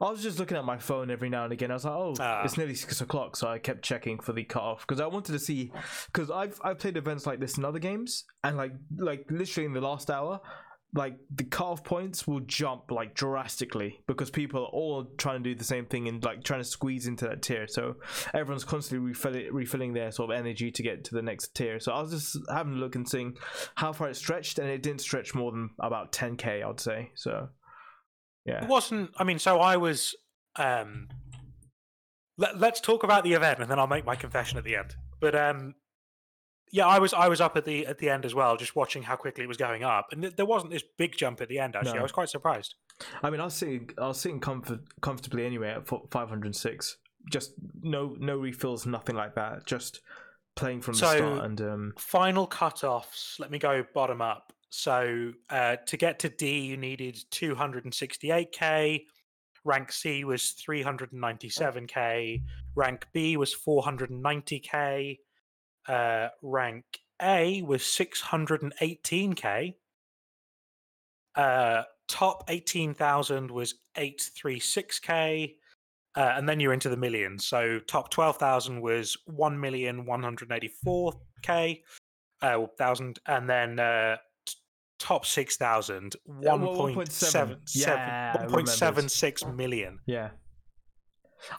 I 0.00 0.10
was 0.10 0.22
just 0.22 0.38
looking 0.38 0.56
at 0.56 0.64
my 0.64 0.78
phone 0.78 1.10
every 1.10 1.28
now 1.30 1.44
and 1.44 1.52
again. 1.52 1.70
I 1.70 1.74
was 1.74 1.84
like, 1.84 1.94
oh, 1.94 2.14
Ah. 2.20 2.42
it's 2.44 2.56
nearly 2.58 2.74
six 2.74 3.00
o'clock, 3.00 3.36
so 3.36 3.48
I 3.48 3.58
kept 3.58 3.82
checking 3.82 4.18
for 4.18 4.32
the 4.32 4.44
cutoff 4.44 4.86
because 4.86 5.00
I 5.00 5.06
wanted 5.06 5.32
to 5.32 5.38
see. 5.38 5.72
Because 6.06 6.30
I've 6.30 6.60
I've 6.62 6.78
played 6.78 6.96
events 6.96 7.26
like 7.26 7.40
this 7.40 7.56
in 7.58 7.64
other 7.64 7.78
games, 7.78 8.24
and 8.44 8.56
like 8.56 8.72
like 8.96 9.26
literally 9.30 9.66
in 9.66 9.72
the 9.72 9.80
last 9.80 10.10
hour, 10.10 10.40
like 10.94 11.18
the 11.34 11.44
cutoff 11.44 11.82
points 11.84 12.26
will 12.26 12.40
jump 12.40 12.90
like 12.90 13.14
drastically 13.14 14.00
because 14.06 14.30
people 14.30 14.60
are 14.62 14.68
all 14.68 15.04
trying 15.18 15.42
to 15.42 15.50
do 15.50 15.54
the 15.54 15.64
same 15.64 15.84
thing 15.86 16.08
and 16.08 16.22
like 16.24 16.42
trying 16.44 16.60
to 16.60 16.64
squeeze 16.64 17.06
into 17.06 17.26
that 17.26 17.42
tier. 17.42 17.66
So 17.66 17.96
everyone's 18.32 18.64
constantly 18.64 19.06
refilling 19.08 19.52
refilling 19.52 19.92
their 19.94 20.10
sort 20.12 20.30
of 20.30 20.36
energy 20.38 20.70
to 20.70 20.82
get 20.82 21.04
to 21.04 21.14
the 21.14 21.22
next 21.22 21.54
tier. 21.54 21.80
So 21.80 21.92
I 21.92 22.00
was 22.00 22.10
just 22.12 22.38
having 22.50 22.74
a 22.74 22.76
look 22.76 22.94
and 22.94 23.08
seeing 23.08 23.36
how 23.74 23.92
far 23.92 24.08
it 24.10 24.16
stretched, 24.16 24.58
and 24.58 24.68
it 24.68 24.82
didn't 24.82 25.00
stretch 25.00 25.34
more 25.34 25.52
than 25.52 25.70
about 25.80 26.12
10k, 26.12 26.62
I'd 26.66 26.80
say. 26.80 27.10
So 27.14 27.48
yeah. 28.46 28.62
It 28.62 28.68
wasn't. 28.68 29.10
I 29.16 29.24
mean, 29.24 29.38
so 29.38 29.60
I 29.60 29.76
was. 29.76 30.14
Um, 30.56 31.08
let, 32.38 32.58
let's 32.58 32.80
talk 32.80 33.02
about 33.02 33.24
the 33.24 33.32
event, 33.32 33.60
and 33.60 33.70
then 33.70 33.78
I'll 33.78 33.86
make 33.86 34.04
my 34.04 34.16
confession 34.16 34.58
at 34.58 34.64
the 34.64 34.76
end. 34.76 34.94
But 35.20 35.34
um, 35.34 35.74
yeah, 36.72 36.86
I 36.86 36.98
was 36.98 37.14
I 37.14 37.28
was 37.28 37.40
up 37.40 37.56
at 37.56 37.64
the 37.64 37.86
at 37.86 37.98
the 37.98 38.10
end 38.10 38.24
as 38.24 38.34
well, 38.34 38.56
just 38.56 38.76
watching 38.76 39.02
how 39.02 39.16
quickly 39.16 39.44
it 39.44 39.48
was 39.48 39.56
going 39.56 39.82
up, 39.84 40.08
and 40.12 40.22
th- 40.22 40.36
there 40.36 40.46
wasn't 40.46 40.72
this 40.72 40.82
big 40.98 41.16
jump 41.16 41.40
at 41.40 41.48
the 41.48 41.58
end. 41.58 41.76
Actually, 41.76 41.94
No. 41.94 42.00
I 42.00 42.02
was 42.02 42.12
quite 42.12 42.28
surprised. 42.28 42.74
I 43.22 43.30
mean, 43.30 43.40
I 43.40 43.44
was 43.44 43.54
sitting, 43.54 43.90
I 43.98 44.08
was 44.08 44.20
sitting 44.20 44.40
comfort, 44.40 44.80
comfortably 45.00 45.44
anyway 45.44 45.70
at 45.70 45.86
506. 45.86 46.96
Just 47.30 47.52
no, 47.82 48.16
no 48.18 48.36
refills, 48.36 48.86
nothing 48.86 49.16
like 49.16 49.34
that. 49.34 49.66
Just 49.66 50.00
playing 50.54 50.80
from 50.80 50.94
the 50.94 50.98
start, 50.98 51.44
and 51.44 51.60
um, 51.60 51.92
Final 51.98 52.46
cutoffs. 52.46 53.38
Let 53.38 53.50
me 53.50 53.58
go 53.58 53.84
bottom 53.94 54.20
up. 54.20 54.52
So 54.70 55.32
uh, 55.50 55.76
to 55.86 55.96
get 55.96 56.18
to 56.20 56.28
D, 56.28 56.60
you 56.60 56.76
needed 56.76 57.16
268k. 57.30 59.04
Rank 59.64 59.92
C 59.92 60.24
was 60.24 60.54
397k. 60.66 62.42
Rank 62.74 63.06
B 63.12 63.36
was 63.36 63.54
490k. 63.54 65.18
Uh, 65.88 66.28
rank 66.42 66.84
A 67.20 67.62
was 67.62 67.82
618k. 67.82 69.74
Uh, 71.34 71.82
top 72.08 72.44
18,000 72.48 73.50
was 73.50 73.74
836k. 73.96 75.54
Uh, 76.16 76.32
and 76.36 76.48
then 76.48 76.60
you're 76.60 76.72
into 76.72 76.88
the 76.88 76.96
millions. 76.96 77.46
So 77.46 77.78
top 77.80 78.08
12,000 78.10 78.80
was 78.80 79.18
1,184k, 79.30 81.82
uh, 82.40 82.66
thousand. 82.78 83.18
And 83.26 83.50
then 83.50 83.78
uh, 83.78 84.16
top 84.98 85.26
6,000, 85.26 86.16
Yeah, 86.26 86.54
well, 86.54 86.58
1.7 86.58 87.58
Yeah, 87.74 88.32
I 88.34 88.44
remember. 88.44 88.62
1.76 88.62 89.56
million. 89.56 89.98
Yeah. 90.06 90.30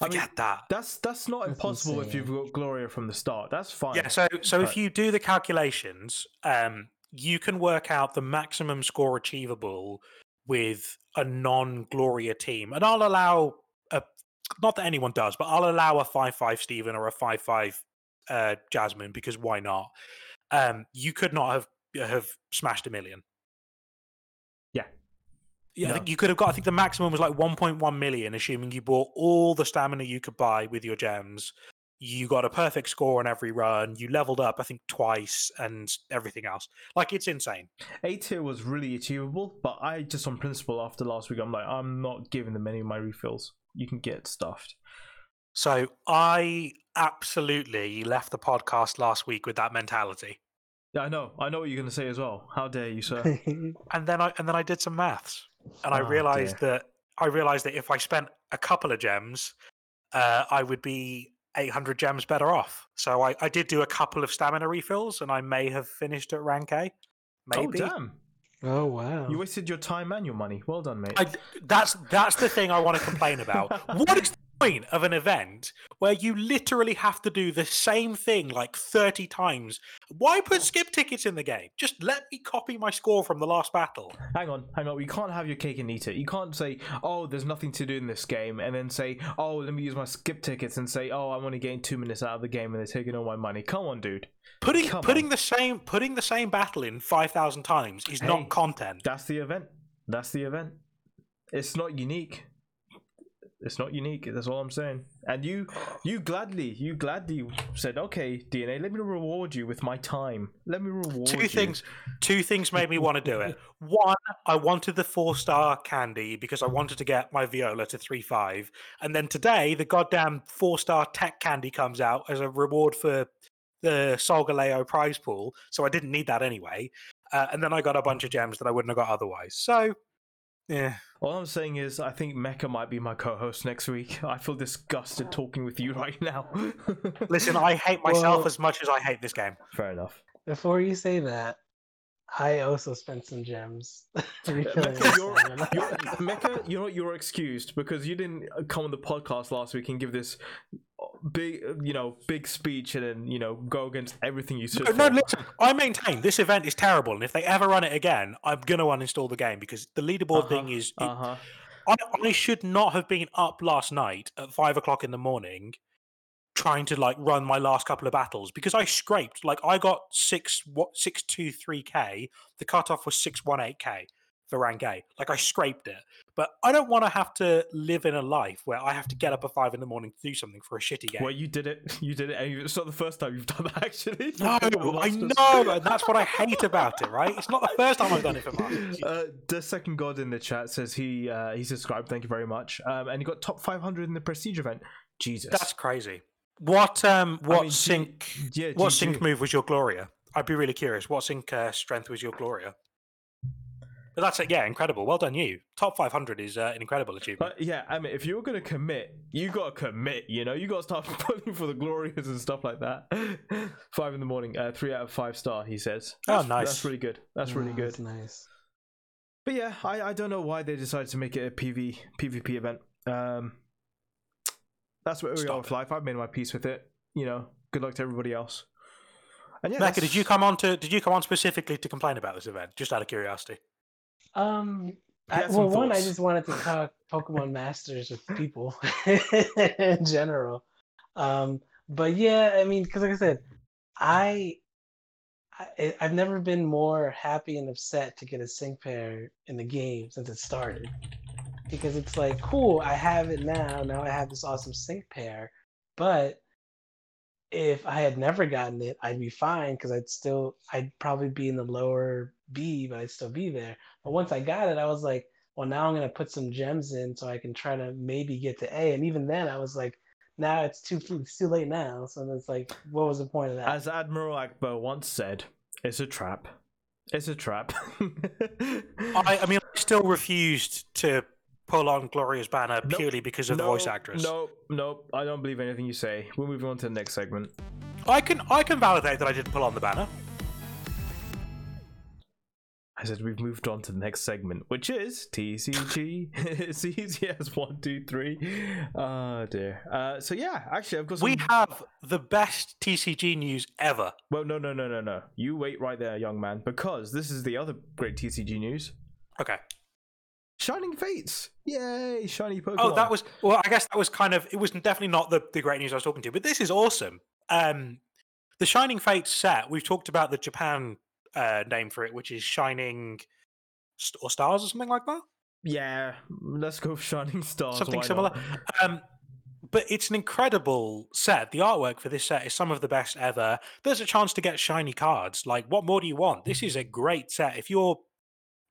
I 0.02 0.10
mean, 0.10 0.22
that. 0.36 0.64
that's 0.70 0.98
that's 0.98 1.28
not 1.28 1.48
That's 1.48 1.60
impossible 1.60 2.02
if 2.02 2.14
you've 2.14 2.28
got 2.28 2.52
Gloria 2.52 2.90
from 2.90 3.08
the 3.08 3.14
start. 3.14 3.52
That's 3.52 3.72
fine. 3.72 3.96
Yeah, 3.96 4.08
so 4.08 4.28
so 4.42 4.62
if 4.62 4.76
you 4.76 4.90
do 4.90 5.12
the 5.12 5.20
calculations, 5.20 6.26
um, 6.44 6.90
you 7.12 7.40
can 7.40 7.60
work 7.60 7.92
out 7.92 8.14
the 8.14 8.22
maximum 8.22 8.84
score 8.84 9.18
achievable 9.18 10.02
with 10.48 10.98
a 11.16 11.24
non-Gloria 11.24 12.34
team, 12.34 12.74
and 12.74 12.84
I'll 12.84 13.04
allow 13.04 13.56
a 13.92 14.02
not 14.62 14.76
that 14.78 14.86
anyone 14.86 15.12
does, 15.14 15.36
but 15.36 15.46
I'll 15.46 15.70
allow 15.70 16.00
a 16.00 16.06
five-five 16.06 16.62
Stephen 16.62 16.96
or 16.96 17.08
a 17.08 17.12
five-five 17.12 17.82
uh, 18.30 18.56
Jasmine 18.72 19.12
because 19.12 19.38
why 19.38 19.60
not? 19.60 19.90
Um, 20.52 20.86
you 20.94 21.14
could 21.14 21.34
not 21.34 21.52
have 21.52 21.68
have 22.06 22.28
smashed 22.52 22.88
a 22.88 22.90
million. 22.90 23.24
Yeah. 24.74 24.84
Yeah, 25.76 25.90
I 25.90 25.94
think 25.94 26.10
you 26.10 26.18
could 26.18 26.30
have 26.30 26.38
got. 26.38 26.50
I 26.50 26.52
think 26.54 26.66
the 26.66 26.72
maximum 26.72 27.12
was 27.12 27.22
like 27.22 27.34
1.1 27.34 27.98
million, 27.98 28.34
assuming 28.34 28.72
you 28.72 28.82
bought 28.82 29.10
all 29.16 29.56
the 29.56 29.66
stamina 29.66 30.04
you 30.04 30.20
could 30.20 30.38
buy 30.38 30.68
with 30.68 30.84
your 30.84 30.96
gems. 30.96 31.54
You 32.00 32.28
got 32.28 32.46
a 32.46 32.50
perfect 32.50 32.90
score 32.90 33.20
on 33.20 33.28
every 33.28 33.52
run. 33.52 33.96
You 33.98 34.08
leveled 34.10 34.40
up, 34.40 34.56
I 34.60 34.64
think, 34.64 34.82
twice, 34.88 35.52
and 35.58 35.92
everything 36.12 36.46
else. 36.46 36.68
Like 36.96 37.12
it's 37.14 37.28
insane. 37.28 37.70
A 38.04 38.18
tier 38.18 38.44
was 38.44 38.62
really 38.62 38.96
achievable, 38.96 39.56
but 39.64 39.78
I 39.82 40.04
just 40.04 40.28
on 40.28 40.38
principle 40.38 40.80
after 40.82 41.04
last 41.04 41.30
week, 41.30 41.40
I'm 41.40 41.52
like, 41.52 41.68
I'm 41.68 42.02
not 42.02 42.30
giving 42.30 42.54
them 42.54 42.68
any 42.68 42.82
of 42.82 42.86
my 42.86 42.98
refills. 42.98 43.54
You 43.74 43.88
can 43.88 44.00
get 44.00 44.28
stuffed. 44.28 44.76
So 45.54 45.88
I 46.08 46.74
absolutely 46.96 48.04
left 48.04 48.32
the 48.32 48.38
podcast 48.38 49.00
last 49.00 49.26
week 49.26 49.48
with 49.48 49.56
that 49.56 49.74
mentality, 49.74 50.40
Yeah, 50.94 51.02
I 51.02 51.10
know. 51.10 51.32
I 51.40 51.50
know 51.50 51.60
what 51.60 51.70
you're 51.70 51.78
gonna 51.78 51.92
say 51.92 52.08
as 52.08 52.18
well. 52.18 52.48
How 52.54 52.68
dare 52.68 52.90
you, 52.90 53.02
sir? 53.02 53.22
and 53.46 54.08
then 54.08 54.22
I 54.22 54.34
and 54.38 54.48
then 54.48 54.56
I 54.56 54.64
did 54.64 54.82
some 54.82 54.96
maths, 54.96 55.48
and 55.84 55.94
I 55.94 56.02
Oh, 56.02 56.08
realized 56.08 56.60
dear. 56.60 56.72
that 56.72 56.84
I 57.18 57.28
realized 57.28 57.66
that 57.66 57.76
if 57.76 57.92
I 57.92 57.98
spent 57.98 58.28
a 58.52 58.58
couple 58.58 58.92
of 58.92 59.00
gems, 59.00 59.54
uh, 60.14 60.46
I 60.50 60.64
would 60.64 60.82
be 60.82 61.34
800 61.58 61.98
gems 61.98 62.24
better 62.26 62.52
off. 62.52 62.88
So 62.96 63.22
I, 63.22 63.36
I 63.42 63.50
did 63.50 63.68
do 63.68 63.82
a 63.82 63.86
couple 63.88 64.24
of 64.24 64.32
stamina 64.32 64.68
refills, 64.68 65.22
and 65.22 65.32
I 65.32 65.42
may 65.42 65.70
have 65.70 65.88
finished 65.88 66.32
at 66.34 66.42
rank 66.42 66.72
A. 66.72 66.92
Maybe. 67.48 67.82
Oh 67.82 67.88
damn! 67.88 68.12
oh 68.64 68.86
wow. 68.86 69.30
You 69.30 69.38
wasted 69.40 69.68
your 69.68 69.78
time 69.78 70.12
and 70.12 70.26
your 70.26 70.36
money. 70.36 70.64
Well 70.68 70.82
done, 70.82 71.02
mate. 71.02 71.14
I, 71.18 71.26
that's 71.64 71.94
that's 72.10 72.36
the 72.38 72.50
thing 72.50 72.72
I 72.72 72.80
want 72.80 72.98
to 72.98 73.04
complain 73.04 73.40
about. 73.40 73.72
What 73.98 74.18
is 74.18 74.32
the 74.32 74.38
point 74.60 74.86
of 74.92 75.04
an 75.04 75.14
event 75.14 75.72
where 76.00 76.14
you 76.14 76.36
literally 76.36 76.94
have 76.96 77.22
to 77.22 77.30
do 77.30 77.52
the 77.52 77.66
same 77.66 78.16
thing 78.16 78.48
like 78.50 78.76
30 78.76 79.28
times? 79.28 79.80
Why 80.18 80.42
put 80.42 80.62
skip 80.62 80.92
tickets 80.92 81.26
in 81.26 81.36
the 81.36 81.44
game? 81.44 81.70
Just 81.78 82.02
let 82.04 82.24
me 82.32 82.40
copy 82.40 82.78
my 82.78 82.90
score 82.90 83.24
from 83.24 83.40
the 83.40 83.48
last 83.48 83.72
battle. 83.74 84.14
Hang 84.36 84.50
on, 84.50 84.66
hang 84.76 84.88
on. 84.88 85.00
You 85.00 85.08
can't 85.08 85.32
have 85.32 85.48
your 85.48 85.56
cake 85.56 85.80
and 85.80 85.90
eat 85.92 86.08
it. 86.08 86.16
You 86.16 86.26
can't 86.26 86.56
say, 86.56 86.80
"Oh, 87.04 87.28
there's 87.28 87.46
nothing 87.46 87.72
to 87.74 87.86
do 87.86 87.96
in 87.98 88.08
this 88.08 88.26
game," 88.26 88.60
and 88.60 88.74
then 88.74 88.90
say, 88.90 89.20
"Oh, 89.38 89.58
let 89.58 89.74
me 89.74 89.84
use 89.84 89.96
my 89.96 90.06
skip 90.06 90.42
tickets," 90.42 90.78
and 90.78 90.90
say, 90.90 91.12
"Oh, 91.12 91.32
I'm 91.32 91.46
only 91.46 91.60
getting 91.60 91.82
two 91.82 91.98
minutes 91.98 92.24
out 92.24 92.36
of 92.36 92.42
the 92.42 92.48
game, 92.48 92.74
and 92.74 92.80
they're 92.80 92.86
taking 92.94 93.16
all 93.16 93.26
my 93.26 93.36
money." 93.36 93.62
Come 93.62 93.86
on, 93.86 94.02
dude. 94.02 94.28
Putting 94.60 94.88
Come 94.88 95.02
putting 95.04 95.26
on. 95.26 95.30
the 95.30 95.38
same 95.38 95.80
putting 95.80 96.16
the 96.16 96.22
same 96.22 96.50
battle 96.50 96.84
in 96.84 97.00
5,000 97.00 97.64
times 97.64 98.04
is 98.10 98.22
Hey. 98.22 98.28
not 98.28 98.50
content. 98.50 99.02
That's 99.04 99.26
the 99.26 99.38
event. 99.38 99.66
That's 100.08 100.32
the 100.32 100.44
event. 100.44 100.74
It's 101.54 101.76
not 101.76 101.98
unique. 102.00 102.46
It's 103.62 103.80
not 103.80 103.92
unique. 103.92 104.30
That's 104.32 104.48
all 104.48 104.60
I'm 104.60 104.70
saying. 104.70 105.04
And 105.28 105.44
you, 105.44 105.66
you 106.06 106.20
gladly, 106.20 106.74
you 106.74 106.96
gladly 106.96 107.48
said, 107.74 107.98
"Okay, 107.98 108.44
DeNA, 108.52 108.80
let 108.80 108.92
me 108.92 109.00
reward 109.00 109.56
you 109.56 109.66
with 109.66 109.82
my 109.82 109.98
time. 109.98 110.50
Let 110.68 110.84
me 110.84 110.92
reward 110.92 111.26
Two 111.26 111.42
you." 111.42 111.48
things 111.48 111.82
two 112.22 112.44
things 112.44 112.72
made 112.72 112.90
me 112.90 113.00
want 113.00 113.16
to 113.16 113.22
do 113.22 113.40
it. 113.42 113.58
One, 113.80 114.16
I 114.46 114.56
wanted 114.56 114.96
the 114.96 115.04
four 115.04 115.36
star 115.36 115.78
candy 115.78 116.36
because 116.36 116.62
I 116.62 116.68
wanted 116.68 117.00
to 117.00 117.04
get 117.04 117.34
my 117.34 117.48
Viola 117.48 117.88
to 117.88 117.98
three 117.98 118.22
five, 118.22 118.72
and 119.02 119.16
then 119.16 119.28
today 119.28 119.74
the 119.74 119.86
goddamn 119.86 120.44
four 120.46 120.78
star 120.78 121.08
tech 121.14 121.40
candy 121.40 121.72
comes 121.72 122.00
out 122.00 122.26
as 122.30 122.40
a 122.40 122.50
reward 122.50 122.94
for 122.94 123.28
the 123.82 124.16
Solgaleo 124.18 124.86
prize 124.86 125.18
pool. 125.18 125.56
So 125.72 125.84
I 125.84 125.90
didn't 125.90 126.12
need 126.12 126.28
that 126.28 126.44
anyway, 126.44 126.92
uh, 127.34 127.48
and 127.52 127.64
then 127.64 127.74
I 127.74 127.82
got 127.82 127.96
a 127.96 128.04
bunch 128.04 128.24
of 128.24 128.30
gems 128.30 128.60
that 128.60 128.68
I 128.68 128.72
wouldn't 128.72 128.92
have 128.92 128.98
got 128.98 129.10
otherwise. 129.10 129.56
So, 129.56 129.94
yeah, 130.68 130.96
All 131.20 131.38
I'm 131.38 131.46
saying 131.46 131.78
is, 131.78 132.00
I 132.00 132.12
think 132.12 132.36
Mecha 132.36 132.70
might 132.70 132.90
be 132.90 133.00
my 133.00 133.16
co-host 133.16 133.66
next 133.66 133.88
week. 133.88 134.24
I 134.24 134.38
feel 134.38 134.56
disgusted 134.56 135.32
talking 135.32 135.66
with 135.66 135.80
you 135.80 135.94
right 135.94 136.20
now. 136.22 136.48
listen, 137.30 137.56
I 137.56 137.76
hate 137.76 138.04
myself 138.04 138.38
Well- 138.40 138.48
as 138.48 138.60
much 138.60 138.82
as 138.82 138.90
I 138.90 139.00
hate 139.00 139.22
this 139.22 139.34
game. 139.34 139.56
Fair 139.74 139.92
enough. 139.92 140.22
Before 140.46 140.80
you 140.80 140.96
say 140.96 141.20
that, 141.20 141.58
I 142.38 142.60
also 142.62 142.94
spent 142.94 143.26
some 143.26 143.44
gems. 143.44 144.04
refilling 144.48 144.96
Mecha, 144.96 145.00
my 145.00 145.16
you're, 145.18 145.38
stamina. 145.38 145.70
you're, 145.74 145.84
Mecha, 146.28 146.70
you 146.70 146.78
know 146.78 146.84
what? 146.84 146.94
You're 146.94 147.16
excused 147.16 147.76
because 147.76 148.08
you 148.08 148.16
didn't 148.16 148.48
come 148.68 148.86
on 148.86 148.92
the 148.92 148.98
podcast 148.98 149.52
last 149.52 149.74
week 149.74 149.90
and 149.90 150.00
give 150.00 150.12
this 150.12 150.38
uh, 151.02 151.06
big, 151.32 151.64
uh, 151.64 151.76
you 151.82 151.94
know, 151.94 152.18
big 152.28 152.48
speech 152.48 152.96
and 152.96 153.04
then 153.06 153.28
you 153.28 153.40
know 153.40 153.56
go 153.56 153.88
against 153.88 154.18
everything 154.24 154.58
you 154.58 154.68
said. 154.68 154.84
No, 154.98 155.08
no, 155.10 155.22
listen. 155.22 155.40
I 155.60 155.74
maintain 155.74 156.22
this 156.22 156.40
event 156.40 156.66
is 156.66 156.76
terrible, 156.76 157.14
and 157.14 157.24
if 157.24 157.32
they 157.32 157.44
ever 157.44 157.68
run 157.68 157.84
it 157.84 157.94
again, 157.94 158.36
I'm 158.44 158.62
gonna 158.62 158.84
uninstall 158.86 159.30
the 159.30 159.38
game 159.38 159.60
because 159.60 159.88
the 159.96 160.02
leaderboard 160.02 160.40
uh-huh, 160.46 160.50
thing 160.50 160.70
is. 160.70 160.90
it- 160.90 160.94
Uh 161.04 161.16
huh. 161.16 161.36
I, 161.90 161.96
I 162.22 162.32
should 162.34 162.66
not 162.66 162.92
have 162.92 163.08
been 163.08 163.28
up 163.34 163.62
last 163.62 163.94
night 163.94 164.32
at 164.38 164.52
five 164.52 164.76
o'clock 164.76 165.06
in 165.06 165.12
the 165.12 165.18
morning, 165.18 165.74
trying 166.58 166.86
to 166.88 167.00
like 167.00 167.16
run 167.20 167.46
my 167.46 167.60
last 167.60 167.86
couple 167.86 168.08
of 168.08 168.12
battles 168.12 168.52
because 168.52 168.74
I 168.74 168.84
scraped. 168.84 169.46
Like 169.46 169.60
I 169.64 169.78
got 169.78 170.02
six 170.12 170.64
what 170.66 170.98
six 170.98 171.22
two 171.22 171.52
three 171.52 171.84
k. 171.84 172.30
The 172.58 172.66
cutoff 172.66 173.06
was 173.06 173.16
six 173.16 173.46
one 173.46 173.62
eight 173.62 173.80
k 173.80 174.08
for 174.48 174.58
rank 174.58 174.82
A. 174.82 175.04
Like 175.20 175.30
I 175.30 175.36
scraped 175.36 175.88
it, 175.88 175.98
but 176.36 176.50
I 176.64 176.72
don't 176.72 176.90
want 176.90 177.04
to 177.04 177.10
have 177.10 177.34
to 177.36 177.66
live 177.74 178.06
in 178.06 178.16
a 178.16 178.22
life 178.22 178.62
where 178.66 178.82
I 178.82 178.94
have 178.94 179.08
to 179.10 179.16
get 179.16 179.34
up 179.34 179.44
at 179.44 179.54
five 179.54 179.74
in 179.74 179.82
the 179.82 179.86
morning 179.86 180.12
to 180.12 180.28
do 180.30 180.34
something 180.34 180.62
for 180.62 180.78
a 180.78 180.82
shitty 180.82 181.12
game. 181.12 181.22
Well, 181.22 181.32
you 181.32 181.48
did 181.48 181.68
it. 181.68 181.98
You 182.08 182.16
did 182.16 182.30
it. 182.30 182.38
And 182.40 182.62
it's 182.62 182.78
not 182.78 182.86
the 182.86 182.92
first 182.92 183.20
time 183.20 183.36
you've 183.36 183.48
done 183.48 183.66
that, 183.66 183.84
actually. 183.84 184.34
No, 184.40 184.58
I 185.02 185.10
know, 185.10 185.72
and 185.72 185.84
that's 185.84 186.08
what 186.08 186.16
I 186.16 186.24
hate 186.24 186.64
about 186.64 187.02
it. 187.02 187.10
Right? 187.10 187.38
It's 187.38 187.50
not 187.50 187.62
the 187.62 187.72
first 187.76 188.00
time 188.00 188.14
I've 188.14 188.24
done 188.24 188.38
it 188.38 188.44
for 188.44 188.52
Masters. 188.54 189.04
Uh, 189.04 189.26
the 189.48 189.62
second 189.62 189.98
god 189.98 190.20
in 190.20 190.30
the 190.30 190.40
chat 190.40 190.70
says 190.70 190.94
he 190.94 191.30
uh, 191.30 191.52
he 191.52 191.64
subscribed. 191.64 192.08
Thank 192.08 192.24
you 192.24 192.30
very 192.30 192.48
much. 192.48 192.80
Um, 192.86 193.10
and 193.10 193.22
he 193.22 193.26
got 193.26 193.42
top 193.42 193.60
500 193.60 194.08
in 194.08 194.14
the 194.14 194.22
prestige 194.22 194.60
event. 194.60 194.82
Jesus. 195.20 195.52
That's 195.52 195.74
crazy. 195.74 196.22
What 196.60 197.04
um 197.06 197.40
what 197.44 197.62
mean, 197.64 197.70
G- 197.72 197.76
sync 197.76 198.32
yeah. 198.54 198.72
what 198.76 198.90
GG. 198.92 198.98
sync 199.00 199.22
move 199.22 199.40
was 199.42 199.54
your 199.54 199.64
Gloria? 199.64 200.10
I'd 200.36 200.46
be 200.46 200.56
really 200.56 200.74
curious. 200.74 201.10
What 201.10 201.24
sync 201.24 201.52
uh, 201.54 201.72
strength 201.72 202.10
was 202.10 202.22
your 202.22 202.32
Gloria? 202.32 202.76
But 204.16 204.22
that's 204.24 204.40
it. 204.40 204.50
Yeah, 204.50 204.66
incredible. 204.66 205.06
Well 205.06 205.20
done, 205.20 205.36
you. 205.36 205.60
Top 205.76 205.96
500 205.96 206.40
is 206.42 206.58
uh, 206.58 206.72
an 206.76 206.82
incredible 206.82 207.16
achievement. 207.18 207.54
But 207.56 207.64
yeah, 207.64 207.84
I 207.88 208.00
mean, 208.00 208.14
if 208.16 208.26
you're 208.26 208.42
gonna 208.42 208.62
commit, 208.62 209.16
you 209.32 209.50
gotta 209.50 209.72
commit. 209.72 210.26
You 210.28 210.44
know, 210.44 210.54
you 210.54 210.68
gotta 210.68 210.82
start 210.82 211.06
pulling 211.20 211.54
for 211.54 211.68
the 211.68 211.76
glorious 211.76 212.26
and 212.26 212.42
stuff 212.42 212.64
like 212.64 212.80
that. 212.80 213.06
Five 213.94 214.16
in 214.16 214.20
the 214.20 214.26
morning, 214.26 214.58
uh, 214.58 214.72
three 214.74 214.92
out 214.92 215.02
of 215.04 215.12
five 215.12 215.38
star. 215.38 215.64
He 215.66 215.78
says. 215.78 216.16
Oh, 216.28 216.32
That's- 216.34 216.50
nice. 216.50 216.68
That's 216.70 216.86
really 216.86 216.98
good. 216.98 217.20
That's 217.36 217.54
really 217.54 217.72
Oh, 217.72 217.76
good. 217.76 217.86
That's 217.90 218.00
nice. 218.00 218.48
But 219.46 219.54
yeah, 219.54 219.74
I, 219.84 220.02
I 220.02 220.14
don't 220.14 220.32
know 220.32 220.42
why 220.42 220.64
they 220.64 220.76
decided 220.76 221.08
to 221.10 221.18
make 221.18 221.38
it 221.38 221.46
a 221.48 221.52
PV 221.52 221.98
PvP 222.20 222.56
event. 222.56 222.80
Um, 223.06 223.54
that's 225.08 225.24
where 225.24 225.32
we 225.32 225.38
Stop 225.38 225.52
are 225.52 225.58
with 225.60 225.68
it. 225.68 225.74
life. 225.74 225.92
I've 225.92 226.04
made 226.04 226.16
my 226.16 226.28
peace 226.28 226.54
with 226.54 226.66
it. 226.66 226.90
You 227.16 227.26
know, 227.26 227.48
good 227.72 227.82
luck 227.82 227.94
to 227.96 228.02
everybody 228.04 228.34
else. 228.34 228.66
And 229.64 229.74
yeah, 229.74 229.80
Mecha, 229.80 230.02
did 230.02 230.14
you 230.14 230.24
come 230.24 230.44
on 230.44 230.58
to? 230.58 230.78
Did 230.78 230.92
you 230.92 231.02
come 231.02 231.14
on 231.14 231.22
specifically 231.22 231.78
to 231.78 231.90
complain 231.90 232.18
about 232.18 232.36
this 232.36 232.46
event? 232.46 232.72
Just 232.76 232.94
out 232.94 233.02
of 233.02 233.08
curiosity. 233.08 233.58
Um, 234.36 234.94
I, 235.30 235.36
had 235.36 235.52
some 235.52 235.56
well, 235.56 235.70
one, 235.70 235.92
I 235.92 235.96
thoughts. 235.96 236.08
just 236.08 236.20
wanted 236.20 236.46
to 236.46 236.52
talk 236.54 236.94
Pokemon 237.12 237.52
Masters 237.52 238.12
with 238.12 238.38
people 238.38 238.76
in 239.80 240.06
general. 240.06 240.64
Um, 241.16 241.62
but 241.90 242.16
yeah, 242.16 242.56
I 242.56 242.66
mean, 242.66 242.84
because 242.84 243.02
like 243.02 243.12
I 243.12 243.16
said, 243.16 243.40
I, 243.98 244.58
I 245.58 245.96
I've 246.00 246.14
never 246.14 246.40
been 246.40 246.66
more 246.66 247.10
happy 247.12 247.58
and 247.58 247.70
upset 247.70 248.18
to 248.18 248.26
get 248.26 248.42
a 248.42 248.48
sync 248.48 248.82
pair 248.82 249.32
in 249.48 249.58
the 249.58 249.64
game 249.64 250.12
since 250.12 250.30
it 250.30 250.38
started. 250.38 250.90
Because 251.70 251.96
it's 251.96 252.18
like, 252.18 252.42
cool, 252.42 252.82
I 252.84 252.94
have 252.94 253.30
it 253.30 253.42
now. 253.42 253.84
Now 253.84 254.02
I 254.02 254.10
have 254.10 254.30
this 254.30 254.44
awesome 254.44 254.74
sync 254.74 255.10
pair, 255.10 255.52
but 255.96 256.42
if 257.52 257.86
I 257.86 258.02
had 258.02 258.18
never 258.18 258.46
gotten 258.46 258.82
it, 258.82 258.98
I'd 259.02 259.20
be 259.20 259.30
fine 259.30 259.76
because 259.76 259.92
I'd 259.92 260.10
still 260.10 260.56
I'd 260.74 260.92
probably 261.00 261.30
be 261.30 261.50
in 261.50 261.56
the 261.56 261.64
lower 261.64 262.34
B, 262.52 262.88
but 262.88 263.00
I'd 263.00 263.12
still 263.12 263.30
be 263.30 263.50
there. 263.50 263.78
But 264.04 264.12
once 264.12 264.32
I 264.32 264.40
got 264.40 264.70
it, 264.70 264.78
I 264.78 264.86
was 264.86 265.04
like, 265.04 265.26
well, 265.56 265.68
now 265.68 265.88
I'm 265.88 265.96
gonna 265.96 266.10
put 266.10 266.32
some 266.32 266.52
gems 266.52 266.94
in 266.94 267.16
so 267.16 267.28
I 267.28 267.38
can 267.38 267.54
try 267.54 267.76
to 267.76 267.94
maybe 267.94 268.38
get 268.38 268.60
to 268.60 268.74
A. 268.74 268.94
And 268.94 269.06
even 269.06 269.28
then, 269.28 269.48
I 269.48 269.58
was 269.58 269.76
like, 269.76 269.98
now 270.38 270.64
it's 270.64 270.82
too 270.82 271.00
it's 271.10 271.38
too 271.38 271.48
late 271.48 271.68
now. 271.68 272.06
So 272.06 272.30
it's 272.32 272.50
like, 272.50 272.72
what 272.92 273.08
was 273.08 273.20
the 273.20 273.26
point 273.26 273.52
of 273.52 273.58
that? 273.58 273.68
As 273.68 273.88
Admiral 273.88 274.36
Ackbar 274.36 274.80
once 274.80 275.08
said, 275.08 275.46
it's 275.84 276.00
a 276.00 276.06
trap. 276.06 276.48
It's 277.14 277.30
a 277.30 277.36
trap. 277.36 277.74
I, 278.02 279.40
I 279.42 279.46
mean, 279.46 279.60
I 279.60 279.80
still 279.80 280.04
refused 280.04 280.94
to 280.96 281.24
pull 281.68 281.90
on 281.90 282.08
Gloria's 282.08 282.48
banner 282.48 282.82
Nope. 282.84 282.98
purely 282.98 283.20
because 283.20 283.50
of 283.50 283.58
the 283.58 283.64
voice 283.64 283.88
actress. 283.88 284.24
No, 284.24 284.50
no, 284.70 285.02
I 285.14 285.24
don't 285.24 285.42
believe 285.42 285.60
anything 285.60 285.86
you 285.86 285.94
say. 285.94 286.28
We're 286.38 286.48
moving 286.48 286.68
on 286.68 286.78
to 286.80 286.88
the 286.88 286.94
next 286.94 287.14
segment. 287.14 287.52
I 288.08 288.22
can 288.22 288.42
I 288.50 288.64
can 288.64 288.80
validate 288.80 289.20
that 289.20 289.28
I 289.28 289.34
didn't 289.34 289.52
pull 289.52 289.64
on 289.64 289.74
the 289.74 289.82
banner. 289.82 290.08
I 293.00 293.04
said 293.04 293.22
we've 293.22 293.40
moved 293.40 293.68
on 293.68 293.84
to 293.84 293.92
the 293.92 294.00
next 294.00 294.22
segment, 294.22 294.64
which 294.70 294.90
is 294.90 295.28
TCG. 295.32 296.30
it's 296.36 296.84
easy 296.84 297.30
as 297.30 297.56
one, 297.56 297.78
two, 297.80 298.04
three. 298.06 298.40
Oh 298.96 299.46
dear. 299.46 299.82
Uh, 299.92 300.20
so 300.20 300.34
yeah, 300.34 300.64
actually, 300.72 301.00
I've 301.00 301.08
got 301.08 301.20
some. 301.20 301.30
We 301.30 301.38
have 301.48 301.84
the 302.02 302.18
best 302.18 302.76
TCG 302.82 303.38
news 303.38 303.68
ever. 303.78 304.14
Well, 304.32 304.46
no, 304.46 304.58
no, 304.58 304.74
no, 304.74 304.88
no, 304.88 305.02
no. 305.02 305.22
You 305.36 305.58
wait 305.58 305.80
right 305.80 306.00
there, 306.00 306.18
young 306.18 306.40
man, 306.40 306.64
because 306.66 307.12
this 307.12 307.30
is 307.30 307.44
the 307.44 307.56
other 307.58 307.76
great 307.96 308.16
TCG 308.16 308.58
news. 308.58 308.94
Okay. 309.40 309.58
Shining 310.58 310.96
Fates! 310.96 311.50
Yay! 311.66 312.26
Shiny 312.28 312.62
Pokemon. 312.62 312.76
Oh, 312.80 312.96
that 312.96 313.12
was 313.12 313.24
well. 313.42 313.62
I 313.64 313.70
guess 313.70 313.88
that 313.88 313.98
was 313.98 314.10
kind 314.10 314.34
of. 314.34 314.48
It 314.52 314.58
was 314.58 314.72
definitely 314.72 315.10
not 315.10 315.30
the, 315.30 315.44
the 315.54 315.62
great 315.62 315.80
news 315.80 315.94
I 315.94 315.98
was 315.98 316.04
talking 316.04 316.24
to, 316.24 316.32
but 316.32 316.44
this 316.44 316.60
is 316.60 316.72
awesome. 316.72 317.20
Um, 317.50 318.00
the 318.60 318.66
Shining 318.66 319.00
Fates 319.00 319.32
set. 319.32 319.70
We've 319.70 319.84
talked 319.84 320.10
about 320.10 320.32
the 320.32 320.38
Japan 320.38 320.98
uh, 321.36 321.64
name 321.70 321.90
for 321.90 322.06
it, 322.06 322.14
which 322.14 322.32
is 322.32 322.42
Shining 322.44 323.20
St- 323.98 324.20
or 324.22 324.32
Stars 324.32 324.64
or 324.64 324.68
something 324.68 324.90
like 324.90 325.06
that. 325.06 325.22
Yeah, 325.64 326.16
let's 326.42 326.80
go 326.80 326.96
for 326.96 327.04
Shining 327.04 327.44
Stars. 327.44 327.78
something 327.78 328.02
similar. 328.02 328.32
Um, 328.82 329.02
but 329.70 329.86
it's 329.90 330.10
an 330.10 330.16
incredible 330.16 331.08
set. 331.14 331.52
The 331.52 331.60
artwork 331.60 332.00
for 332.00 332.10
this 332.10 332.24
set 332.26 332.46
is 332.46 332.54
some 332.54 332.72
of 332.72 332.82
the 332.82 332.88
best 332.88 333.18
ever. 333.18 333.60
There's 333.84 334.02
a 334.02 334.06
chance 334.06 334.34
to 334.34 334.42
get 334.42 334.60
shiny 334.60 334.94
cards. 334.94 335.46
Like, 335.46 335.66
what 335.68 335.86
more 335.86 336.02
do 336.02 336.08
you 336.08 336.16
want? 336.16 336.46
This 336.46 336.64
is 336.64 336.76
a 336.76 336.84
great 336.84 337.32
set. 337.32 337.58
If 337.58 337.70
you're 337.70 338.00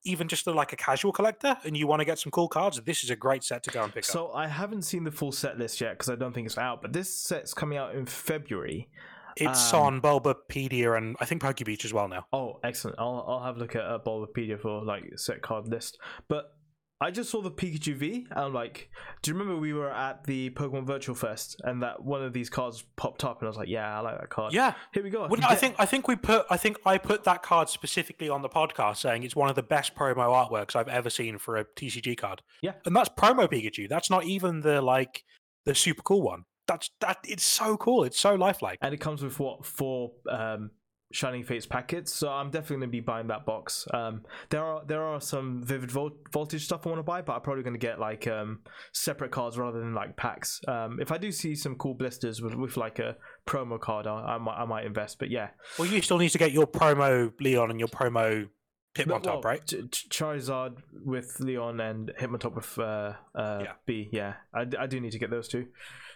even 0.06 0.28
just 0.28 0.46
like 0.46 0.72
a 0.72 0.76
casual 0.76 1.12
collector 1.12 1.56
and 1.64 1.76
you 1.76 1.86
want 1.86 2.00
to 2.00 2.04
get 2.04 2.18
some 2.18 2.30
cool 2.30 2.48
cards, 2.48 2.80
this 2.84 3.04
is 3.04 3.10
a 3.10 3.16
great 3.16 3.44
set 3.44 3.62
to 3.64 3.70
go 3.70 3.82
and 3.82 3.92
pick 3.92 4.04
up. 4.04 4.10
So 4.10 4.32
I 4.32 4.46
haven't 4.46 4.82
seen 4.82 5.04
the 5.04 5.10
full 5.10 5.32
set 5.32 5.58
list 5.58 5.80
yet 5.80 5.92
because 5.92 6.08
I 6.08 6.16
don't 6.16 6.32
think 6.32 6.46
it's 6.46 6.58
out. 6.58 6.82
But 6.82 6.92
this 6.92 7.14
set's 7.14 7.52
coming 7.52 7.78
out 7.78 7.94
in 7.94 8.06
February. 8.06 8.88
It's 9.36 9.74
um, 9.74 9.82
on 9.82 10.00
Bulbapedia 10.00 10.96
and 10.96 11.16
I 11.20 11.26
think 11.26 11.42
Pokebeach 11.42 11.84
as 11.84 11.92
well 11.92 12.08
now. 12.08 12.26
Oh, 12.32 12.58
excellent! 12.64 12.98
I'll 12.98 13.24
I'll 13.28 13.42
have 13.42 13.56
a 13.56 13.58
look 13.58 13.76
at 13.76 13.82
uh, 13.82 13.98
Bulbapedia 13.98 14.58
for 14.58 14.82
like 14.82 15.18
set 15.18 15.42
card 15.42 15.68
list. 15.68 15.98
But 16.26 16.54
I 17.00 17.10
just 17.10 17.30
saw 17.30 17.42
the 17.42 17.50
Pikachu 17.50 17.94
V, 17.94 18.26
and 18.30 18.38
I'm 18.38 18.54
like, 18.54 18.88
do 19.20 19.30
you 19.30 19.36
remember 19.36 19.60
we 19.60 19.74
were 19.74 19.90
at 19.90 20.24
the 20.24 20.48
Pokemon 20.50 20.86
Virtual 20.86 21.14
Fest, 21.14 21.60
and 21.62 21.82
that 21.82 22.02
one 22.02 22.22
of 22.22 22.32
these 22.32 22.48
cards 22.48 22.84
popped 22.96 23.22
up, 23.22 23.40
and 23.40 23.46
I 23.46 23.50
was 23.50 23.56
like, 23.58 23.68
yeah, 23.68 23.98
I 23.98 24.00
like 24.00 24.18
that 24.18 24.30
card. 24.30 24.54
Yeah. 24.54 24.72
Here 24.94 25.02
we 25.02 25.10
go. 25.10 25.26
Well, 25.28 25.40
I 25.46 25.56
think 25.56 25.74
I 25.78 25.84
think 25.84 26.08
we 26.08 26.16
put 26.16 26.46
I 26.48 26.56
think 26.56 26.78
I 26.86 26.96
put 26.96 27.24
that 27.24 27.42
card 27.42 27.68
specifically 27.68 28.30
on 28.30 28.40
the 28.40 28.48
podcast, 28.48 28.96
saying 28.98 29.24
it's 29.24 29.36
one 29.36 29.50
of 29.50 29.56
the 29.56 29.62
best 29.62 29.94
promo 29.94 30.16
artworks 30.16 30.74
I've 30.74 30.88
ever 30.88 31.10
seen 31.10 31.36
for 31.38 31.56
a 31.56 31.64
TCG 31.64 32.16
card. 32.16 32.42
Yeah. 32.62 32.72
and 32.86 32.96
that's 32.96 33.10
promo 33.10 33.46
Pikachu. 33.46 33.88
That's 33.88 34.08
not 34.10 34.24
even 34.24 34.60
the 34.60 34.80
like 34.80 35.22
the 35.66 35.74
super 35.74 36.02
cool 36.02 36.22
one. 36.22 36.44
That's 36.66 36.90
that. 37.00 37.18
It's 37.24 37.44
so 37.44 37.76
cool. 37.76 38.04
It's 38.04 38.18
so 38.18 38.34
lifelike. 38.34 38.78
and 38.80 38.94
it 38.94 39.00
comes 39.00 39.22
with 39.22 39.38
what 39.38 39.66
four 39.66 40.12
um, 40.30 40.70
Shining 41.12 41.44
Fates 41.44 41.66
packets, 41.66 42.12
so 42.12 42.28
I'm 42.28 42.50
definitely 42.50 42.78
to 42.88 42.92
be 42.92 43.00
buying 43.00 43.28
that 43.28 43.46
box. 43.46 43.86
Um, 43.94 44.22
there 44.50 44.64
are 44.64 44.84
there 44.86 45.02
are 45.02 45.20
some 45.20 45.62
Vivid 45.62 45.90
Vol- 45.90 46.16
Voltage 46.32 46.64
stuff 46.64 46.86
I 46.86 46.90
want 46.90 46.98
to 46.98 47.04
buy, 47.04 47.22
but 47.22 47.34
I'm 47.34 47.40
probably 47.42 47.62
to 47.74 47.78
get 47.78 48.00
like 48.00 48.26
um, 48.26 48.60
separate 48.92 49.30
cards 49.30 49.56
rather 49.56 49.78
than 49.78 49.94
like 49.94 50.16
packs. 50.16 50.60
Um, 50.66 50.98
if 51.00 51.12
I 51.12 51.18
do 51.18 51.30
see 51.30 51.54
some 51.54 51.76
cool 51.76 51.94
blisters 51.94 52.42
with, 52.42 52.54
with 52.54 52.76
like 52.76 52.98
a 52.98 53.16
promo 53.46 53.78
card, 53.78 54.06
I, 54.06 54.34
I 54.34 54.38
might 54.38 54.56
I 54.56 54.64
might 54.64 54.84
invest. 54.84 55.18
But 55.18 55.30
yeah, 55.30 55.50
Well, 55.78 55.88
you 55.88 56.02
still 56.02 56.18
need 56.18 56.30
to 56.30 56.38
get 56.38 56.52
your 56.52 56.66
promo 56.66 57.32
Leon 57.40 57.70
and 57.70 57.78
your 57.78 57.88
promo 57.88 58.48
Hitmontop, 58.96 59.24
Well, 59.26 59.40
right? 59.42 59.66
Ch- 59.66 59.90
Ch- 59.90 60.08
Charizard 60.08 60.76
with 61.04 61.38
Leon 61.40 61.80
and 61.80 62.12
Hitmontop 62.18 62.54
with 62.54 62.78
uh, 62.78 63.12
uh, 63.34 63.60
Yeah. 63.64 63.72
B. 63.86 64.08
Yeah, 64.12 64.34
I, 64.54 64.66
I 64.78 64.86
do 64.86 65.00
need 65.00 65.12
to 65.12 65.18
get 65.18 65.30
those 65.30 65.48
two. 65.48 65.66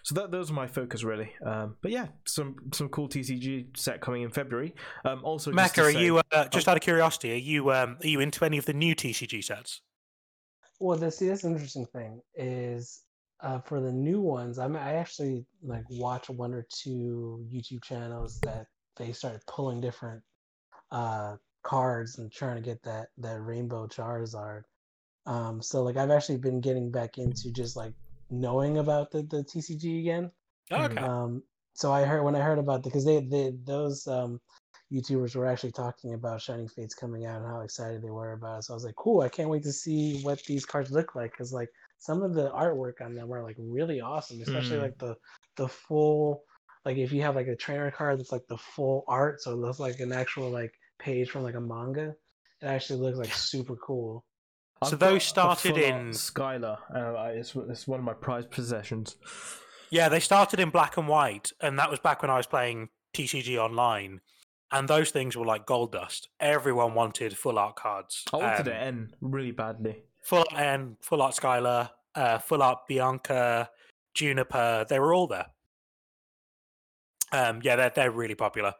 So 0.03 0.15
that 0.15 0.31
those 0.31 0.49
are 0.49 0.53
my 0.55 0.65
focus 0.67 1.03
really. 1.03 1.31
Um, 1.45 1.75
but 1.81 1.91
yeah, 1.91 2.07
some 2.25 2.55
some 2.73 2.89
cool 2.89 3.07
TCG 3.07 3.77
set 3.77 4.01
coming 4.01 4.23
in 4.23 4.31
February. 4.31 4.73
Um, 5.05 5.23
also, 5.23 5.51
just 5.51 5.75
Mecha, 5.75 5.83
are 5.83 5.91
say- 5.91 6.03
you 6.03 6.17
uh, 6.31 6.47
just 6.47 6.67
out 6.67 6.75
of 6.77 6.81
curiosity? 6.81 7.31
Are 7.33 7.35
you 7.35 7.71
um, 7.71 7.97
are 8.03 8.07
you 8.07 8.19
into 8.19 8.43
any 8.43 8.57
of 8.57 8.65
the 8.65 8.73
new 8.73 8.95
TCG 8.95 9.43
sets? 9.43 9.81
Well, 10.79 10.97
this 10.97 11.19
see, 11.19 11.27
this 11.27 11.43
interesting 11.45 11.85
thing 11.85 12.21
is 12.35 13.03
uh, 13.43 13.59
for 13.59 13.79
the 13.79 13.91
new 13.91 14.19
ones. 14.19 14.57
I 14.57 14.67
mean, 14.67 14.77
I 14.81 14.93
actually 14.93 15.45
like 15.61 15.83
watch 15.91 16.29
one 16.29 16.53
or 16.55 16.65
two 16.73 17.45
YouTube 17.53 17.83
channels 17.83 18.39
that 18.41 18.65
they 18.97 19.11
started 19.11 19.41
pulling 19.47 19.79
different 19.81 20.23
uh, 20.91 21.35
cards 21.63 22.17
and 22.17 22.31
trying 22.31 22.55
to 22.55 22.61
get 22.61 22.81
that 22.83 23.09
that 23.17 23.41
rainbow 23.41 23.87
Charizard. 23.87 24.63
Um, 25.25 25.61
so 25.61 25.83
like 25.83 25.97
I've 25.97 26.11
actually 26.11 26.37
been 26.39 26.61
getting 26.61 26.91
back 26.91 27.17
into 27.17 27.51
just 27.51 27.75
like 27.75 27.93
knowing 28.29 28.77
about 28.77 29.11
the 29.11 29.23
the 29.23 29.43
TCG 29.43 29.99
again. 29.99 30.31
Oh, 30.71 30.83
okay. 30.85 31.01
Um, 31.01 31.43
so 31.73 31.91
I 31.91 32.03
heard 32.05 32.23
when 32.23 32.35
I 32.35 32.41
heard 32.41 32.59
about 32.59 32.83
the 32.83 32.89
because 32.89 33.05
they, 33.05 33.21
they 33.21 33.53
those 33.63 34.07
um, 34.07 34.39
YouTubers 34.91 35.35
were 35.35 35.45
actually 35.47 35.71
talking 35.71 36.13
about 36.13 36.41
Shining 36.41 36.67
Fates 36.67 36.95
coming 36.95 37.25
out 37.25 37.37
and 37.41 37.45
how 37.47 37.61
excited 37.61 38.01
they 38.01 38.09
were 38.11 38.33
about 38.33 38.59
it. 38.59 38.63
So 38.63 38.73
I 38.73 38.75
was 38.75 38.85
like, 38.85 38.95
cool! 38.95 39.21
I 39.21 39.29
can't 39.29 39.49
wait 39.49 39.63
to 39.63 39.71
see 39.73 40.21
what 40.23 40.43
these 40.45 40.65
cards 40.65 40.91
look 40.91 41.15
like 41.15 41.31
because 41.31 41.53
like 41.53 41.69
some 41.97 42.23
of 42.23 42.33
the 42.33 42.51
artwork 42.51 43.01
on 43.01 43.15
them 43.15 43.31
are 43.31 43.43
like 43.43 43.55
really 43.59 44.01
awesome, 44.01 44.41
especially 44.41 44.77
Mm. 44.77 44.81
like 44.81 44.97
the 44.99 45.15
the 45.57 45.67
full 45.67 46.43
like 46.85 46.97
if 46.97 47.11
you 47.11 47.21
have 47.21 47.35
like 47.35 47.47
a 47.47 47.55
trainer 47.55 47.91
card 47.91 48.19
that's 48.19 48.31
like 48.31 48.47
the 48.47 48.57
full 48.57 49.03
art, 49.07 49.41
so 49.41 49.51
it 49.53 49.57
looks 49.57 49.79
like 49.79 49.99
an 49.99 50.11
actual 50.11 50.49
like 50.49 50.73
page 51.01 51.29
from 51.29 51.43
like 51.43 51.55
a 51.55 51.61
manga. 51.61 52.15
It 52.61 52.65
actually 52.67 52.99
looks 52.99 53.17
like 53.17 53.33
super 53.33 53.75
cool. 53.75 54.23
So 54.83 54.91
I've 54.93 54.99
those 54.99 55.23
started 55.23 55.77
in- 55.77 56.09
Skyla. 56.11 56.77
Uh, 56.95 57.13
I- 57.13 57.31
it's 57.31 57.55
it's 57.55 57.87
one 57.87 57.99
of 57.99 58.05
my 58.05 58.13
prized 58.13 58.49
possessions. 58.51 59.15
Yeah, 59.89 60.09
they 60.09 60.19
started 60.19 60.59
in 60.59 60.69
black 60.69 60.97
and 60.97 61.07
white, 61.07 61.51
and 61.59 61.77
that 61.77 61.89
was 61.91 61.99
back 61.99 62.21
when 62.21 62.31
I 62.31 62.37
was 62.37 62.47
playing 62.47 62.89
TCG 63.13 63.57
online. 63.57 64.21
And 64.73 64.87
those 64.87 65.11
things 65.11 65.35
were 65.35 65.45
like 65.45 65.65
gold 65.65 65.91
dust. 65.91 66.29
Everyone 66.39 66.93
wanted 66.93 67.37
full 67.37 67.59
art 67.59 67.75
cards. 67.75 68.23
I 68.33 68.37
wanted 68.37 68.59
Um, 68.59 68.65
to 68.65 68.75
end 68.75 69.15
really 69.19 69.51
badly. 69.51 70.03
Full 70.23 70.45
art 70.51 70.53
N, 70.61 70.97
full 71.01 71.21
art 71.21 71.33
Skyla, 71.35 71.89
uh, 72.15 72.37
full 72.39 72.63
art 72.63 72.87
Bianca, 72.87 73.69
Juniper. 74.13 74.85
They 74.87 74.97
were 74.99 75.13
all 75.13 75.27
there. 75.27 75.47
Um, 77.33 77.59
yeah, 77.63 77.75
they're 77.75 77.89
they're 77.89 78.11
really 78.11 78.35
popular. 78.35 78.73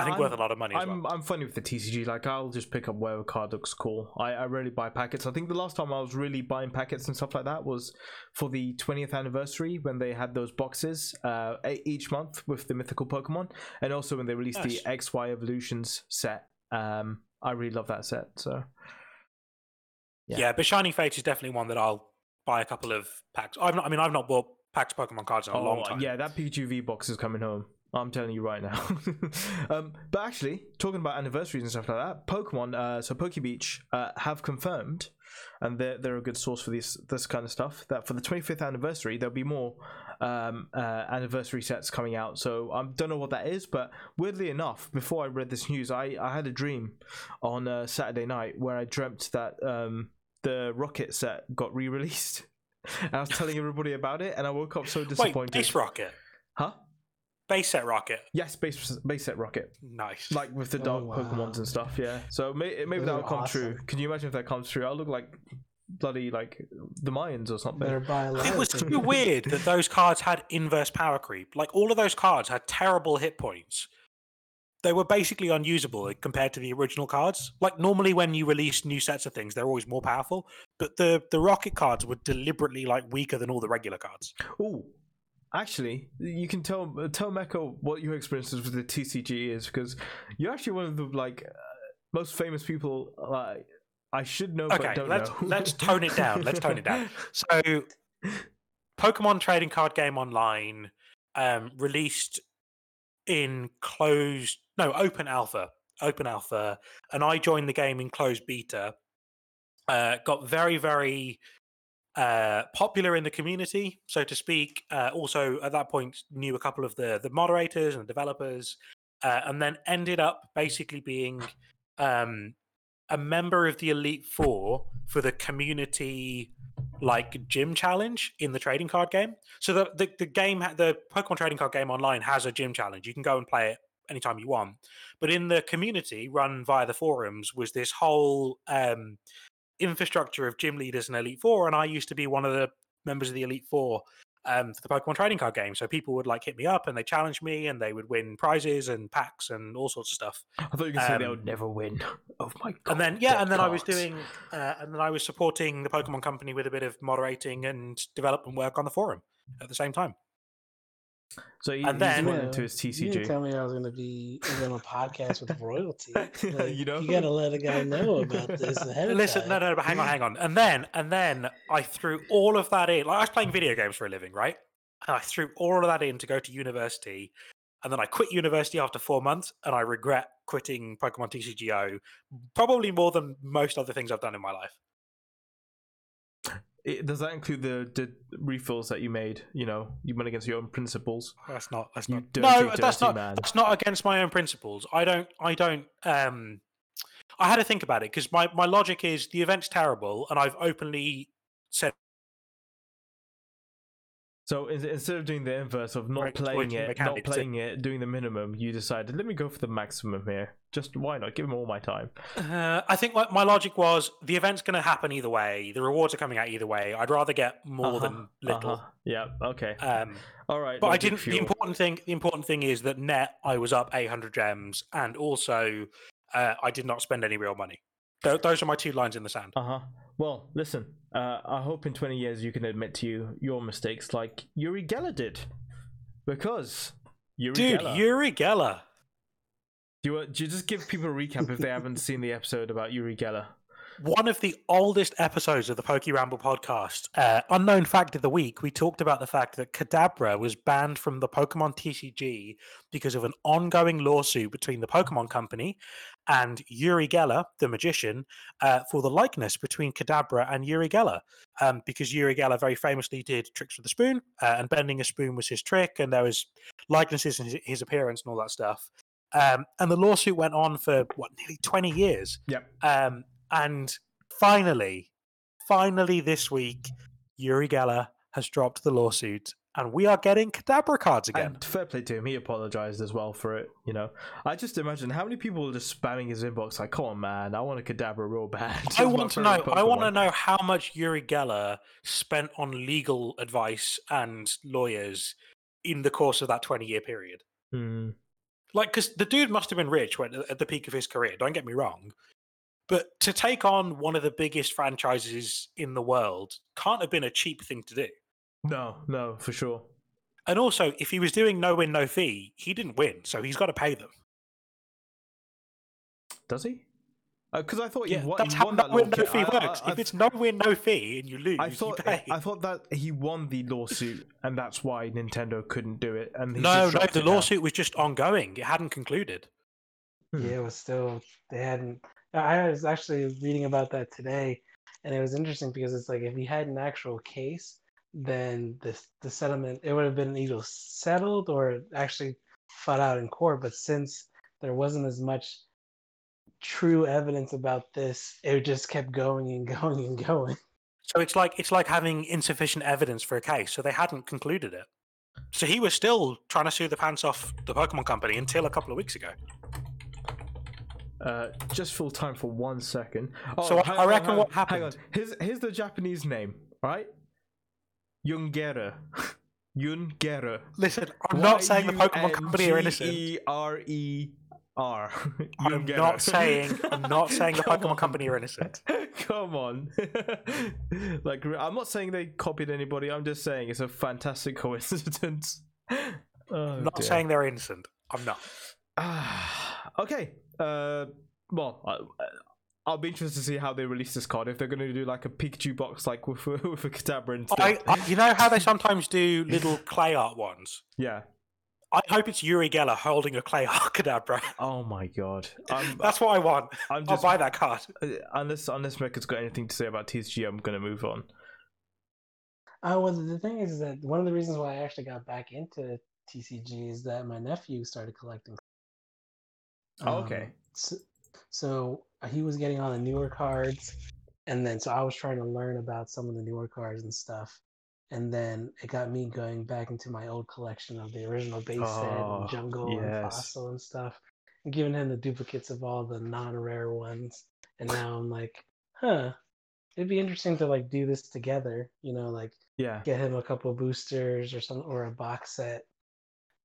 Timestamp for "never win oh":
151.44-152.50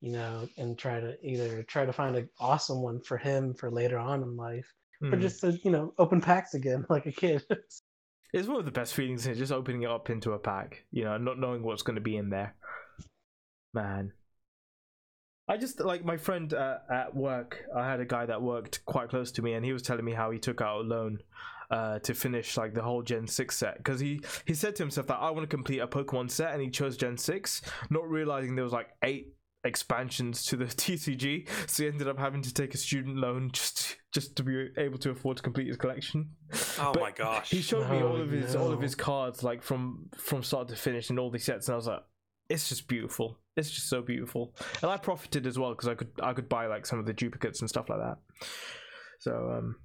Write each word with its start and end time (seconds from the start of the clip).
you 0.02 0.12
know 0.12 0.48
and 0.58 0.78
try 0.78 1.00
to 1.00 1.18
either 1.26 1.64
try 1.64 1.86
to 1.86 1.94
find 1.94 2.16
an 2.16 2.30
awesome 2.40 2.82
one 2.82 3.00
for 3.02 3.18
him 3.18 3.54
for 3.54 3.72
later 3.72 3.98
on 3.98 4.22
in 4.22 4.36
life 4.38 4.72
or 5.02 5.10
Hmm. 5.10 5.22
just 5.22 5.42
to 5.42 5.58
you 5.64 5.72
know 5.72 5.94
open 5.98 6.22
packs 6.22 6.54
again 6.54 6.86
like 6.90 7.06
a 7.06 7.12
kid 7.12 7.44
It's 8.34 8.48
one 8.48 8.60
of 8.60 8.66
the 8.66 8.72
best 8.72 8.94
feelings, 8.94 9.26
is 9.26 9.38
just 9.38 9.54
opening 9.54 9.84
it 9.84 9.90
up 9.90 10.10
into 10.10 10.34
a 10.34 10.40
pack, 10.40 10.84
you 10.92 11.06
know, 11.06 11.18
not 11.18 11.40
knowing 11.40 11.64
what's 11.64 11.82
going 11.82 11.96
to 11.96 12.02
be 12.02 12.18
in 12.18 12.30
there. 12.30 12.56
Man. 13.74 14.12
I 15.48 15.56
just, 15.56 15.80
like, 15.80 16.04
my 16.04 16.18
friend 16.18 16.54
uh, 16.54 16.80
at 16.92 17.16
work, 17.16 17.64
I 17.74 17.90
had 17.90 18.02
a 18.02 18.06
guy 18.06 18.26
that 18.26 18.42
worked 18.42 18.84
quite 18.86 19.08
close 19.10 19.32
to 19.34 19.42
me, 19.42 19.54
and 19.54 19.64
he 19.64 19.72
was 19.72 19.82
telling 19.82 20.04
me 20.04 20.12
how 20.12 20.30
he 20.32 20.40
took 20.40 20.60
out 20.60 20.82
a 20.82 20.84
loan 20.84 21.20
uh, 21.72 22.00
to 22.00 22.14
finish, 22.14 22.58
like, 22.58 22.74
the 22.74 22.82
whole 22.82 23.02
Gen 23.02 23.28
6 23.28 23.56
set. 23.56 23.78
Because 23.78 24.02
he, 24.02 24.20
he 24.44 24.54
said 24.54 24.76
to 24.76 24.84
himself 24.84 25.08
that 25.08 25.20
I 25.22 25.30
want 25.30 25.50
to 25.50 25.56
complete 25.56 25.80
a 25.80 25.88
Pokemon 25.88 26.30
set, 26.30 26.52
and 26.52 26.62
he 26.62 26.70
chose 26.70 26.98
Gen 26.98 27.18
6, 27.18 27.62
not 27.90 28.10
realizing 28.10 28.56
there 28.56 28.66
was, 28.66 28.74
like, 28.74 28.90
eight 29.04 29.37
expansions 29.64 30.46
to 30.46 30.56
the 30.56 30.66
TCG, 30.66 31.48
so 31.68 31.84
he 31.84 31.90
ended 31.90 32.08
up 32.08 32.18
having 32.18 32.42
to 32.42 32.54
take 32.54 32.74
a 32.74 32.78
student 32.78 33.18
loan 33.18 33.52
just 33.52 33.98
just 34.14 34.36
to 34.38 34.44
be 34.44 34.70
able 34.78 34.98
to 35.00 35.12
afford 35.12 35.38
to 35.38 35.44
complete 35.44 35.68
his 35.68 35.78
collection. 35.78 36.30
Oh 36.80 36.92
But 36.94 37.02
my 37.02 37.12
gosh. 37.12 37.50
He 37.50 37.62
showed 37.62 37.90
me 37.90 38.02
all 38.02 38.20
of 38.20 38.32
his 38.32 38.56
all 38.56 38.72
of 38.72 38.82
his 38.82 38.96
cards 38.96 39.44
like 39.44 39.62
from 39.62 40.10
from 40.18 40.44
start 40.44 40.68
to 40.70 40.76
finish 40.76 41.10
and 41.10 41.20
all 41.20 41.30
these 41.32 41.46
sets, 41.46 41.68
and 41.68 41.74
I 41.74 41.78
was 41.78 41.88
like, 41.88 42.04
it's 42.50 42.70
just 42.70 42.88
beautiful. 42.88 43.40
It's 43.56 43.72
just 43.72 43.90
so 43.90 44.02
beautiful, 44.02 44.56
and 44.82 44.92
I 44.92 44.98
profited 44.98 45.48
as 45.48 45.58
well 45.58 45.72
because 45.72 45.90
I 45.90 45.96
could 45.96 46.12
I 46.22 46.34
could 46.34 46.48
buy 46.48 46.68
like 46.68 46.86
some 46.86 47.00
of 47.00 47.06
the 47.06 47.14
duplicates 47.14 47.62
and 47.62 47.70
stuff 47.70 47.90
like 47.90 48.00
that. 48.00 48.18
So 49.20 49.32
um, 49.58 49.76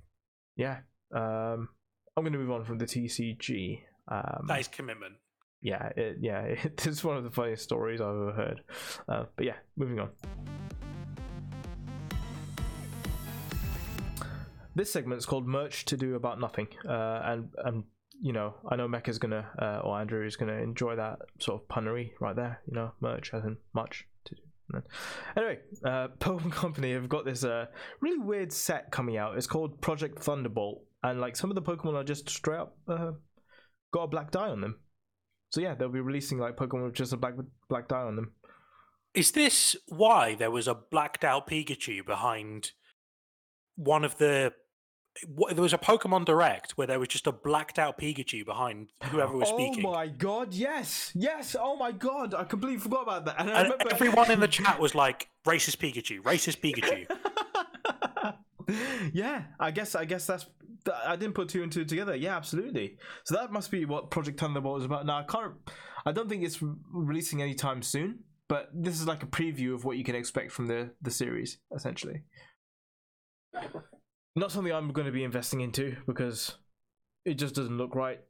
yeah, 0.56 0.80
um, 1.14 1.68
I'm 2.16 2.24
gonna 2.24 2.38
move 2.38 2.50
on 2.50 2.64
from 2.64 2.78
the 2.78 2.84
TCG. 2.84 3.80
Um, 4.08 4.44
that 4.48 4.60
is 4.60 4.68
commitment. 4.68 5.14
Yeah, 5.62 5.90
it, 5.96 6.18
yeah, 6.20 6.42
it's 6.64 7.04
one 7.04 7.16
of 7.16 7.24
the 7.24 7.30
funniest 7.30 7.62
stories 7.62 8.00
I've 8.00 8.08
ever 8.08 8.32
heard. 8.32 8.62
Uh, 9.08 9.24
but 9.36 9.46
yeah, 9.46 9.56
moving 9.76 10.00
on. 10.00 10.10
This 14.74 14.90
segment 14.90 15.18
is 15.18 15.26
called 15.26 15.46
"Merch 15.46 15.84
to 15.86 15.96
Do 15.96 16.14
About 16.14 16.40
Nothing," 16.40 16.68
uh, 16.88 17.20
and 17.24 17.50
and 17.64 17.84
you 18.20 18.32
know, 18.32 18.54
I 18.68 18.76
know 18.76 18.88
Mecha's 18.88 19.18
gonna 19.18 19.46
uh, 19.60 19.80
or 19.84 20.00
Andrew 20.00 20.26
is 20.26 20.36
gonna 20.36 20.54
enjoy 20.54 20.96
that 20.96 21.18
sort 21.38 21.62
of 21.62 21.68
punnery 21.68 22.12
right 22.20 22.34
there. 22.34 22.60
You 22.66 22.74
know, 22.74 22.92
merch 23.00 23.32
as 23.34 23.44
in 23.44 23.58
much 23.74 24.06
to 24.24 24.34
do. 24.34 24.42
Anyway, 25.36 25.58
uh, 25.84 26.08
Company 26.50 26.94
have 26.94 27.08
got 27.08 27.24
this 27.24 27.44
uh, 27.44 27.66
really 28.00 28.18
weird 28.18 28.52
set 28.52 28.90
coming 28.90 29.18
out. 29.18 29.36
It's 29.36 29.46
called 29.46 29.80
Project 29.80 30.18
Thunderbolt, 30.20 30.82
and 31.02 31.20
like 31.20 31.36
some 31.36 31.50
of 31.50 31.54
the 31.54 31.62
Pokemon 31.62 31.94
are 31.94 32.04
just 32.04 32.30
straight 32.30 32.58
up 32.58 32.76
uh, 32.88 33.12
got 33.92 34.04
a 34.04 34.08
black 34.08 34.30
dye 34.30 34.48
on 34.48 34.60
them. 34.60 34.76
So 35.52 35.60
yeah, 35.60 35.74
they'll 35.74 35.90
be 35.90 36.00
releasing 36.00 36.38
like 36.38 36.56
Pokemon 36.56 36.86
with 36.86 36.94
just 36.94 37.12
a 37.12 37.16
black 37.16 37.34
black 37.68 37.86
dye 37.86 38.02
on 38.02 38.16
them. 38.16 38.32
Is 39.14 39.32
this 39.32 39.76
why 39.86 40.34
there 40.34 40.50
was 40.50 40.66
a 40.66 40.74
blacked 40.74 41.24
out 41.24 41.46
Pikachu 41.46 42.04
behind 42.04 42.72
one 43.76 44.02
of 44.02 44.16
the? 44.16 44.54
There 45.26 45.62
was 45.62 45.74
a 45.74 45.78
Pokemon 45.78 46.24
Direct 46.24 46.78
where 46.78 46.86
there 46.86 46.98
was 46.98 47.08
just 47.08 47.26
a 47.26 47.32
blacked 47.32 47.78
out 47.78 47.98
Pikachu 47.98 48.46
behind 48.46 48.92
whoever 49.04 49.36
was 49.36 49.50
oh 49.52 49.58
speaking. 49.58 49.84
Oh 49.84 49.92
my 49.92 50.06
god, 50.06 50.54
yes, 50.54 51.12
yes. 51.14 51.54
Oh 51.60 51.76
my 51.76 51.92
god, 51.92 52.32
I 52.32 52.44
completely 52.44 52.78
forgot 52.78 53.02
about 53.02 53.26
that. 53.26 53.34
And 53.38 53.50
And 53.50 53.64
remember 53.64 53.92
everyone 53.92 54.30
in 54.30 54.40
the 54.40 54.48
chat 54.48 54.80
was 54.80 54.94
like, 54.94 55.28
"Racist 55.46 55.76
Pikachu, 55.76 56.22
racist 56.22 56.62
Pikachu." 56.62 57.06
yeah, 59.12 59.44
I 59.58 59.70
guess 59.70 59.94
I 59.94 60.04
guess 60.04 60.26
that's 60.26 60.46
th- 60.84 60.96
I 61.04 61.16
didn't 61.16 61.34
put 61.34 61.48
two 61.48 61.62
and 61.62 61.72
two 61.72 61.84
together. 61.84 62.14
Yeah, 62.14 62.36
absolutely. 62.36 62.98
So 63.24 63.34
that 63.36 63.52
must 63.52 63.70
be 63.70 63.84
what 63.84 64.10
Project 64.10 64.38
Thunderbolt 64.40 64.80
is 64.80 64.84
about. 64.84 65.06
Now 65.06 65.18
I 65.18 65.24
can't. 65.24 65.54
I 66.04 66.12
don't 66.12 66.28
think 66.28 66.42
it's 66.42 66.58
releasing 66.92 67.42
anytime 67.42 67.82
soon, 67.82 68.20
but 68.48 68.68
this 68.74 69.00
is 69.00 69.06
like 69.06 69.22
a 69.22 69.26
preview 69.26 69.74
of 69.74 69.84
what 69.84 69.96
you 69.96 70.04
can 70.04 70.14
expect 70.14 70.52
from 70.52 70.66
the 70.66 70.90
the 71.00 71.10
series, 71.10 71.58
essentially. 71.74 72.22
Not 74.34 74.50
something 74.50 74.72
I'm 74.72 74.92
going 74.92 75.06
to 75.06 75.12
be 75.12 75.24
investing 75.24 75.60
into 75.60 75.96
because 76.06 76.56
it 77.24 77.34
just 77.34 77.54
doesn't 77.54 77.76
look 77.76 77.94
right. 77.94 78.20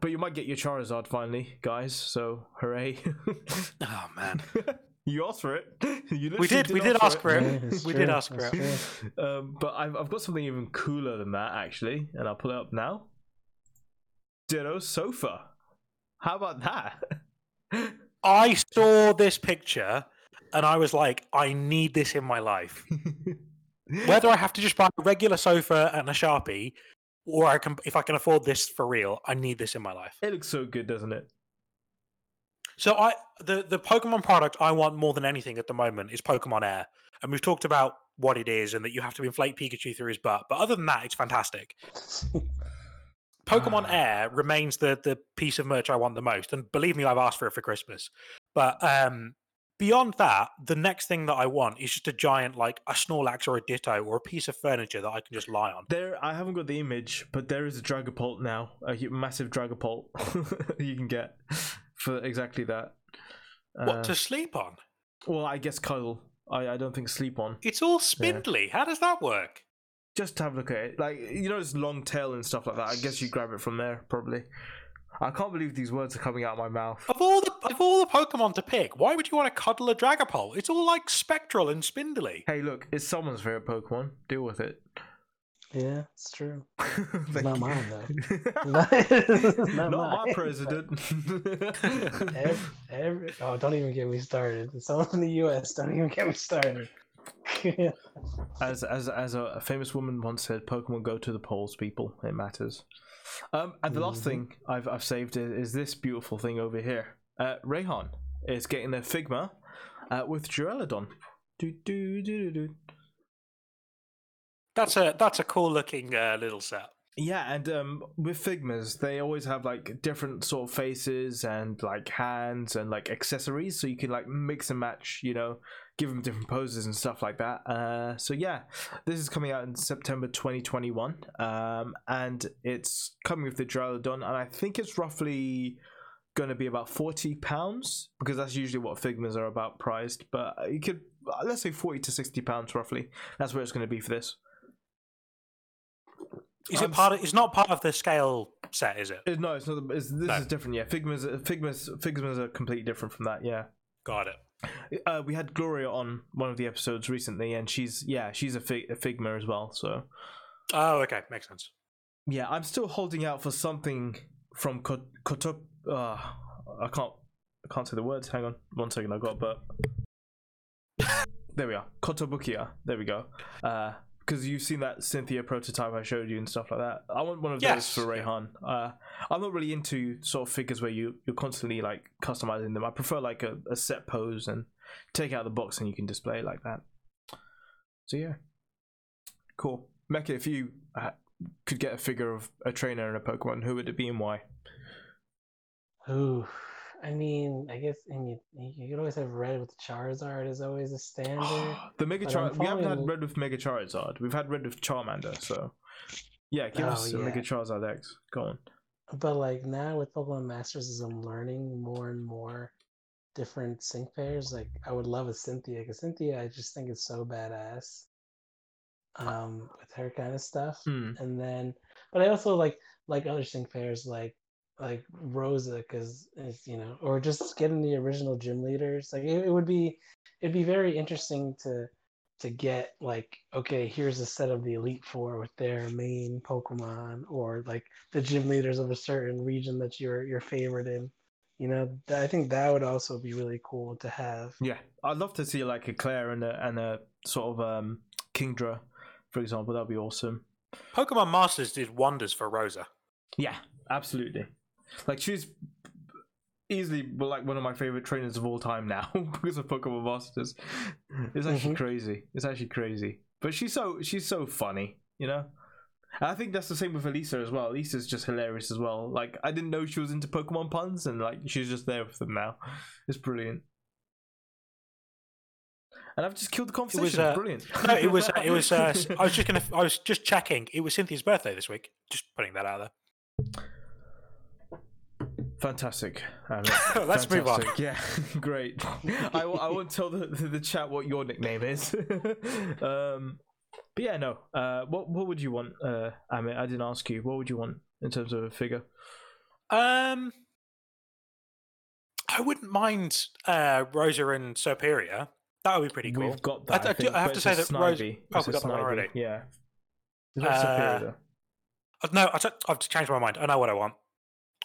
But 0.00 0.10
you 0.10 0.18
might 0.18 0.34
get 0.34 0.46
your 0.46 0.56
Charizard 0.56 1.06
finally, 1.06 1.58
guys. 1.62 1.94
So 1.94 2.46
hooray! 2.60 2.98
oh 3.80 4.10
man, 4.16 4.42
you 5.06 5.26
asked 5.26 5.40
for 5.40 5.56
it. 5.56 5.66
You 6.08 6.30
we 6.30 6.38
literally 6.38 6.48
did. 6.48 6.70
We 6.70 6.80
did 6.80 6.96
ask 7.02 7.18
for 7.18 7.32
Yeah, 7.34 7.46
it. 7.46 7.64
it's 7.64 7.84
We 7.84 7.92
true, 7.92 8.02
did 8.02 8.10
ask 8.10 8.32
for 8.32 8.46
it's 8.52 9.02
it. 9.02 9.18
Um, 9.18 9.56
but 9.60 9.74
I've, 9.74 9.96
I've 9.96 10.08
got 10.08 10.22
something 10.22 10.44
even 10.44 10.68
cooler 10.70 11.16
than 11.18 11.32
that 11.32 11.52
actually, 11.54 12.08
and 12.14 12.28
I'll 12.28 12.36
pull 12.36 12.52
it 12.52 12.56
up 12.56 12.72
now. 12.72 13.06
Ditto 14.48 14.78
sofa. 14.78 15.46
How 16.18 16.36
about 16.36 16.60
that? 16.62 17.02
I 18.22 18.54
saw 18.54 19.12
this 19.12 19.36
picture 19.38 20.04
and 20.52 20.64
I 20.64 20.76
was 20.76 20.94
like, 20.94 21.26
I 21.32 21.52
need 21.52 21.92
this 21.94 22.14
in 22.14 22.22
my 22.24 22.38
life. 22.38 22.84
Whether 24.06 24.28
I 24.28 24.36
have 24.36 24.52
to 24.54 24.60
just 24.60 24.76
buy 24.76 24.88
a 24.98 25.02
regular 25.02 25.36
sofa 25.36 25.90
and 25.92 26.08
a 26.08 26.12
sharpie, 26.12 26.72
or 27.26 27.46
I 27.46 27.58
can, 27.58 27.76
if 27.84 27.96
I 27.96 28.02
can 28.02 28.14
afford 28.14 28.44
this 28.44 28.68
for 28.68 28.86
real, 28.86 29.18
I 29.26 29.34
need 29.34 29.58
this 29.58 29.74
in 29.74 29.82
my 29.82 29.92
life. 29.92 30.16
it 30.22 30.32
looks 30.32 30.48
so 30.48 30.64
good, 30.64 30.86
doesn't 30.86 31.12
it? 31.12 31.26
So 32.78 32.94
I, 32.94 33.12
the 33.44 33.64
the 33.68 33.78
Pokemon 33.78 34.22
product 34.22 34.56
I 34.60 34.72
want 34.72 34.96
more 34.96 35.14
than 35.14 35.24
anything 35.24 35.58
at 35.58 35.66
the 35.66 35.74
moment 35.74 36.12
is 36.12 36.20
Pokemon 36.20 36.62
Air, 36.62 36.86
and 37.22 37.32
we've 37.32 37.40
talked 37.40 37.64
about 37.64 37.94
what 38.18 38.38
it 38.38 38.48
is 38.48 38.74
and 38.74 38.84
that 38.84 38.92
you 38.92 39.02
have 39.02 39.14
to 39.14 39.24
inflate 39.24 39.56
Pikachu 39.56 39.96
through 39.96 40.08
his 40.08 40.18
butt. 40.18 40.44
But 40.48 40.58
other 40.58 40.76
than 40.76 40.86
that, 40.86 41.04
it's 41.04 41.14
fantastic. 41.14 41.74
Pokemon 43.46 43.84
Ah. 43.88 43.92
Air 43.92 44.30
remains 44.30 44.78
the 44.78 44.98
the 45.02 45.18
piece 45.36 45.58
of 45.58 45.66
merch 45.66 45.88
I 45.88 45.96
want 45.96 46.14
the 46.14 46.22
most, 46.22 46.52
and 46.52 46.70
believe 46.72 46.96
me, 46.96 47.04
I've 47.04 47.18
asked 47.18 47.38
for 47.38 47.46
it 47.46 47.52
for 47.52 47.60
Christmas. 47.62 48.10
But 48.54 48.82
um, 48.82 49.34
beyond 49.78 50.14
that, 50.18 50.48
the 50.64 50.76
next 50.76 51.06
thing 51.06 51.26
that 51.26 51.34
I 51.34 51.46
want 51.46 51.78
is 51.80 51.92
just 51.92 52.08
a 52.08 52.12
giant, 52.12 52.56
like 52.56 52.80
a 52.88 52.92
Snorlax 52.92 53.46
or 53.46 53.56
a 53.56 53.60
Ditto 53.60 54.02
or 54.02 54.16
a 54.16 54.20
piece 54.20 54.48
of 54.48 54.56
furniture 54.56 55.00
that 55.00 55.08
I 55.08 55.20
can 55.20 55.32
just 55.32 55.48
lie 55.48 55.70
on. 55.70 55.84
There, 55.88 56.22
I 56.24 56.34
haven't 56.34 56.54
got 56.54 56.66
the 56.66 56.80
image, 56.80 57.26
but 57.32 57.48
there 57.48 57.66
is 57.66 57.78
a 57.78 57.82
Dragapult 57.82 58.40
now, 58.40 58.70
a 58.86 58.96
massive 59.10 59.50
Dragapult 59.50 60.06
you 60.80 60.96
can 60.96 61.06
get 61.06 61.36
for 62.06 62.18
exactly 62.24 62.64
that. 62.64 62.94
what 63.74 63.96
Uh, 63.96 64.02
to 64.04 64.14
sleep 64.14 64.54
on? 64.56 64.76
well, 65.26 65.44
I 65.44 65.58
guess 65.58 65.78
cuddle. 65.78 66.20
I, 66.50 66.68
I 66.74 66.76
don't 66.76 66.94
think 66.94 67.08
sleep 67.08 67.38
on. 67.40 67.56
It's 67.62 67.82
all 67.82 67.98
spindly. 67.98 68.68
How 68.68 68.84
does 68.84 69.00
that 69.00 69.20
work? 69.20 69.62
Just 70.16 70.38
have 70.38 70.54
a 70.54 70.56
look 70.58 70.70
at 70.70 70.76
it. 70.76 70.98
Like 70.98 71.18
you 71.30 71.48
know, 71.48 71.58
it's 71.58 71.74
long 71.74 72.02
tail 72.04 72.34
and 72.34 72.46
stuff 72.46 72.66
like 72.66 72.76
that. 72.76 72.88
I 72.88 72.96
guess 72.96 73.20
you 73.20 73.28
grab 73.28 73.52
it 73.52 73.60
from 73.60 73.76
there 73.76 74.04
probably. 74.08 74.44
I 75.20 75.30
can't 75.30 75.52
believe 75.52 75.74
these 75.74 75.90
words 75.92 76.14
are 76.14 76.18
coming 76.18 76.44
out 76.44 76.52
of 76.52 76.58
my 76.58 76.68
mouth. 76.68 77.02
Of 77.08 77.20
all 77.20 77.40
the 77.40 77.52
of 77.70 77.80
all 77.80 78.00
the 78.04 78.06
Pokemon 78.18 78.54
to 78.54 78.62
pick, 78.62 78.98
why 79.00 79.16
would 79.16 79.30
you 79.30 79.36
want 79.36 79.48
to 79.54 79.62
cuddle 79.62 79.90
a 79.90 79.94
Dragapult? 79.96 80.56
It's 80.56 80.70
all 80.70 80.86
like 80.86 81.10
spectral 81.10 81.68
and 81.70 81.82
spindly. 81.84 82.44
Hey, 82.46 82.62
look, 82.62 82.86
it's 82.92 83.06
someone's 83.08 83.40
favorite 83.40 83.66
Pokemon. 83.66 84.10
Deal 84.28 84.42
with 84.42 84.60
it. 84.60 84.80
Yeah, 85.72 86.02
it's 86.14 86.30
true. 86.30 86.62
It's 87.28 87.42
not 87.42 87.58
mine 87.58 87.84
though. 87.90 88.70
not, 88.70 88.88
it's 88.92 89.74
Not, 89.74 89.90
not 89.90 90.26
my 90.26 90.32
president. 90.32 90.88
Every, 92.34 92.56
every, 92.90 93.32
oh, 93.40 93.56
don't 93.56 93.74
even 93.74 93.92
get 93.92 94.06
me 94.06 94.18
started. 94.18 94.70
Someone 94.82 95.08
in 95.12 95.20
the 95.20 95.30
U.S. 95.44 95.74
Don't 95.74 95.94
even 95.94 96.08
get 96.08 96.26
me 96.28 96.32
started. 96.32 96.88
as 98.60 98.84
as 98.84 99.08
as 99.08 99.34
a, 99.34 99.60
famous 99.60 99.94
woman 99.94 100.20
once 100.22 100.42
said, 100.42 100.66
"Pokemon 100.66 101.02
go 101.02 101.18
to 101.18 101.32
the 101.32 101.38
polls, 101.38 101.76
people. 101.76 102.14
It 102.22 102.34
matters." 102.34 102.84
Um, 103.52 103.74
and 103.82 103.94
the 103.94 104.00
last 104.00 104.20
Mhm. 104.22 104.24
thing 104.24 104.52
I've 104.68 104.88
I've 104.88 105.04
saved 105.04 105.36
is, 105.36 105.50
is 105.52 105.72
this 105.72 105.94
beautiful 105.94 106.38
thing 106.38 106.58
over 106.60 106.80
here. 106.80 107.16
Uh, 107.38 107.56
Raihan 107.64 108.08
is 108.48 108.66
getting 108.66 108.94
a 108.94 108.98
Figma 109.00 109.50
uh, 110.10 110.22
with 110.26 110.48
Duraludon. 110.48 111.08
Do 111.58 111.72
do 111.84 112.22
do 112.22 112.50
do 112.50 112.68
do. 112.68 112.74
That's 114.76 114.96
a 114.96 115.16
that's 115.18 115.40
a 115.40 115.44
cool 115.44 115.72
looking 115.72 116.14
uh, 116.14 116.36
little 116.38 116.60
set. 116.60 116.90
Yeah, 117.18 117.50
and 117.50 117.66
um, 117.70 118.02
with 118.18 118.44
Figmas, 118.44 118.98
they 118.98 119.20
always 119.20 119.46
have 119.46 119.64
like 119.64 120.02
different 120.02 120.44
sort 120.44 120.68
of 120.68 120.76
faces 120.76 121.44
and 121.44 121.82
like 121.82 122.10
hands 122.10 122.76
and 122.76 122.90
like 122.90 123.08
accessories, 123.08 123.80
so 123.80 123.86
you 123.86 123.96
can 123.96 124.10
like 124.10 124.28
mix 124.28 124.68
and 124.68 124.78
match. 124.78 125.20
You 125.22 125.32
know, 125.32 125.58
give 125.96 126.10
them 126.10 126.20
different 126.20 126.48
poses 126.48 126.84
and 126.84 126.94
stuff 126.94 127.22
like 127.22 127.38
that. 127.38 127.66
Uh, 127.66 128.18
so 128.18 128.34
yeah, 128.34 128.60
this 129.06 129.18
is 129.18 129.30
coming 129.30 129.50
out 129.50 129.64
in 129.64 129.74
September 129.74 130.28
2021, 130.28 131.16
um, 131.38 131.94
and 132.06 132.46
it's 132.62 133.16
coming 133.24 133.46
with 133.46 133.56
the 133.56 133.64
Duraludon, 133.64 134.14
and 134.16 134.24
I 134.24 134.44
think 134.44 134.78
it's 134.78 134.98
roughly 134.98 135.78
going 136.34 136.50
to 136.50 136.54
be 136.54 136.66
about 136.66 136.90
40 136.90 137.36
pounds 137.36 138.10
because 138.18 138.36
that's 138.36 138.54
usually 138.54 138.84
what 138.84 139.00
Figmas 139.00 139.36
are 139.36 139.46
about 139.46 139.78
priced. 139.78 140.30
But 140.30 140.54
you 140.70 140.80
could 140.80 141.00
uh, 141.26 141.44
let's 141.44 141.62
say 141.62 141.70
40 141.70 142.00
to 142.00 142.10
60 142.10 142.40
pounds 142.42 142.74
roughly. 142.74 143.08
That's 143.38 143.54
where 143.54 143.62
it's 143.62 143.72
going 143.72 143.86
to 143.86 143.90
be 143.90 144.00
for 144.00 144.10
this. 144.10 144.36
Is 146.70 146.80
I'm 146.82 146.90
it 146.90 146.94
part 146.94 147.12
of? 147.12 147.22
It's 147.22 147.32
not 147.34 147.52
part 147.52 147.70
of 147.70 147.80
the 147.80 147.92
scale 147.92 148.50
set, 148.72 148.98
is 148.98 149.10
it? 149.10 149.20
Uh, 149.26 149.36
No, 149.38 149.54
it's 149.54 149.66
not. 149.68 149.82
It's, 149.90 150.10
this 150.10 150.26
No. 150.28 150.34
is 150.34 150.46
different. 150.46 150.74
Yeah, 150.74 150.84
Figma's 150.84 151.24
Figma's 151.44 151.88
Figma's 152.00 152.38
are 152.38 152.48
completely 152.48 152.84
different 152.84 153.12
from 153.14 153.24
that. 153.26 153.44
Yeah, 153.44 153.64
Got 154.04 154.26
it. 154.28 155.02
uh, 155.06 155.22
we 155.24 155.34
had 155.34 155.54
Gloria 155.54 155.88
on 155.90 156.22
one 156.32 156.50
of 156.50 156.56
the 156.56 156.66
episodes 156.66 157.08
recently, 157.08 157.54
and 157.54 157.70
she's 157.70 158.04
yeah, 158.06 158.32
she's 158.32 158.56
a, 158.56 158.60
Fig- 158.60 158.90
a 158.90 158.96
Figma 158.96 159.36
as 159.36 159.46
well. 159.46 159.70
So 159.72 160.04
Oh, 160.74 161.00
okay, 161.02 161.20
makes 161.30 161.46
sense. 161.46 161.70
yeah, 162.26 162.48
I'm 162.48 162.64
still 162.64 162.88
holding 162.88 163.24
out 163.24 163.42
for 163.42 163.52
something 163.52 164.16
from 164.56 164.80
Kot- 164.82 165.06
Kotop. 165.24 165.60
Uh, 165.88 166.16
I 166.82 166.88
can't 166.92 167.12
I 167.70 167.72
can't 167.74 167.86
say 167.86 167.94
the 167.94 168.02
words. 168.02 168.26
Hang 168.28 168.44
on, 168.44 168.56
one 168.72 168.90
second. 168.90 169.12
I 169.12 169.18
got 169.18 169.38
but 169.38 169.58
there 171.54 171.68
we 171.68 171.74
are. 171.74 171.86
Kotobukiya. 172.02 172.68
There 172.84 172.98
we 172.98 173.04
go. 173.04 173.26
Uh, 173.62 173.92
because 174.26 174.46
you've 174.46 174.62
seen 174.62 174.80
that 174.80 175.04
Cynthia 175.04 175.44
prototype 175.44 175.92
I 175.92 176.02
showed 176.02 176.28
you 176.28 176.36
and 176.38 176.48
stuff 176.48 176.70
like 176.72 176.80
that. 176.80 177.02
I 177.14 177.22
want 177.22 177.42
one 177.42 177.52
of 177.52 177.62
Yes, 177.62 177.94
those 177.94 178.04
for 178.04 178.16
yeah. 178.16 178.24
Raihan. 178.24 178.48
Uh, 178.66 178.90
I'm 179.30 179.40
not 179.40 179.52
really 179.52 179.72
into 179.72 180.18
sort 180.22 180.48
of 180.48 180.52
figures 180.52 180.82
where 180.82 180.90
you 180.90 181.14
you're 181.26 181.36
constantly 181.36 181.80
like 181.80 182.02
customizing 182.22 182.74
them. 182.74 182.84
I 182.84 182.90
prefer 182.90 183.20
like 183.20 183.42
a, 183.44 183.58
a 183.70 183.76
set 183.76 184.06
pose 184.06 184.48
and 184.48 184.64
take 185.12 185.32
out 185.32 185.44
the 185.44 185.50
box 185.50 185.78
and 185.78 185.88
you 185.88 185.94
can 185.94 186.06
display 186.06 186.40
it 186.40 186.44
like 186.44 186.62
that. 186.64 186.80
So 188.06 188.16
yeah, 188.16 188.34
cool. 189.56 189.88
Mecha, 190.12 190.30
if 190.30 190.46
you 190.46 190.70
uh, 191.00 191.10
could 191.64 191.78
get 191.78 191.94
a 191.94 191.98
figure 191.98 192.32
of 192.34 192.50
a 192.64 192.72
trainer 192.72 193.08
and 193.08 193.16
a 193.16 193.20
Pokemon, 193.20 193.64
who 193.64 193.74
would 193.76 193.88
it 193.88 193.96
be 193.96 194.08
and 194.08 194.18
why? 194.20 194.42
Ooh, 196.08 196.46
I 197.02 197.10
mean, 197.12 197.68
I 197.70 197.78
guess, 197.78 197.96
and 198.08 198.28
you 198.28 198.38
you 198.54 198.88
could 198.90 198.98
always 198.98 199.14
have 199.16 199.30
red 199.30 199.60
with 199.60 199.72
Charizard 199.78 200.48
is 200.48 200.60
always 200.60 200.92
a 200.92 200.98
standard. 200.98 201.76
the 201.98 202.06
Mega 202.06 202.24
But 202.24 202.32
Char- 202.32 202.50
I'm 202.50 202.58
we 202.58 202.66
haven't 202.66 202.84
had 202.84 203.06
red 203.06 203.20
with 203.20 203.36
Mega 203.36 203.56
Charizard. 203.56 204.20
We've 204.20 204.32
had 204.32 204.48
red 204.50 204.64
with 204.64 204.80
Charmander. 204.80 205.40
So 205.40 205.72
yeah, 206.50 206.68
give 206.70 206.86
Oh, 206.86 206.90
us 206.90 207.12
a 207.12 207.18
yeah. 207.18 207.24
Mega 207.24 207.40
Charizard 207.42 207.88
X. 207.88 208.16
Go 208.32 208.42
on. 208.42 208.58
But 209.18 209.34
like 209.36 209.64
now 209.64 209.98
with 209.98 210.12
Pokemon 210.14 210.46
Masters, 210.46 210.88
as 210.90 211.00
I'm 211.00 211.20
learning 211.22 211.80
more 211.80 212.10
and 212.10 212.24
more 212.24 212.72
different 213.34 213.82
sync 213.82 214.14
pairs, 214.14 214.52
like 214.52 214.68
I 214.86 214.92
would 214.92 215.06
love 215.06 215.28
a 215.28 215.34
Cynthia 215.34 215.80
because 215.80 216.00
Cynthia, 216.00 216.40
I 216.42 216.48
just 216.48 216.74
think 216.74 216.90
is 216.90 217.04
so 217.04 217.24
badass. 217.24 218.04
Um, 219.18 219.70
with 219.80 219.90
her 219.94 220.12
kind 220.14 220.34
of 220.34 220.42
stuff, 220.42 220.78
Hmm. 220.84 221.12
and 221.18 221.40
then, 221.40 221.72
but 222.12 222.20
I 222.20 222.28
also 222.28 222.54
like 222.54 222.76
like 223.08 223.24
other 223.26 223.44
sync 223.44 223.72
pairs 223.72 224.04
like 224.04 224.36
like 224.80 225.04
Rosa 225.12 225.76
because 225.76 226.28
it's 226.36 226.66
you 226.66 226.76
know, 226.76 226.96
or 227.00 227.20
just 227.20 227.56
getting 227.56 227.82
the 227.82 227.96
original 227.96 228.36
gym 228.36 228.62
leaders. 228.62 229.10
Like 229.12 229.24
it, 229.24 229.46
it 229.46 229.50
would 229.50 229.66
be, 229.66 229.98
it'd 230.40 230.52
be 230.52 230.64
very 230.64 230.96
interesting 230.96 231.54
to 231.62 231.86
to 232.38 232.50
get 232.50 232.94
like 233.00 233.38
okay 233.54 233.86
here's 233.86 234.20
a 234.20 234.26
set 234.26 234.50
of 234.50 234.62
the 234.62 234.74
elite 234.74 235.04
four 235.04 235.38
with 235.38 235.48
their 235.56 235.88
main 235.88 236.40
pokemon 236.44 237.22
or 237.30 237.64
like 237.66 237.84
the 238.12 238.20
gym 238.20 238.46
leaders 238.46 238.78
of 238.78 238.90
a 238.90 238.96
certain 238.96 239.42
region 239.42 239.78
that 239.78 239.98
you're 239.98 240.22
you're 240.22 240.40
favored 240.40 240.86
in 240.86 241.10
you 241.58 241.66
know 241.66 241.88
th- 242.06 242.20
i 242.20 242.26
think 242.26 242.50
that 242.50 242.70
would 242.70 242.82
also 242.82 243.18
be 243.18 243.32
really 243.32 243.58
cool 243.64 243.96
to 243.96 244.08
have 244.10 244.54
Yeah, 244.60 244.78
I'd 245.04 245.18
love 245.18 245.34
to 245.34 245.44
see 245.44 245.64
like 245.64 245.88
a 245.88 245.92
Clair 245.94 246.30
and 246.30 246.42
a 246.42 246.66
and 246.66 246.78
a 246.78 247.00
sort 247.26 247.46
of 247.54 247.60
um 247.60 248.00
Kingdra, 248.34 248.80
for 249.30 249.40
example. 249.40 249.74
That'd 249.74 249.88
be 249.88 249.96
awesome. 249.96 250.44
Pokemon 250.94 251.30
Masters 251.30 251.72
did 251.72 251.90
wonders 251.90 252.32
for 252.32 252.48
Rosa. 252.48 252.86
Yeah, 253.38 253.56
absolutely. 253.90 254.46
Like 255.06 255.20
she's 255.20 255.46
easily 256.68 257.06
like 257.18 257.46
one 257.46 257.56
of 257.56 257.62
my 257.62 257.72
favorite 257.72 258.04
trainers 258.04 258.36
of 258.36 258.44
all 258.44 258.58
time 258.58 258.88
now 258.88 259.08
because 259.32 259.56
of 259.58 259.66
Pokemon 259.66 260.04
Masters. 260.04 260.54
It's 261.34 261.46
actually 261.46 261.74
Mhm. 261.74 261.76
crazy. 261.76 262.24
It's 262.34 262.44
actually 262.44 262.66
crazy. 262.68 263.20
But 263.40 263.54
she's 263.54 263.72
so 263.72 264.00
she's 264.02 264.26
so 264.26 264.46
funny, 264.46 264.98
you 265.18 265.26
know. 265.26 265.46
And 266.20 266.30
I 266.30 266.34
think 266.34 266.52
that's 266.52 266.68
the 266.68 266.76
same 266.76 266.94
with 266.94 267.04
Elesa 267.04 267.42
as 267.42 267.50
well. 267.50 267.70
Elesa's 267.72 268.06
just 268.06 268.24
hilarious 268.24 268.70
as 268.70 268.78
well. 268.78 269.10
Like 269.10 269.36
I 269.44 269.52
didn't 269.52 269.70
know 269.70 269.84
she 269.86 270.00
was 270.00 270.10
into 270.12 270.26
Pokemon 270.28 270.70
puns, 270.70 271.06
and 271.06 271.20
like 271.20 271.40
she's 271.46 271.68
just 271.68 271.84
there 271.86 272.04
with 272.04 272.18
them 272.18 272.32
now. 272.34 272.56
It's 273.06 273.18
brilliant. 273.18 273.62
And 276.16 276.24
I've 276.24 276.34
just 276.34 276.50
killed 276.50 276.68
the 276.70 276.72
conversation. 276.72 277.20
uh, 277.20 277.34
brilliant. 277.34 277.66
No, 277.86 277.94
it 277.94 278.10
was 278.10 278.30
it 278.42 278.50
was. 278.50 278.72
Uh, 278.72 278.94
I 279.18 279.24
was 279.24 279.34
just 279.34 279.46
gonna. 279.46 279.62
I 279.74 279.82
was 279.82 279.98
just 279.98 280.24
checking. 280.24 280.66
It 280.72 280.80
was 280.80 280.94
Cynthia's 280.94 281.22
birthday 281.22 281.54
this 281.54 281.68
week. 281.68 281.90
Just 282.10 282.24
putting 282.36 282.54
that 282.54 282.64
out 282.64 282.90
there. 283.44 283.64
Fantastic. 285.60 286.22
Amit. 286.50 287.06
Let's 287.08 287.28
move 287.30 287.46
on. 287.48 287.62
Fantastic. 287.62 287.78
Yeah, 288.34 288.40
great. 288.40 288.84
I, 289.34 289.40
w- 289.40 289.58
I 289.58 289.68
won't 289.68 289.90
tell 289.90 290.10
the, 290.10 290.26
the, 290.26 290.48
the 290.48 290.60
chat 290.60 290.90
what 290.90 291.06
your 291.06 291.24
nickname 291.24 291.62
is. 291.62 291.94
um, 292.82 293.38
but 293.94 294.04
yeah, 294.04 294.16
no. 294.18 294.38
Uh, 294.52 294.82
what 294.86 295.08
what 295.08 295.26
would 295.26 295.40
you 295.40 295.50
want, 295.52 295.72
uh, 295.82 296.10
Amit? 296.32 296.56
I 296.56 296.66
didn't 296.66 296.82
ask 296.82 297.08
you. 297.08 297.22
What 297.22 297.38
would 297.38 297.48
you 297.48 297.56
want 297.56 297.78
in 298.02 298.10
terms 298.10 298.32
of 298.34 298.44
a 298.44 298.50
figure? 298.50 298.82
Um, 299.70 300.32
I 302.28 302.40
wouldn't 302.42 302.70
mind 302.70 303.26
uh, 303.46 303.84
Rosa 303.94 304.28
and 304.28 304.56
Serperior. 304.56 305.28
That 305.64 305.80
would 305.80 305.88
be 305.88 305.92
pretty 305.94 306.12
cool. 306.12 306.28
We've 306.30 306.42
got 306.42 306.62
I- 306.70 306.78
that. 306.78 306.86
I 306.86 306.90
I, 306.90 306.92
do- 306.92 307.02
think, 307.04 307.14
I 307.14 307.22
have 307.22 307.32
to 307.32 307.40
say 307.40 307.54
that 307.54 307.70
Rose- 307.70 307.98
Snivy. 308.00 308.18
oh, 308.34 308.38
It's 308.38 308.46
we 308.46 308.50
a 308.50 308.60
got 308.60 308.62
that 308.68 308.70
already. 308.72 309.08
Yeah. 309.14 309.42
It's 310.34 310.44
not 310.44 310.52
Uh, 310.52 310.64
Serperior. 311.00 311.14
Uh, 312.04 312.08
No, 312.12 312.30
I 312.32 312.38
t- 312.38 312.48
I've 312.68 312.78
changed 312.78 313.10
my 313.10 313.18
mind. 313.18 313.38
I 313.40 313.46
know 313.46 313.58
what 313.58 313.70
I 313.70 313.72
want. 313.72 313.94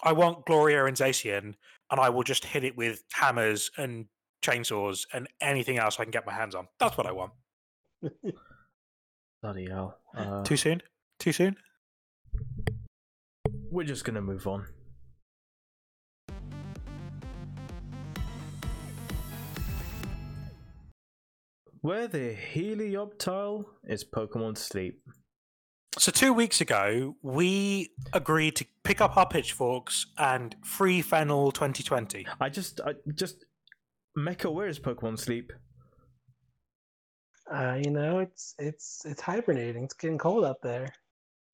I 0.04 0.14
want 0.14 0.46
Gloria 0.46 0.86
and 0.86 0.98
Zacian, 0.98 1.54
and 1.92 2.00
I 2.00 2.10
will 2.10 2.24
just 2.24 2.46
hit 2.46 2.64
it 2.64 2.76
with 2.76 3.04
hammers 3.14 3.70
and 3.78 4.06
chainsaws 4.44 5.06
and 5.14 5.28
anything 5.40 5.78
else 5.78 6.00
I 6.00 6.04
can 6.04 6.12
get 6.12 6.26
my 6.26 6.34
hands 6.34 6.56
on. 6.56 6.68
That's 6.80 6.98
what 6.98 7.06
I 7.06 7.12
want. 7.12 7.34
Bloody 9.42 9.70
hell. 9.70 9.98
Uh, 10.16 10.44
Too 10.44 10.58
soon? 10.58 10.82
Too 11.20 11.32
soon? 11.32 11.56
we're 13.72 13.86
just 13.86 14.04
gonna 14.04 14.22
move 14.22 14.46
on. 14.48 14.66
Where 21.80 22.08
the 22.08 22.36
Helioptile 22.36 23.66
is 23.88 24.04
Pokemon 24.04 24.58
Sleep. 24.58 25.02
So 25.98 26.12
two 26.12 26.32
weeks 26.34 26.62
ago, 26.62 27.16
we 27.22 27.92
agreed 28.14 28.56
to 28.58 28.66
pick 28.84 29.02
up 29.02 29.18
our 29.18 29.28
pitchforks 29.28 30.06
and 30.18 30.56
free 30.64 31.02
Fennel 31.02 31.52
2020. 31.52 32.26
I 32.40 32.48
just, 32.50 32.80
I 32.80 32.94
just, 33.14 33.44
Mecha, 34.18 34.52
where 34.52 34.68
is 34.68 34.80
Pokemon 34.80 35.20
Sleep? 35.20 35.52
uh, 37.52 37.78
you 37.84 37.92
know 37.92 38.20
it's 38.20 38.56
it's 38.60 39.02
it's 39.04 39.20
hibernating 39.20 39.84
it's 39.84 39.94
getting 39.96 40.18
cold 40.18 40.46
out 40.46 40.62
there 40.62 40.88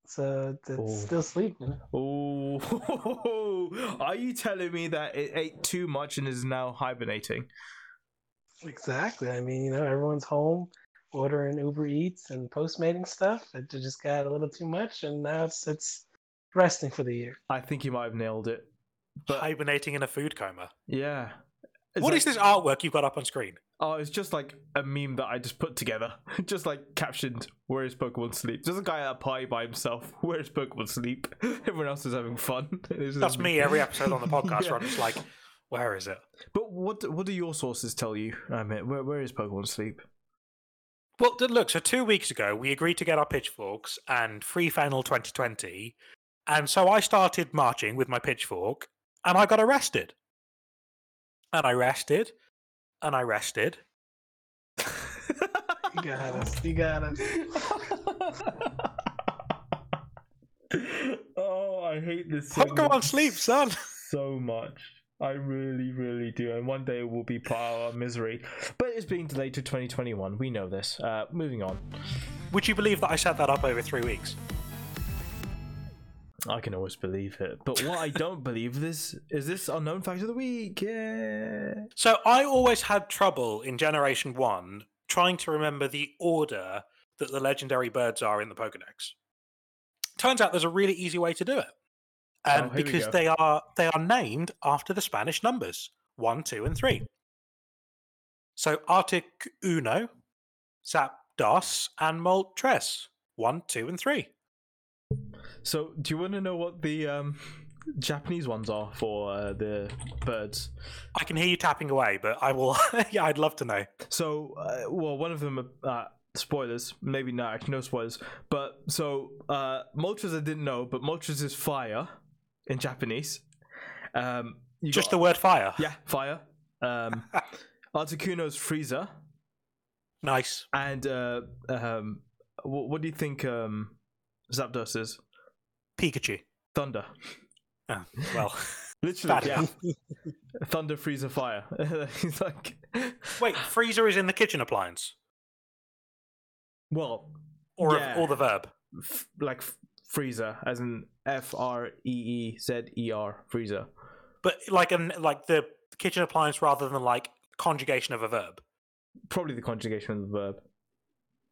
so 0.05 0.55
it's 0.69 0.79
Oh. 0.79 0.85
still 0.95 1.23
sleeping 1.23 1.75
Oh, 1.91 2.59
are 3.99 4.13
you 4.13 4.33
telling 4.33 4.71
me 4.73 4.89
that 4.89 5.15
it 5.15 5.31
ate 5.33 5.63
too 5.63 5.87
much 5.87 6.19
and 6.19 6.27
is 6.27 6.43
now 6.45 6.71
hibernating? 6.73 7.45
exactly 8.63 9.29
i 9.31 9.39
mean 9.41 9.63
you 9.65 9.71
know 9.71 9.81
everyone's 9.83 10.23
home 10.25 10.67
ordering 11.13 11.57
uber 11.57 11.87
eats 11.87 12.29
and 12.31 12.49
postmating 12.51 13.05
stuff 13.05 13.47
it 13.53 13.69
just 13.69 14.01
got 14.03 14.25
a 14.25 14.29
little 14.29 14.49
too 14.49 14.67
much 14.67 15.03
and 15.03 15.23
now 15.23 15.45
it's 15.45 15.65
it's 15.67 16.05
resting 16.55 16.89
for 16.91 17.03
the 17.03 17.15
year 17.15 17.37
I 17.49 17.59
think 17.61 17.85
you 17.85 17.91
might 17.91 18.05
have 18.05 18.15
nailed 18.15 18.47
it. 18.47 18.65
But 19.27 19.39
Hibernating 19.39 19.95
in 19.95 20.03
a 20.03 20.07
food 20.07 20.35
coma. 20.35 20.69
yeah. 20.85 21.29
It's 21.95 22.03
What 22.03 22.11
like- 22.13 22.17
is 22.17 22.25
this 22.25 22.37
artwork 22.37 22.83
you've 22.83 22.93
got 22.93 23.03
up 23.03 23.17
on 23.17 23.25
screen? 23.25 23.55
Oh, 23.79 23.93
it's 23.93 24.09
just 24.11 24.31
like 24.33 24.53
a 24.75 24.83
meme 24.83 25.15
that 25.17 25.25
I 25.25 25.37
just 25.39 25.57
put 25.59 25.75
together. 25.75 26.13
just 26.45 26.65
like 26.67 26.81
captioned, 26.95 27.47
Where 27.67 27.83
is 27.85 27.95
Pokemon 27.95 28.35
Sleep? 28.35 28.63
There's 28.63 28.77
a 28.77 28.83
guy 28.83 28.99
at 29.01 29.11
a 29.11 29.15
party 29.15 29.45
by 29.45 29.63
himself. 29.63 30.11
Where 30.21 30.39
is 30.39 30.49
Pokemon 30.49 30.87
Sleep? 30.89 31.27
Everyone 31.43 31.87
else 31.87 32.05
is 32.05 32.13
having 32.13 32.37
fun. 32.37 32.79
That's 32.89 33.37
me 33.39 33.59
every 33.59 33.81
episode 33.81 34.11
on 34.11 34.21
the 34.21 34.27
podcast 34.27 34.63
Yeah. 34.63 34.71
where 34.71 34.79
I'm 34.79 34.85
just 34.85 34.99
like, 34.99 35.15
where 35.69 35.95
is 35.95 36.07
it? 36.07 36.17
But 36.53 36.71
what 36.71 37.07
what 37.11 37.25
do 37.25 37.33
your 37.33 37.53
sources 37.53 37.93
tell 37.95 38.15
you? 38.15 38.35
I 38.51 38.63
mean, 38.63 38.87
where, 38.87 39.03
where 39.03 39.21
is 39.21 39.31
Pokemon 39.33 39.67
Sleep? 39.67 39.99
Well, 41.19 41.35
look, 41.39 41.71
so 41.71 41.79
two 41.79 42.05
weeks 42.05 42.29
ago, 42.29 42.55
we 42.55 42.71
agreed 42.71 42.97
to 42.99 43.05
get 43.05 43.17
our 43.17 43.25
pitchforks 43.25 43.97
and 44.07 44.43
free 44.43 44.69
Fennel 44.69 45.01
2020. 45.01 45.95
And 46.45 46.69
so 46.69 46.87
I 46.87 46.99
started 46.99 47.53
marching 47.53 47.95
with 47.95 48.07
my 48.07 48.19
pitchfork 48.19 48.87
and 49.25 49.37
I 49.37 49.45
got 49.45 49.59
arrested. 49.59 50.13
And 51.51 51.65
I 51.65 51.71
rested 51.71 52.31
and 53.01 53.15
I 53.15 53.21
rested. 53.21 53.77
You 55.95 56.01
got 56.03 56.35
us. 56.35 56.63
You 56.63 56.73
got 56.73 57.03
us. 57.03 57.19
oh, 61.37 61.83
I 61.83 61.99
hate 61.99 62.29
this. 62.29 62.53
Pokemon 62.53 62.77
segment 62.77 63.03
Sleep, 63.03 63.33
son. 63.33 63.71
So 64.09 64.39
much. 64.39 64.79
I 65.19 65.31
really, 65.31 65.91
really 65.91 66.31
do. 66.31 66.55
And 66.55 66.67
one 66.67 66.85
day 66.85 66.99
it 66.99 67.09
will 67.09 67.23
be 67.23 67.39
part 67.39 67.73
of 67.73 67.81
our 67.81 67.93
misery. 67.93 68.41
But 68.77 68.89
it's 68.89 69.05
being 69.05 69.27
delayed 69.27 69.55
to 69.55 69.61
2021. 69.61 70.37
We 70.37 70.49
know 70.49 70.67
this. 70.67 70.99
Uh, 70.99 71.25
moving 71.31 71.63
on. 71.63 71.79
Would 72.51 72.67
you 72.67 72.75
believe 72.75 73.01
that 73.01 73.11
I 73.11 73.15
set 73.15 73.37
that 73.37 73.49
up 73.49 73.63
over 73.63 73.81
three 73.81 74.01
weeks? 74.01 74.35
I 76.47 76.61
can 76.61 76.75
always 76.75 76.95
believe 76.95 77.37
it. 77.39 77.59
But 77.65 77.81
what 77.83 77.97
I 77.97 78.09
don't 78.09 78.43
believe 78.43 78.81
is 78.83 79.19
is 79.29 79.47
this 79.47 79.67
Unown 79.67 80.03
fact 80.03 80.21
of 80.21 80.27
the 80.27 80.33
week. 80.33 80.81
Yeah. 80.81 81.73
So 81.95 82.17
I 82.25 82.43
always 82.43 82.83
had 82.83 83.09
trouble 83.09 83.61
in 83.61 83.77
Generation 83.77 84.33
1 84.35 84.85
trying 85.07 85.37
to 85.37 85.51
remember 85.51 85.87
the 85.87 86.11
order 86.19 86.83
that 87.17 87.31
the 87.31 87.39
legendary 87.39 87.89
birds 87.89 88.21
are 88.21 88.41
in 88.41 88.49
the 88.49 88.55
Pokedex. 88.55 89.13
Turns 90.17 90.41
out 90.41 90.51
there's 90.51 90.63
a 90.63 90.69
really 90.69 90.93
easy 90.93 91.17
way 91.17 91.33
to 91.33 91.43
do 91.43 91.57
it. 91.57 91.67
Oh, 92.47 92.63
Um, 92.63 92.71
here 92.71 92.83
because 92.83 93.07
they 93.09 93.27
are 93.27 93.61
they 93.75 93.87
are 93.87 93.99
named 93.99 94.51
after 94.63 94.93
the 94.93 95.01
Spanish 95.01 95.43
numbers 95.43 95.91
1, 96.15 96.43
2 96.43 96.65
and 96.65 96.75
3. 96.75 97.03
So 98.55 98.79
Arctic 98.87 99.49
Uno, 99.63 100.09
Zap 100.85 101.15
Dos 101.37 101.89
and 101.99 102.19
Moltres 102.21 103.07
1, 103.35 103.63
2 103.67 103.87
and 103.87 103.99
3. 103.99 104.27
So, 105.63 105.91
do 106.01 106.13
you 106.13 106.17
want 106.17 106.33
to 106.33 106.41
know 106.41 106.55
what 106.55 106.81
the 106.81 107.07
um, 107.07 107.37
Japanese 107.99 108.47
ones 108.47 108.69
are 108.69 108.91
for 108.95 109.31
uh, 109.31 109.53
the 109.53 109.91
birds? 110.25 110.69
I 111.19 111.23
can 111.23 111.35
hear 111.35 111.45
you 111.45 111.57
tapping 111.57 111.89
away, 111.89 112.19
but 112.21 112.41
I 112.41 112.51
will 112.53 112.77
yeah, 113.11 113.25
I'd 113.25 113.37
love 113.37 113.55
to 113.57 113.65
know. 113.65 113.85
So, 114.09 114.55
uh, 114.57 114.89
well, 114.89 115.17
one 115.17 115.31
of 115.31 115.39
them, 115.39 115.69
uh, 115.83 116.05
spoilers, 116.35 116.93
maybe 117.01 117.31
not, 117.31 117.53
actually, 117.53 117.71
no 117.71 117.81
spoilers. 117.81 118.17
But 118.49 118.79
so, 118.87 119.31
uh, 119.49 119.83
Moltres 119.95 120.35
I 120.35 120.39
didn't 120.39 120.63
know, 120.63 120.85
but 120.85 121.01
Moltres 121.01 121.43
is 121.43 121.53
fire 121.53 122.07
in 122.67 122.79
Japanese. 122.79 123.41
Um, 124.13 124.55
Just 124.83 125.07
got- 125.07 125.11
the 125.11 125.17
word 125.17 125.37
fire. 125.37 125.73
yeah, 125.79 125.93
fire. 126.05 126.39
Um, 126.81 127.23
Articuno's 127.95 128.55
freezer, 128.55 129.07
Nice. 130.21 130.65
and 130.73 131.05
uh, 131.07 131.41
um, 131.69 132.21
what, 132.63 132.89
what 132.89 133.01
do 133.01 133.07
you 133.07 133.13
think 133.13 133.43
um, 133.45 133.95
Zapdos 134.53 134.95
is? 134.99 135.19
Pikachu. 135.99 136.39
Thunder. 136.75 137.05
Oh, 137.89 138.03
well. 138.35 138.55
Literally, 139.03 139.47
yeah. 139.47 139.65
Thunder, 140.65 140.97
freezer, 140.97 141.29
fire. 141.29 141.63
He's 142.19 142.41
like, 142.41 142.75
Wait, 143.39 143.55
freezer 143.55 144.07
is 144.07 144.17
in 144.17 144.25
the 144.25 144.33
kitchen 144.33 144.59
appliance. 144.59 145.15
well, 146.91 147.29
Or 147.77 147.97
Yeah. 147.97 148.17
or 148.17 148.27
the 148.27 148.35
verb. 148.35 148.67
f- 149.03 149.27
like 149.39 149.61
freezer, 150.07 150.57
as 150.65 150.79
in 150.79 151.05
F 151.25 151.53
R 151.55 151.89
E 152.03 152.11
E 152.11 152.57
Z 152.57 152.83
E 152.97 153.11
R, 153.11 153.43
freezer. 153.47 153.85
But 154.41 154.55
like 154.69 154.91
an 154.91 155.13
like 155.19 155.47
the 155.47 155.65
kitchen 155.97 156.23
appliance 156.23 156.61
rather 156.61 156.89
than 156.89 157.03
like 157.03 157.29
conjugation 157.57 158.13
of 158.15 158.23
a 158.23 158.27
verb. 158.27 158.61
Probably 159.29 159.55
the 159.55 159.61
conjugation 159.61 160.11
of 160.11 160.21
the 160.21 160.27
verb. 160.27 160.55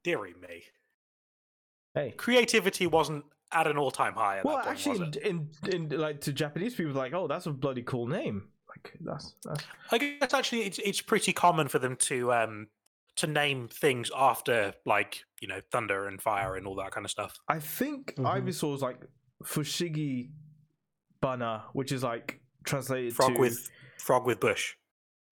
Deary 0.04 0.34
me. 0.42 0.64
Hey. 1.94 2.12
Creativity 2.12 2.88
wasn't 2.88 3.26
at 3.52 3.68
an 3.68 3.78
all 3.78 3.92
time 3.92 4.14
high 4.14 4.40
at 4.40 4.46
Well, 4.46 4.58
that 4.58 4.66
point, 4.66 4.78
actually, 4.78 5.20
in, 5.24 5.50
in 5.66 5.92
in 5.92 6.00
like 6.00 6.22
to 6.22 6.34
Japanese 6.34 6.76
people, 6.76 6.94
like, 6.94 7.14
oh, 7.14 7.28
that's 7.28 7.46
a 7.46 7.52
bloody 7.52 7.84
cool 7.84 8.08
name. 8.08 8.50
Like 8.70 8.94
that's 9.02 9.36
that's 9.44 9.64
I 9.92 9.98
guess 9.98 10.34
actually 10.34 10.64
it's 10.64 10.80
it's 10.80 11.02
pretty 11.02 11.34
common 11.34 11.68
for 11.68 11.80
them 11.80 11.96
to 11.98 12.34
um 12.34 12.68
to 13.18 13.28
name 13.28 13.68
things 13.68 14.12
after 14.16 14.74
like, 14.86 15.24
you 15.42 15.48
know, 15.48 15.62
thunder 15.72 16.08
and 16.08 16.22
fire 16.22 16.56
and 16.56 16.68
all 16.68 16.76
that 16.76 16.92
kind 16.92 17.06
of 17.06 17.12
stuff. 17.12 17.38
I 17.48 17.60
think 17.60 18.16
Mhm. 18.16 18.44
Ivysaur's 18.44 18.82
like 18.82 19.00
Fushigi 19.44 20.32
Bana, 21.22 21.66
which 21.74 21.92
is 21.92 22.04
like 22.04 22.42
translated 22.66 23.16
Frog 23.16 23.36
to 23.36 23.40
with 23.40 23.70
frog 24.00 24.26
with 24.26 24.40
bush. 24.40 24.76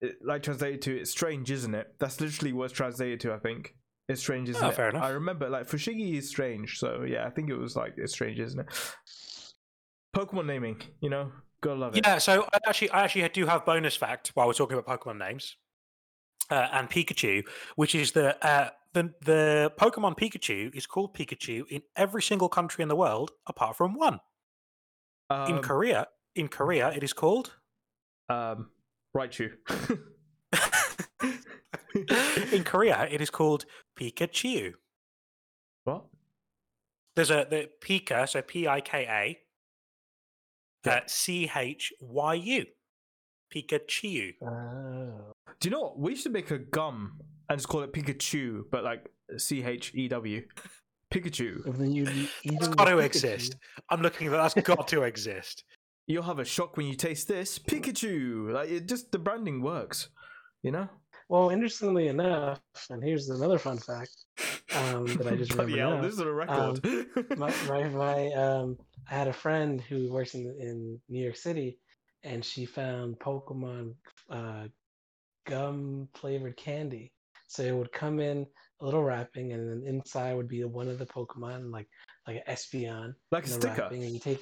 it- 0.02 0.18
like 0.24 0.44
translated 0.44 0.82
to 0.84 0.98
it's 0.98 1.12
strange, 1.12 1.52
isn't 1.52 1.76
it? 1.76 1.96
That's 2.00 2.20
literally 2.22 2.54
what's 2.54 2.74
translated 2.74 3.20
to. 3.22 3.34
I 3.34 3.40
think 3.40 3.76
it's 4.10 4.22
strange, 4.22 4.50
isn't 4.50 4.64
Oh, 4.64 4.70
it? 4.70 4.76
fair 4.76 4.90
enough. 4.90 5.04
I 5.04 5.10
remember 5.10 5.50
like 5.50 5.68
Fushigi 5.68 6.16
is 6.16 6.30
strange, 6.30 6.78
so 6.80 7.04
yeah, 7.04 7.26
I 7.26 7.30
think 7.30 7.50
it 7.50 7.56
was 7.56 7.76
like 7.76 7.94
it's 7.98 8.14
strange, 8.14 8.40
isn't 8.40 8.60
it? 8.60 8.68
Pokemon 10.16 10.46
naming, 10.46 10.82
you 11.02 11.10
know, 11.10 11.32
gotta 11.62 11.80
love 11.80 11.98
it. 11.98 12.06
Yeah, 12.06 12.18
so 12.20 12.48
I 12.54 12.60
actually 12.68 12.92
I 12.92 13.04
actually 13.04 13.28
do 13.30 13.46
have 13.46 13.66
bonus 13.66 13.96
fact 13.96 14.30
while 14.36 14.48
we're 14.48 14.54
talking 14.54 14.78
about 14.78 15.00
Pokemon 15.02 15.18
names. 15.18 15.58
Uh, 16.50 16.68
and 16.74 16.90
Pikachu, 16.90 17.44
which 17.78 17.96
is 17.96 18.12
the 18.12 18.36
uh, 18.46 18.70
the 18.94 19.14
the 19.22 19.72
Pokemon 19.80 20.18
Pikachu 20.18 20.76
is 20.76 20.86
called 20.86 21.14
Pikachu 21.16 21.64
in 21.70 21.82
every 21.96 22.22
single 22.22 22.50
country 22.50 22.82
in 22.84 22.90
the 22.90 22.96
world 22.96 23.32
apart 23.48 23.76
from 23.78 23.96
one. 23.96 24.20
In 25.32 25.56
Um, 25.56 25.62
Korea, 25.62 26.08
in 26.36 26.48
Korea, 26.50 26.90
it 26.90 27.02
is 27.04 27.14
called. 27.14 27.54
um, 28.30 28.70
Raichu. 29.16 29.52
in 32.52 32.64
Korea, 32.64 33.08
it 33.10 33.22
is 33.22 33.30
called 33.30 33.66
Pikachu. 34.00 34.74
what? 35.86 36.06
There's 37.16 37.32
a 37.32 37.46
the 37.50 37.70
Pika, 37.82 38.28
so 38.28 38.42
P 38.42 38.68
I 38.68 38.82
K 38.82 39.06
A, 39.06 39.40
Yeah. 40.86 40.94
uh, 40.98 41.00
C 41.08 41.50
H 41.56 41.94
Y 42.02 42.34
U, 42.34 42.66
Pikachu. 43.54 44.34
Oh. 44.42 45.33
Do 45.64 45.70
you 45.70 45.76
know 45.76 45.82
what? 45.84 45.98
We 45.98 46.14
should 46.14 46.34
make 46.34 46.52
a 46.52 46.58
gum 46.58 47.22
and 47.48 47.58
just 47.58 47.70
call 47.70 47.84
it 47.84 47.94
Pikachu, 47.94 48.64
but 48.70 48.84
like 48.84 49.10
C 49.38 49.64
H 49.64 49.94
E 49.96 50.10
W. 50.10 50.46
Pikachu. 51.10 52.26
It's 52.44 52.68
got 52.68 52.84
to 52.90 52.98
exist. 52.98 53.56
I'm 53.90 54.02
looking 54.02 54.28
at 54.28 54.32
that. 54.32 54.54
That's 54.54 54.68
got 54.68 54.90
to 54.90 55.04
exist. 55.04 55.64
You'll 56.06 56.24
have 56.24 56.40
a 56.40 56.44
shock 56.44 56.76
when 56.76 56.88
you 56.88 56.96
taste 56.96 57.30
this. 57.30 57.58
Pikachu. 57.60 58.52
Like 58.52 58.72
it 58.72 58.90
just 58.90 59.14
the 59.14 59.20
branding 59.20 59.62
works. 59.62 60.10
You 60.64 60.72
know? 60.72 60.90
Well, 61.30 61.50
interestingly 61.50 62.10
enough, 62.10 62.60
and 62.90 63.02
here's 63.02 63.30
another 63.30 63.58
fun 63.58 63.78
fact 63.78 64.12
um, 64.76 65.06
that 65.06 65.28
I 65.28 65.36
just 65.38 65.56
Bloody 65.56 65.76
remembered 65.76 65.80
hell, 65.80 65.96
now. 65.96 66.02
this 66.02 66.14
is 66.14 66.20
a 66.20 66.30
record. 66.30 67.38
my 67.38 67.54
my, 67.70 67.88
my 67.88 68.34
um 68.34 68.78
I 69.10 69.14
had 69.14 69.30
a 69.30 69.34
friend 69.34 69.80
who 69.80 70.12
works 70.12 70.36
in 70.36 70.42
in 70.60 71.00
New 71.08 71.24
York 71.24 71.38
City, 71.38 71.80
and 72.22 72.44
she 72.44 72.66
found 72.66 73.18
Pokemon 73.20 73.94
uh, 74.30 74.68
gum 75.46 76.08
flavored 76.16 76.58
candy. 76.58 77.12
So 77.48 77.64
it 77.64 77.76
would 77.76 77.92
come 77.92 78.20
in 78.20 78.46
a 78.82 78.86
little 78.86 79.04
wrapping, 79.04 79.54
and 79.54 79.70
then 79.70 79.88
inside 79.88 80.34
would 80.36 80.48
be 80.48 80.64
one 80.64 80.88
of 80.88 80.98
the 81.00 81.06
Pokemon, 81.06 81.72
like 81.72 81.88
like 82.28 82.38
an 82.48 82.54
Espeon, 82.54 83.14
like 83.32 83.46
a 83.46 83.50
sticker. 83.50 83.82
wrapping, 83.82 84.04
and 84.04 84.14
you 84.14 84.20
take 84.20 84.42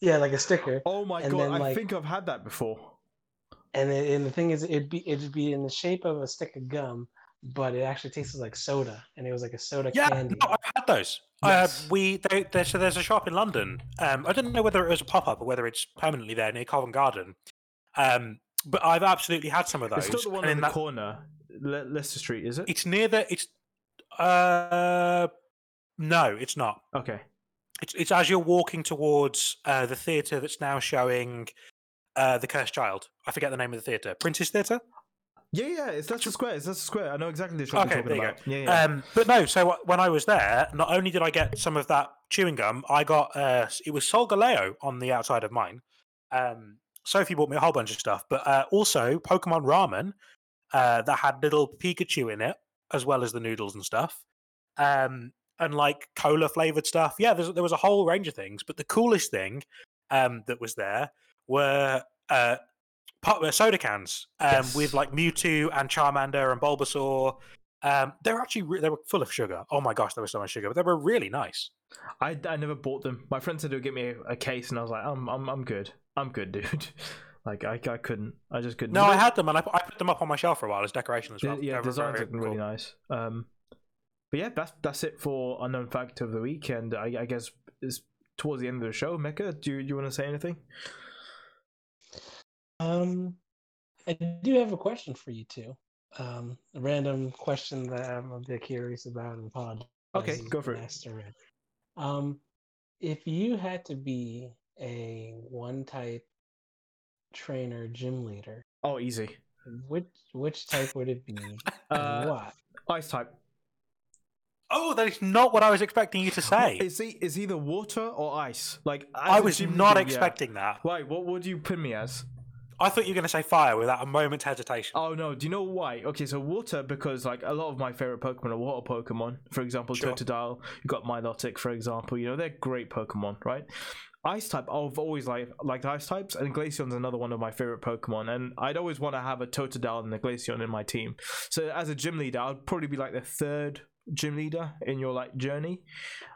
yeah, 0.00 0.16
like 0.18 0.32
a 0.32 0.38
sticker. 0.38 0.80
Oh 0.86 1.04
my 1.04 1.22
and 1.22 1.32
god, 1.32 1.40
then, 1.40 1.52
I 1.52 1.58
like- 1.58 1.76
think 1.76 1.92
I've 1.92 2.04
had 2.04 2.26
that 2.26 2.44
before. 2.44 2.92
And 3.74 3.90
it, 3.90 4.10
and 4.14 4.24
the 4.24 4.30
thing 4.30 4.50
is, 4.52 4.62
it'd 4.62 4.88
be 4.88 5.06
it'd 5.08 5.32
be 5.32 5.52
in 5.52 5.62
the 5.62 5.70
shape 5.70 6.04
of 6.06 6.22
a 6.22 6.26
stick 6.26 6.56
of 6.56 6.66
gum, 6.68 7.08
but 7.42 7.74
it 7.74 7.82
actually 7.82 8.10
tasted 8.10 8.40
like 8.40 8.56
soda, 8.56 9.04
and 9.18 9.26
it 9.26 9.32
was 9.32 9.42
like 9.42 9.52
a 9.52 9.58
soda 9.58 9.90
Yeah, 9.94 10.08
candy. 10.08 10.36
no, 10.42 10.48
I've 10.50 10.72
had 10.74 10.86
those. 10.86 11.20
Yes. 11.44 11.84
Uh, 11.84 11.88
we 11.90 12.16
they, 12.16 12.44
there, 12.52 12.64
so 12.64 12.78
there's 12.78 12.96
a 12.96 13.02
shop 13.02 13.28
in 13.28 13.34
London. 13.34 13.82
Um, 13.98 14.24
I 14.26 14.32
don't 14.32 14.50
know 14.52 14.62
whether 14.62 14.84
it 14.86 14.88
was 14.88 15.02
a 15.02 15.04
pop 15.04 15.28
up 15.28 15.42
or 15.42 15.46
whether 15.46 15.66
it's 15.66 15.84
permanently 15.98 16.32
there 16.32 16.50
near 16.52 16.64
Covent 16.64 16.94
Garden. 16.94 17.34
Um, 17.98 18.38
but 18.66 18.84
I've 18.84 19.02
absolutely 19.02 19.48
had 19.48 19.68
some 19.68 19.82
of 19.82 19.90
those. 19.90 20.06
It's 20.06 20.12
not 20.12 20.22
the 20.24 20.30
one 20.30 20.44
and 20.44 20.50
in 20.50 20.56
the 20.58 20.62
that- 20.62 20.72
corner, 20.72 21.26
Le- 21.60 21.84
Leicester 21.84 22.18
Street, 22.18 22.44
is 22.44 22.58
it? 22.58 22.66
It's 22.68 22.84
near 22.84 23.08
the. 23.08 23.30
It's 23.32 23.46
uh, 24.18 25.28
no, 25.98 26.36
it's 26.38 26.56
not. 26.56 26.80
Okay. 26.94 27.20
It's 27.82 27.94
it's 27.94 28.10
as 28.12 28.28
you're 28.30 28.38
walking 28.38 28.82
towards 28.82 29.56
uh, 29.64 29.86
the 29.86 29.96
theatre 29.96 30.40
that's 30.40 30.60
now 30.60 30.78
showing 30.78 31.48
uh, 32.16 32.38
the 32.38 32.46
Cursed 32.46 32.74
Child. 32.74 33.08
I 33.26 33.32
forget 33.32 33.50
the 33.50 33.56
name 33.56 33.72
of 33.72 33.78
the 33.78 33.84
theatre. 33.84 34.14
Princess 34.18 34.50
Theatre. 34.50 34.80
Yeah, 35.52 35.66
yeah, 35.68 35.90
it's 35.90 36.10
Leicester 36.10 36.30
Square. 36.32 36.56
It's 36.56 36.66
Leicester 36.66 36.84
Square. 36.84 37.12
I 37.12 37.16
know 37.16 37.28
exactly 37.28 37.56
the 37.56 37.66
shop 37.66 37.86
Okay, 37.86 37.96
you're 37.96 38.02
talking 38.02 38.18
there 38.18 38.26
you 38.26 38.30
about. 38.30 38.46
Yeah, 38.46 38.58
yeah. 38.58 38.82
Um, 38.84 39.02
but 39.14 39.26
no, 39.28 39.46
so 39.46 39.76
when 39.84 40.00
I 40.00 40.08
was 40.08 40.24
there, 40.24 40.68
not 40.74 40.90
only 40.90 41.10
did 41.10 41.22
I 41.22 41.30
get 41.30 41.56
some 41.58 41.76
of 41.76 41.86
that 41.86 42.10
chewing 42.30 42.56
gum, 42.56 42.84
I 42.90 43.04
got 43.04 43.34
uh, 43.36 43.66
it 43.86 43.92
was 43.92 44.04
Solgaleo 44.04 44.74
on 44.82 44.98
the 44.98 45.12
outside 45.12 45.44
of 45.44 45.52
mine. 45.52 45.82
Um, 46.32 46.78
Sophie 47.06 47.34
bought 47.34 47.48
me 47.48 47.56
a 47.56 47.60
whole 47.60 47.72
bunch 47.72 47.90
of 47.92 47.98
stuff, 47.98 48.24
but 48.28 48.46
uh, 48.46 48.64
also 48.70 49.18
Pokemon 49.20 49.62
Ramen 49.62 50.12
uh, 50.72 51.02
that 51.02 51.18
had 51.18 51.42
little 51.42 51.68
Pikachu 51.68 52.32
in 52.32 52.40
it, 52.40 52.56
as 52.92 53.06
well 53.06 53.22
as 53.22 53.32
the 53.32 53.40
noodles 53.40 53.74
and 53.74 53.84
stuff, 53.84 54.24
um, 54.76 55.32
and 55.58 55.74
like 55.74 56.08
cola 56.16 56.48
flavored 56.48 56.86
stuff. 56.86 57.14
Yeah, 57.18 57.32
there's, 57.34 57.52
there 57.54 57.62
was 57.62 57.72
a 57.72 57.76
whole 57.76 58.04
range 58.06 58.28
of 58.28 58.34
things, 58.34 58.62
but 58.62 58.76
the 58.76 58.84
coolest 58.84 59.30
thing 59.30 59.62
um, 60.10 60.42
that 60.48 60.60
was 60.60 60.74
there 60.74 61.10
were 61.46 62.02
uh, 62.28 62.56
pot- 63.22 63.44
uh, 63.44 63.50
soda 63.52 63.78
cans 63.78 64.26
um, 64.40 64.50
Yes. 64.52 64.74
with 64.74 64.92
like 64.92 65.12
Mewtwo 65.12 65.70
and 65.72 65.88
Charmander 65.88 66.50
and 66.52 66.60
Bulbasaur. 66.60 67.36
Um, 67.82 68.14
they 68.24 68.32
were 68.32 68.40
actually 68.40 68.62
re- 68.62 68.80
they 68.80 68.90
were 68.90 69.00
full 69.06 69.22
of 69.22 69.32
sugar. 69.32 69.64
Oh 69.70 69.80
my 69.80 69.94
gosh, 69.94 70.14
there 70.14 70.22
was 70.22 70.32
so 70.32 70.40
much 70.40 70.50
sugar, 70.50 70.68
but 70.68 70.74
they 70.74 70.82
were 70.82 70.98
really 70.98 71.28
nice. 71.28 71.70
I, 72.20 72.36
I 72.48 72.56
never 72.56 72.74
bought 72.74 73.02
them. 73.04 73.26
My 73.30 73.38
friend 73.38 73.60
said 73.60 73.70
he'll 73.70 73.80
get 73.80 73.94
me 73.94 74.08
a, 74.08 74.20
a 74.30 74.36
case, 74.36 74.70
and 74.70 74.78
I 74.78 74.82
was 74.82 74.90
like, 74.90 75.04
I'm 75.04 75.28
I'm 75.28 75.48
I'm 75.48 75.64
good. 75.64 75.92
I'm 76.16 76.30
good, 76.30 76.52
dude. 76.52 76.88
like 77.44 77.64
I, 77.64 77.74
I 77.88 77.96
couldn't. 77.98 78.34
I 78.50 78.60
just 78.60 78.78
couldn't. 78.78 78.94
No, 78.94 79.04
I 79.04 79.16
had 79.16 79.36
them 79.36 79.48
and 79.48 79.58
I, 79.58 79.60
put- 79.60 79.74
I 79.74 79.80
put 79.82 79.98
them 79.98 80.10
up 80.10 80.22
on 80.22 80.28
my 80.28 80.36
shelf 80.36 80.60
for 80.60 80.66
a 80.66 80.70
while 80.70 80.82
as 80.84 80.92
decoration 80.92 81.34
as 81.34 81.40
the- 81.42 81.48
well. 81.48 81.62
yeah, 81.62 81.72
They 81.72 81.78
were 81.78 81.84
designs 81.84 82.12
very 82.12 82.24
looking 82.26 82.40
really 82.40 82.56
cool. 82.56 82.66
nice. 82.66 82.94
Um, 83.10 83.46
but 84.30 84.40
yeah, 84.40 84.48
that's 84.54 84.72
that's 84.82 85.04
it 85.04 85.20
for 85.20 85.58
Unown 85.64 85.88
fact 85.90 86.20
of 86.20 86.32
the 86.32 86.40
week, 86.40 86.68
and 86.70 86.94
I, 86.94 87.14
I 87.20 87.26
guess 87.26 87.50
it's 87.80 88.00
towards 88.38 88.60
the 88.62 88.68
end 88.68 88.82
of 88.82 88.88
the 88.88 88.92
show. 88.92 89.16
Mecha, 89.18 89.60
do 89.60 89.70
you, 89.72 89.82
do 89.82 89.88
you 89.88 89.94
want 89.96 90.06
to 90.08 90.12
say 90.12 90.26
anything? 90.26 90.56
Um, 92.80 93.34
I 94.06 94.12
do 94.42 94.54
have 94.58 94.72
a 94.72 94.76
question 94.76 95.14
for 95.14 95.30
you 95.30 95.44
two. 95.44 95.76
Um, 96.18 96.56
a 96.74 96.80
random 96.80 97.30
question 97.30 97.84
that 97.90 98.08
I'm 98.10 98.32
a 98.32 98.40
bit 98.40 98.62
curious 98.62 99.06
about 99.06 99.36
and 99.36 99.46
apologize. 99.48 99.86
Okay, 100.14 100.38
go 100.48 100.62
for 100.62 100.74
it. 100.74 100.80
asked. 100.82 101.06
Um, 101.96 102.40
if 103.00 103.26
you 103.26 103.56
had 103.56 103.84
to 103.86 103.94
be 103.94 104.48
a 104.80 105.32
one 105.50 105.84
type 105.84 106.24
trainer 107.32 107.86
gym 107.88 108.24
leader, 108.24 108.64
Oh, 108.82 108.98
easy. 108.98 109.36
which 109.88 110.04
which 110.32 110.66
type 110.68 110.94
would 110.94 111.08
it 111.08 111.24
be 111.26 111.36
and 111.90 111.98
Uh, 112.00 112.26
why? 112.26 112.52
ice 112.96 113.08
type. 113.08 113.32
Oh, 114.70 114.94
that 114.94 115.06
is 115.06 115.22
not 115.22 115.52
what 115.52 115.62
I 115.62 115.70
was 115.70 115.80
expecting 115.82 116.22
you 116.22 116.30
to 116.32 116.42
say. 116.52 116.76
Is 116.78 116.98
he 116.98 117.10
is 117.20 117.38
either 117.38 117.56
water 117.56 118.00
or 118.06 118.34
ice. 118.38 118.78
Like 118.84 119.06
I 119.14 119.40
was 119.40 119.60
not 119.60 119.68
leader, 119.96 120.00
yeah. 120.00 120.00
expecting 120.06 120.54
that. 120.54 120.78
Why? 120.82 121.02
What 121.02 121.26
would 121.26 121.46
you 121.46 121.58
pin 121.58 121.80
me 121.82 121.94
as? 121.94 122.24
I 122.78 122.90
thought 122.90 123.04
you 123.06 123.12
were 123.12 123.14
going 123.14 123.22
to 123.22 123.28
say 123.30 123.40
fire 123.42 123.74
without 123.74 124.02
a 124.02 124.06
moment's 124.06 124.44
hesitation. 124.44 124.92
Oh 124.94 125.14
no! 125.14 125.34
Do 125.34 125.46
you 125.46 125.50
know 125.50 125.62
why? 125.62 126.02
Okay, 126.04 126.26
so 126.26 126.38
water 126.38 126.82
because 126.82 127.24
like 127.24 127.42
a 127.42 127.54
lot 127.54 127.70
of 127.70 127.78
my 127.78 127.92
favorite 127.92 128.20
Pokemon 128.20 128.50
are 128.50 128.56
water 128.58 128.86
Pokemon. 128.86 129.38
For 129.50 129.62
example, 129.62 129.94
Sure. 129.94 130.12
Totodile. 130.12 130.58
You 130.84 130.88
got 130.88 131.04
Milotic, 131.04 131.56
for 131.58 131.70
example. 131.70 132.18
You 132.18 132.26
know 132.26 132.36
they're 132.36 132.54
great 132.60 132.90
Pokemon, 132.90 133.42
right? 133.46 133.64
Ice 134.26 134.48
type. 134.48 134.66
I've 134.70 134.98
always 134.98 135.26
like 135.26 135.48
liked 135.62 135.86
ice 135.86 136.06
types, 136.06 136.34
and 136.34 136.54
Glaceon's 136.54 136.94
another 136.94 137.16
one 137.16 137.32
of 137.32 137.40
my 137.40 137.50
favorite 137.50 137.80
Pokemon. 137.80 138.28
And 138.34 138.52
I'd 138.58 138.76
always 138.76 138.98
want 138.98 139.14
to 139.14 139.20
have 139.20 139.40
a 139.40 139.46
Totodile 139.46 140.02
and 140.04 140.12
a 140.12 140.18
Glaceon 140.18 140.62
in 140.62 140.70
my 140.70 140.82
team. 140.82 141.14
So 141.50 141.68
as 141.68 141.88
a 141.88 141.94
gym 141.94 142.18
leader, 142.18 142.40
I'd 142.40 142.66
probably 142.66 142.88
be 142.88 142.96
like 142.96 143.12
the 143.12 143.20
third 143.20 143.82
gym 144.12 144.36
leader 144.36 144.72
in 144.86 144.98
your 144.98 145.12
like 145.12 145.36
journey. 145.36 145.82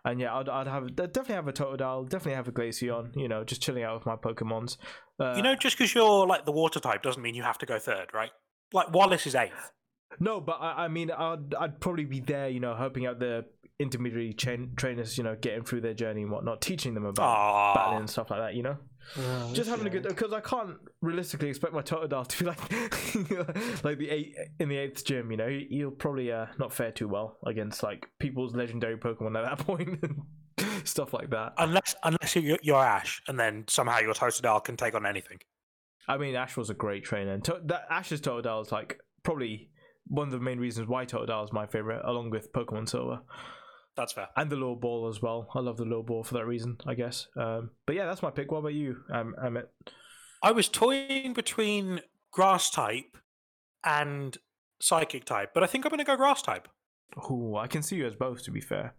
And 0.04 0.20
yeah, 0.20 0.34
I'd, 0.34 0.48
I'd 0.48 0.66
have 0.66 0.84
I'd 0.84 0.96
definitely 0.96 1.34
have 1.34 1.48
a 1.48 1.52
Totodile, 1.52 2.08
definitely 2.08 2.34
have 2.34 2.48
a 2.48 2.52
Glaceon. 2.52 3.16
You 3.16 3.28
know, 3.28 3.44
just 3.44 3.62
chilling 3.62 3.82
out 3.82 3.98
with 3.98 4.06
my 4.06 4.16
Pokemons. 4.16 4.76
Uh, 5.18 5.34
you 5.36 5.42
know, 5.42 5.54
just 5.54 5.76
because 5.76 5.94
you're 5.94 6.26
like 6.26 6.46
the 6.46 6.52
water 6.52 6.80
type 6.80 7.02
doesn't 7.02 7.22
mean 7.22 7.34
you 7.34 7.42
have 7.42 7.58
to 7.58 7.66
go 7.66 7.78
third, 7.78 8.08
right? 8.14 8.30
Like 8.72 8.92
Wallace 8.92 9.26
is 9.26 9.34
eighth. 9.34 9.72
No, 10.18 10.40
but 10.40 10.58
I, 10.60 10.84
I 10.84 10.88
mean, 10.88 11.10
I'd 11.10 11.54
I'd 11.58 11.80
probably 11.80 12.04
be 12.04 12.20
there, 12.20 12.48
you 12.48 12.60
know, 12.60 12.74
helping 12.74 13.06
out 13.06 13.20
the 13.20 13.44
intermediary 13.80 14.32
chain 14.34 14.72
trainers, 14.76 15.18
you 15.18 15.24
know, 15.24 15.34
getting 15.40 15.64
through 15.64 15.80
their 15.80 15.94
journey 15.94 16.22
and 16.22 16.30
whatnot, 16.30 16.60
teaching 16.60 16.94
them 16.94 17.04
about 17.06 17.74
battling 17.74 17.96
Ah, 17.96 18.00
and 18.00 18.08
stuff 18.10 18.30
like 18.30 18.38
that, 18.40 18.54
you 18.54 18.62
know. 18.62 18.76
Oh, 19.18 19.50
Just 19.52 19.68
having 19.68 19.86
a 19.86 19.88
okay. 19.90 19.98
good 20.00 20.08
because 20.08 20.32
I 20.32 20.40
can't 20.40 20.76
realistically 21.00 21.48
expect 21.48 21.72
my 21.72 21.82
Totodile 21.82 22.26
to 22.28 22.38
be 22.38 22.44
like 22.44 23.84
like 23.84 23.98
the 23.98 24.08
eight 24.10 24.34
in 24.60 24.68
the 24.68 24.76
eighth 24.76 25.04
gym, 25.04 25.30
you 25.32 25.36
know. 25.36 25.48
He, 25.48 25.66
he'll 25.70 25.90
probably 25.90 26.30
uh, 26.30 26.46
not 26.58 26.72
fare 26.72 26.92
too 26.92 27.08
well 27.08 27.38
against 27.44 27.82
like 27.82 28.06
people's 28.20 28.54
legendary 28.54 28.96
Pokemon 28.98 29.36
at 29.42 29.56
that 29.56 29.66
point 29.66 29.98
and 30.02 30.86
stuff 30.86 31.12
like 31.14 31.30
that. 31.30 31.54
unless 31.58 31.96
unless 32.04 32.36
you're, 32.36 32.58
you're 32.62 32.76
Ash, 32.84 33.20
and 33.26 33.40
then 33.40 33.64
somehow 33.68 33.98
your 33.98 34.14
Totodile 34.14 34.62
can 34.62 34.76
take 34.76 34.94
on 34.94 35.06
anything. 35.06 35.38
I 36.06 36.16
mean, 36.18 36.34
Ash 36.36 36.56
was 36.56 36.70
a 36.70 36.74
great 36.74 37.02
trainer, 37.02 37.32
and 37.32 37.42
to- 37.44 37.60
that 37.64 37.86
Ash's 37.90 38.20
Totodile 38.20 38.62
is 38.62 38.70
like 38.70 39.00
probably 39.22 39.70
one 40.06 40.26
of 40.28 40.32
the 40.32 40.40
main 40.40 40.58
reasons 40.58 40.88
why 40.88 41.06
Totodile 41.06 41.44
is 41.44 41.52
my 41.52 41.66
favorite, 41.66 42.02
along 42.04 42.30
with 42.30 42.52
Pokemon 42.52 42.88
Silver. 42.88 43.20
That's 44.00 44.12
fair. 44.14 44.28
and 44.36 44.50
the 44.50 44.56
Lure 44.56 44.76
Ball 44.76 45.08
as 45.08 45.20
well. 45.20 45.48
I 45.54 45.60
love 45.60 45.76
the 45.76 45.84
Lure 45.84 46.02
Ball 46.02 46.24
for 46.24 46.34
that 46.34 46.46
reason, 46.46 46.78
I 46.86 46.94
guess. 46.94 47.28
Um, 47.36 47.70
but 47.86 47.94
yeah, 47.96 48.06
that's 48.06 48.22
my 48.22 48.30
pick. 48.30 48.50
What 48.50 48.58
about 48.58 48.74
you, 48.74 48.96
um, 49.12 49.34
Emmett? 49.44 49.70
I 50.42 50.52
was 50.52 50.68
toying 50.68 51.34
between 51.34 52.00
grass 52.32 52.70
type 52.70 53.18
and 53.84 54.36
psychic 54.80 55.24
type, 55.26 55.50
but 55.52 55.62
I 55.62 55.66
think 55.66 55.84
I'm 55.84 55.90
going 55.90 55.98
to 55.98 56.04
go 56.04 56.16
grass 56.16 56.40
type. 56.40 56.66
Ooh, 57.30 57.56
I 57.56 57.66
can 57.66 57.82
see 57.82 57.96
you 57.96 58.06
as 58.06 58.14
both. 58.14 58.42
To 58.44 58.50
be 58.50 58.60
fair, 58.60 58.94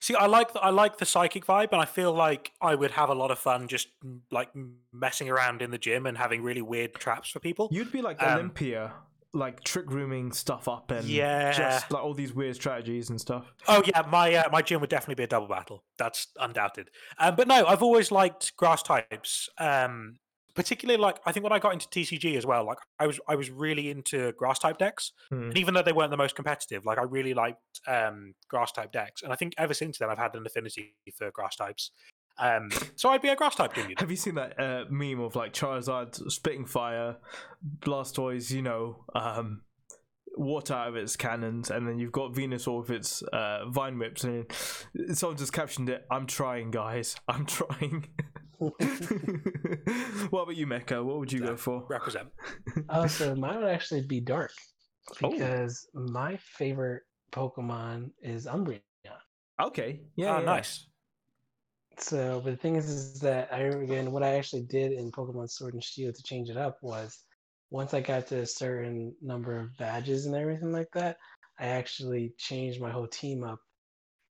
See, 0.00 0.14
I 0.14 0.26
like 0.26 0.52
the, 0.52 0.60
I 0.60 0.70
like 0.70 0.98
the 0.98 1.06
psychic 1.06 1.46
vibe, 1.46 1.72
and 1.72 1.80
I 1.80 1.86
feel 1.86 2.12
like 2.12 2.52
I 2.60 2.74
would 2.74 2.92
have 2.92 3.08
a 3.08 3.14
lot 3.14 3.30
of 3.30 3.38
fun 3.38 3.66
just 3.66 3.88
like 4.30 4.50
messing 4.92 5.28
around 5.30 5.62
in 5.62 5.70
the 5.70 5.78
gym 5.78 6.06
and 6.06 6.16
having 6.18 6.42
really 6.42 6.62
weird 6.62 6.94
traps 6.94 7.30
for 7.30 7.40
people. 7.40 7.68
you'd 7.72 7.90
be 7.92 8.02
like 8.02 8.22
Um, 8.22 8.34
Olympia, 8.34 8.92
like 9.36 9.62
trick 9.64 9.90
rooming 9.90 10.32
stuff 10.32 10.66
up 10.68 10.90
and 10.90 11.06
Yeah. 11.06 11.52
just 11.52 11.90
like 11.90 12.02
all 12.02 12.14
these 12.14 12.32
weird 12.32 12.56
strategies 12.56 13.10
and 13.10 13.20
stuff. 13.20 13.52
Oh 13.68 13.82
yeah, 13.86 14.02
my 14.10 14.34
uh, 14.34 14.48
my 14.50 14.62
gym 14.62 14.80
would 14.80 14.90
definitely 14.90 15.16
be 15.16 15.24
a 15.24 15.28
double 15.28 15.48
battle. 15.48 15.84
That's 15.98 16.28
undoubted. 16.40 16.90
Um, 17.18 17.36
but 17.36 17.46
no, 17.48 17.66
I've 17.66 17.82
always 17.82 18.10
liked 18.10 18.56
grass 18.56 18.82
types. 18.82 19.48
Um, 19.58 20.18
particularly 20.54 20.98
like 20.98 21.18
I 21.26 21.32
think 21.32 21.44
when 21.44 21.52
I 21.52 21.58
got 21.58 21.74
into 21.74 21.86
TCG 21.88 22.34
as 22.36 22.46
well, 22.46 22.64
like 22.64 22.78
I 22.98 23.06
was 23.06 23.20
I 23.28 23.34
was 23.36 23.50
really 23.50 23.90
into 23.90 24.32
grass 24.32 24.58
type 24.58 24.78
decks, 24.78 25.12
Hmm. 25.28 25.44
and 25.50 25.58
even 25.58 25.74
though 25.74 25.82
they 25.82 25.92
weren't 25.92 26.10
the 26.10 26.16
most 26.16 26.34
competitive, 26.34 26.86
like 26.86 26.96
I 26.98 27.02
really 27.02 27.34
liked 27.34 27.60
um, 27.86 28.34
grass 28.48 28.72
type 28.72 28.90
decks, 28.90 29.22
and 29.22 29.32
I 29.32 29.36
think 29.36 29.52
ever 29.58 29.74
since 29.74 29.98
then 29.98 30.08
I've 30.08 30.18
had 30.18 30.34
an 30.34 30.46
affinity 30.46 30.94
for 31.16 31.30
grass 31.30 31.56
types. 31.56 31.90
Um, 32.38 32.70
so 32.96 33.08
I'd 33.08 33.22
be 33.22 33.28
a 33.28 33.36
grass 33.36 33.54
type 33.54 33.74
gym. 33.74 33.90
Have 33.98 34.10
you 34.10 34.16
seen 34.16 34.34
that 34.34 34.58
uh, 34.60 34.84
meme 34.90 35.20
of 35.20 35.36
like 35.36 35.52
Charizard 35.52 36.30
spitting 36.30 36.66
fire, 36.66 37.16
Blastoise, 37.80 38.50
you 38.50 38.62
know, 38.62 39.04
um, 39.14 39.62
water 40.36 40.74
out 40.74 40.88
of 40.88 40.96
its 40.96 41.16
cannons, 41.16 41.70
and 41.70 41.88
then 41.88 41.98
you've 41.98 42.12
got 42.12 42.32
Venusaur 42.32 42.80
with 42.80 42.90
its 42.90 43.22
uh, 43.22 43.66
vine 43.68 43.98
whips, 43.98 44.24
and 44.24 44.44
someone 45.14 45.38
just 45.38 45.52
captioned 45.52 45.88
it. 45.88 46.04
I'm 46.10 46.26
trying, 46.26 46.70
guys. 46.70 47.16
I'm 47.26 47.46
trying. 47.58 48.08
what 48.58 48.72
about 50.42 50.56
you, 50.56 50.66
Mecha? 50.66 51.04
What 51.04 51.18
would 51.18 51.32
you 51.32 51.40
go 51.40 51.56
for? 51.56 51.84
Represent. 51.88 52.28
Oh, 52.88 53.06
so 53.06 53.34
mine 53.34 53.56
would 53.56 53.68
actually 53.68 54.02
be 54.06 54.20
dark 54.20 54.50
Oh. 55.22 55.30
because 55.30 55.86
my 55.94 56.36
favorite 56.38 57.02
Pokemon 57.32 58.10
is 58.22 58.46
Umbreon. 58.46 58.80
Okay, 59.62 60.00
yeah, 60.16 60.36
oh, 60.36 60.38
yeah. 60.40 60.44
nice. 60.44 60.86
So, 61.98 62.40
but 62.44 62.50
the 62.50 62.56
thing 62.56 62.76
is, 62.76 62.88
is 62.88 63.20
that 63.20 63.52
I 63.52 63.60
again, 63.60 64.12
what 64.12 64.22
I 64.22 64.34
actually 64.34 64.62
did 64.62 64.92
in 64.92 65.10
Pokemon 65.10 65.50
Sword 65.50 65.74
and 65.74 65.82
Shield 65.82 66.14
to 66.14 66.22
change 66.22 66.50
it 66.50 66.56
up 66.56 66.78
was 66.82 67.24
once 67.70 67.94
I 67.94 68.00
got 68.00 68.26
to 68.28 68.40
a 68.40 68.46
certain 68.46 69.14
number 69.22 69.58
of 69.58 69.76
badges 69.78 70.26
and 70.26 70.34
everything 70.34 70.72
like 70.72 70.90
that, 70.94 71.16
I 71.58 71.66
actually 71.66 72.34
changed 72.38 72.80
my 72.80 72.90
whole 72.90 73.06
team 73.06 73.42
up 73.42 73.60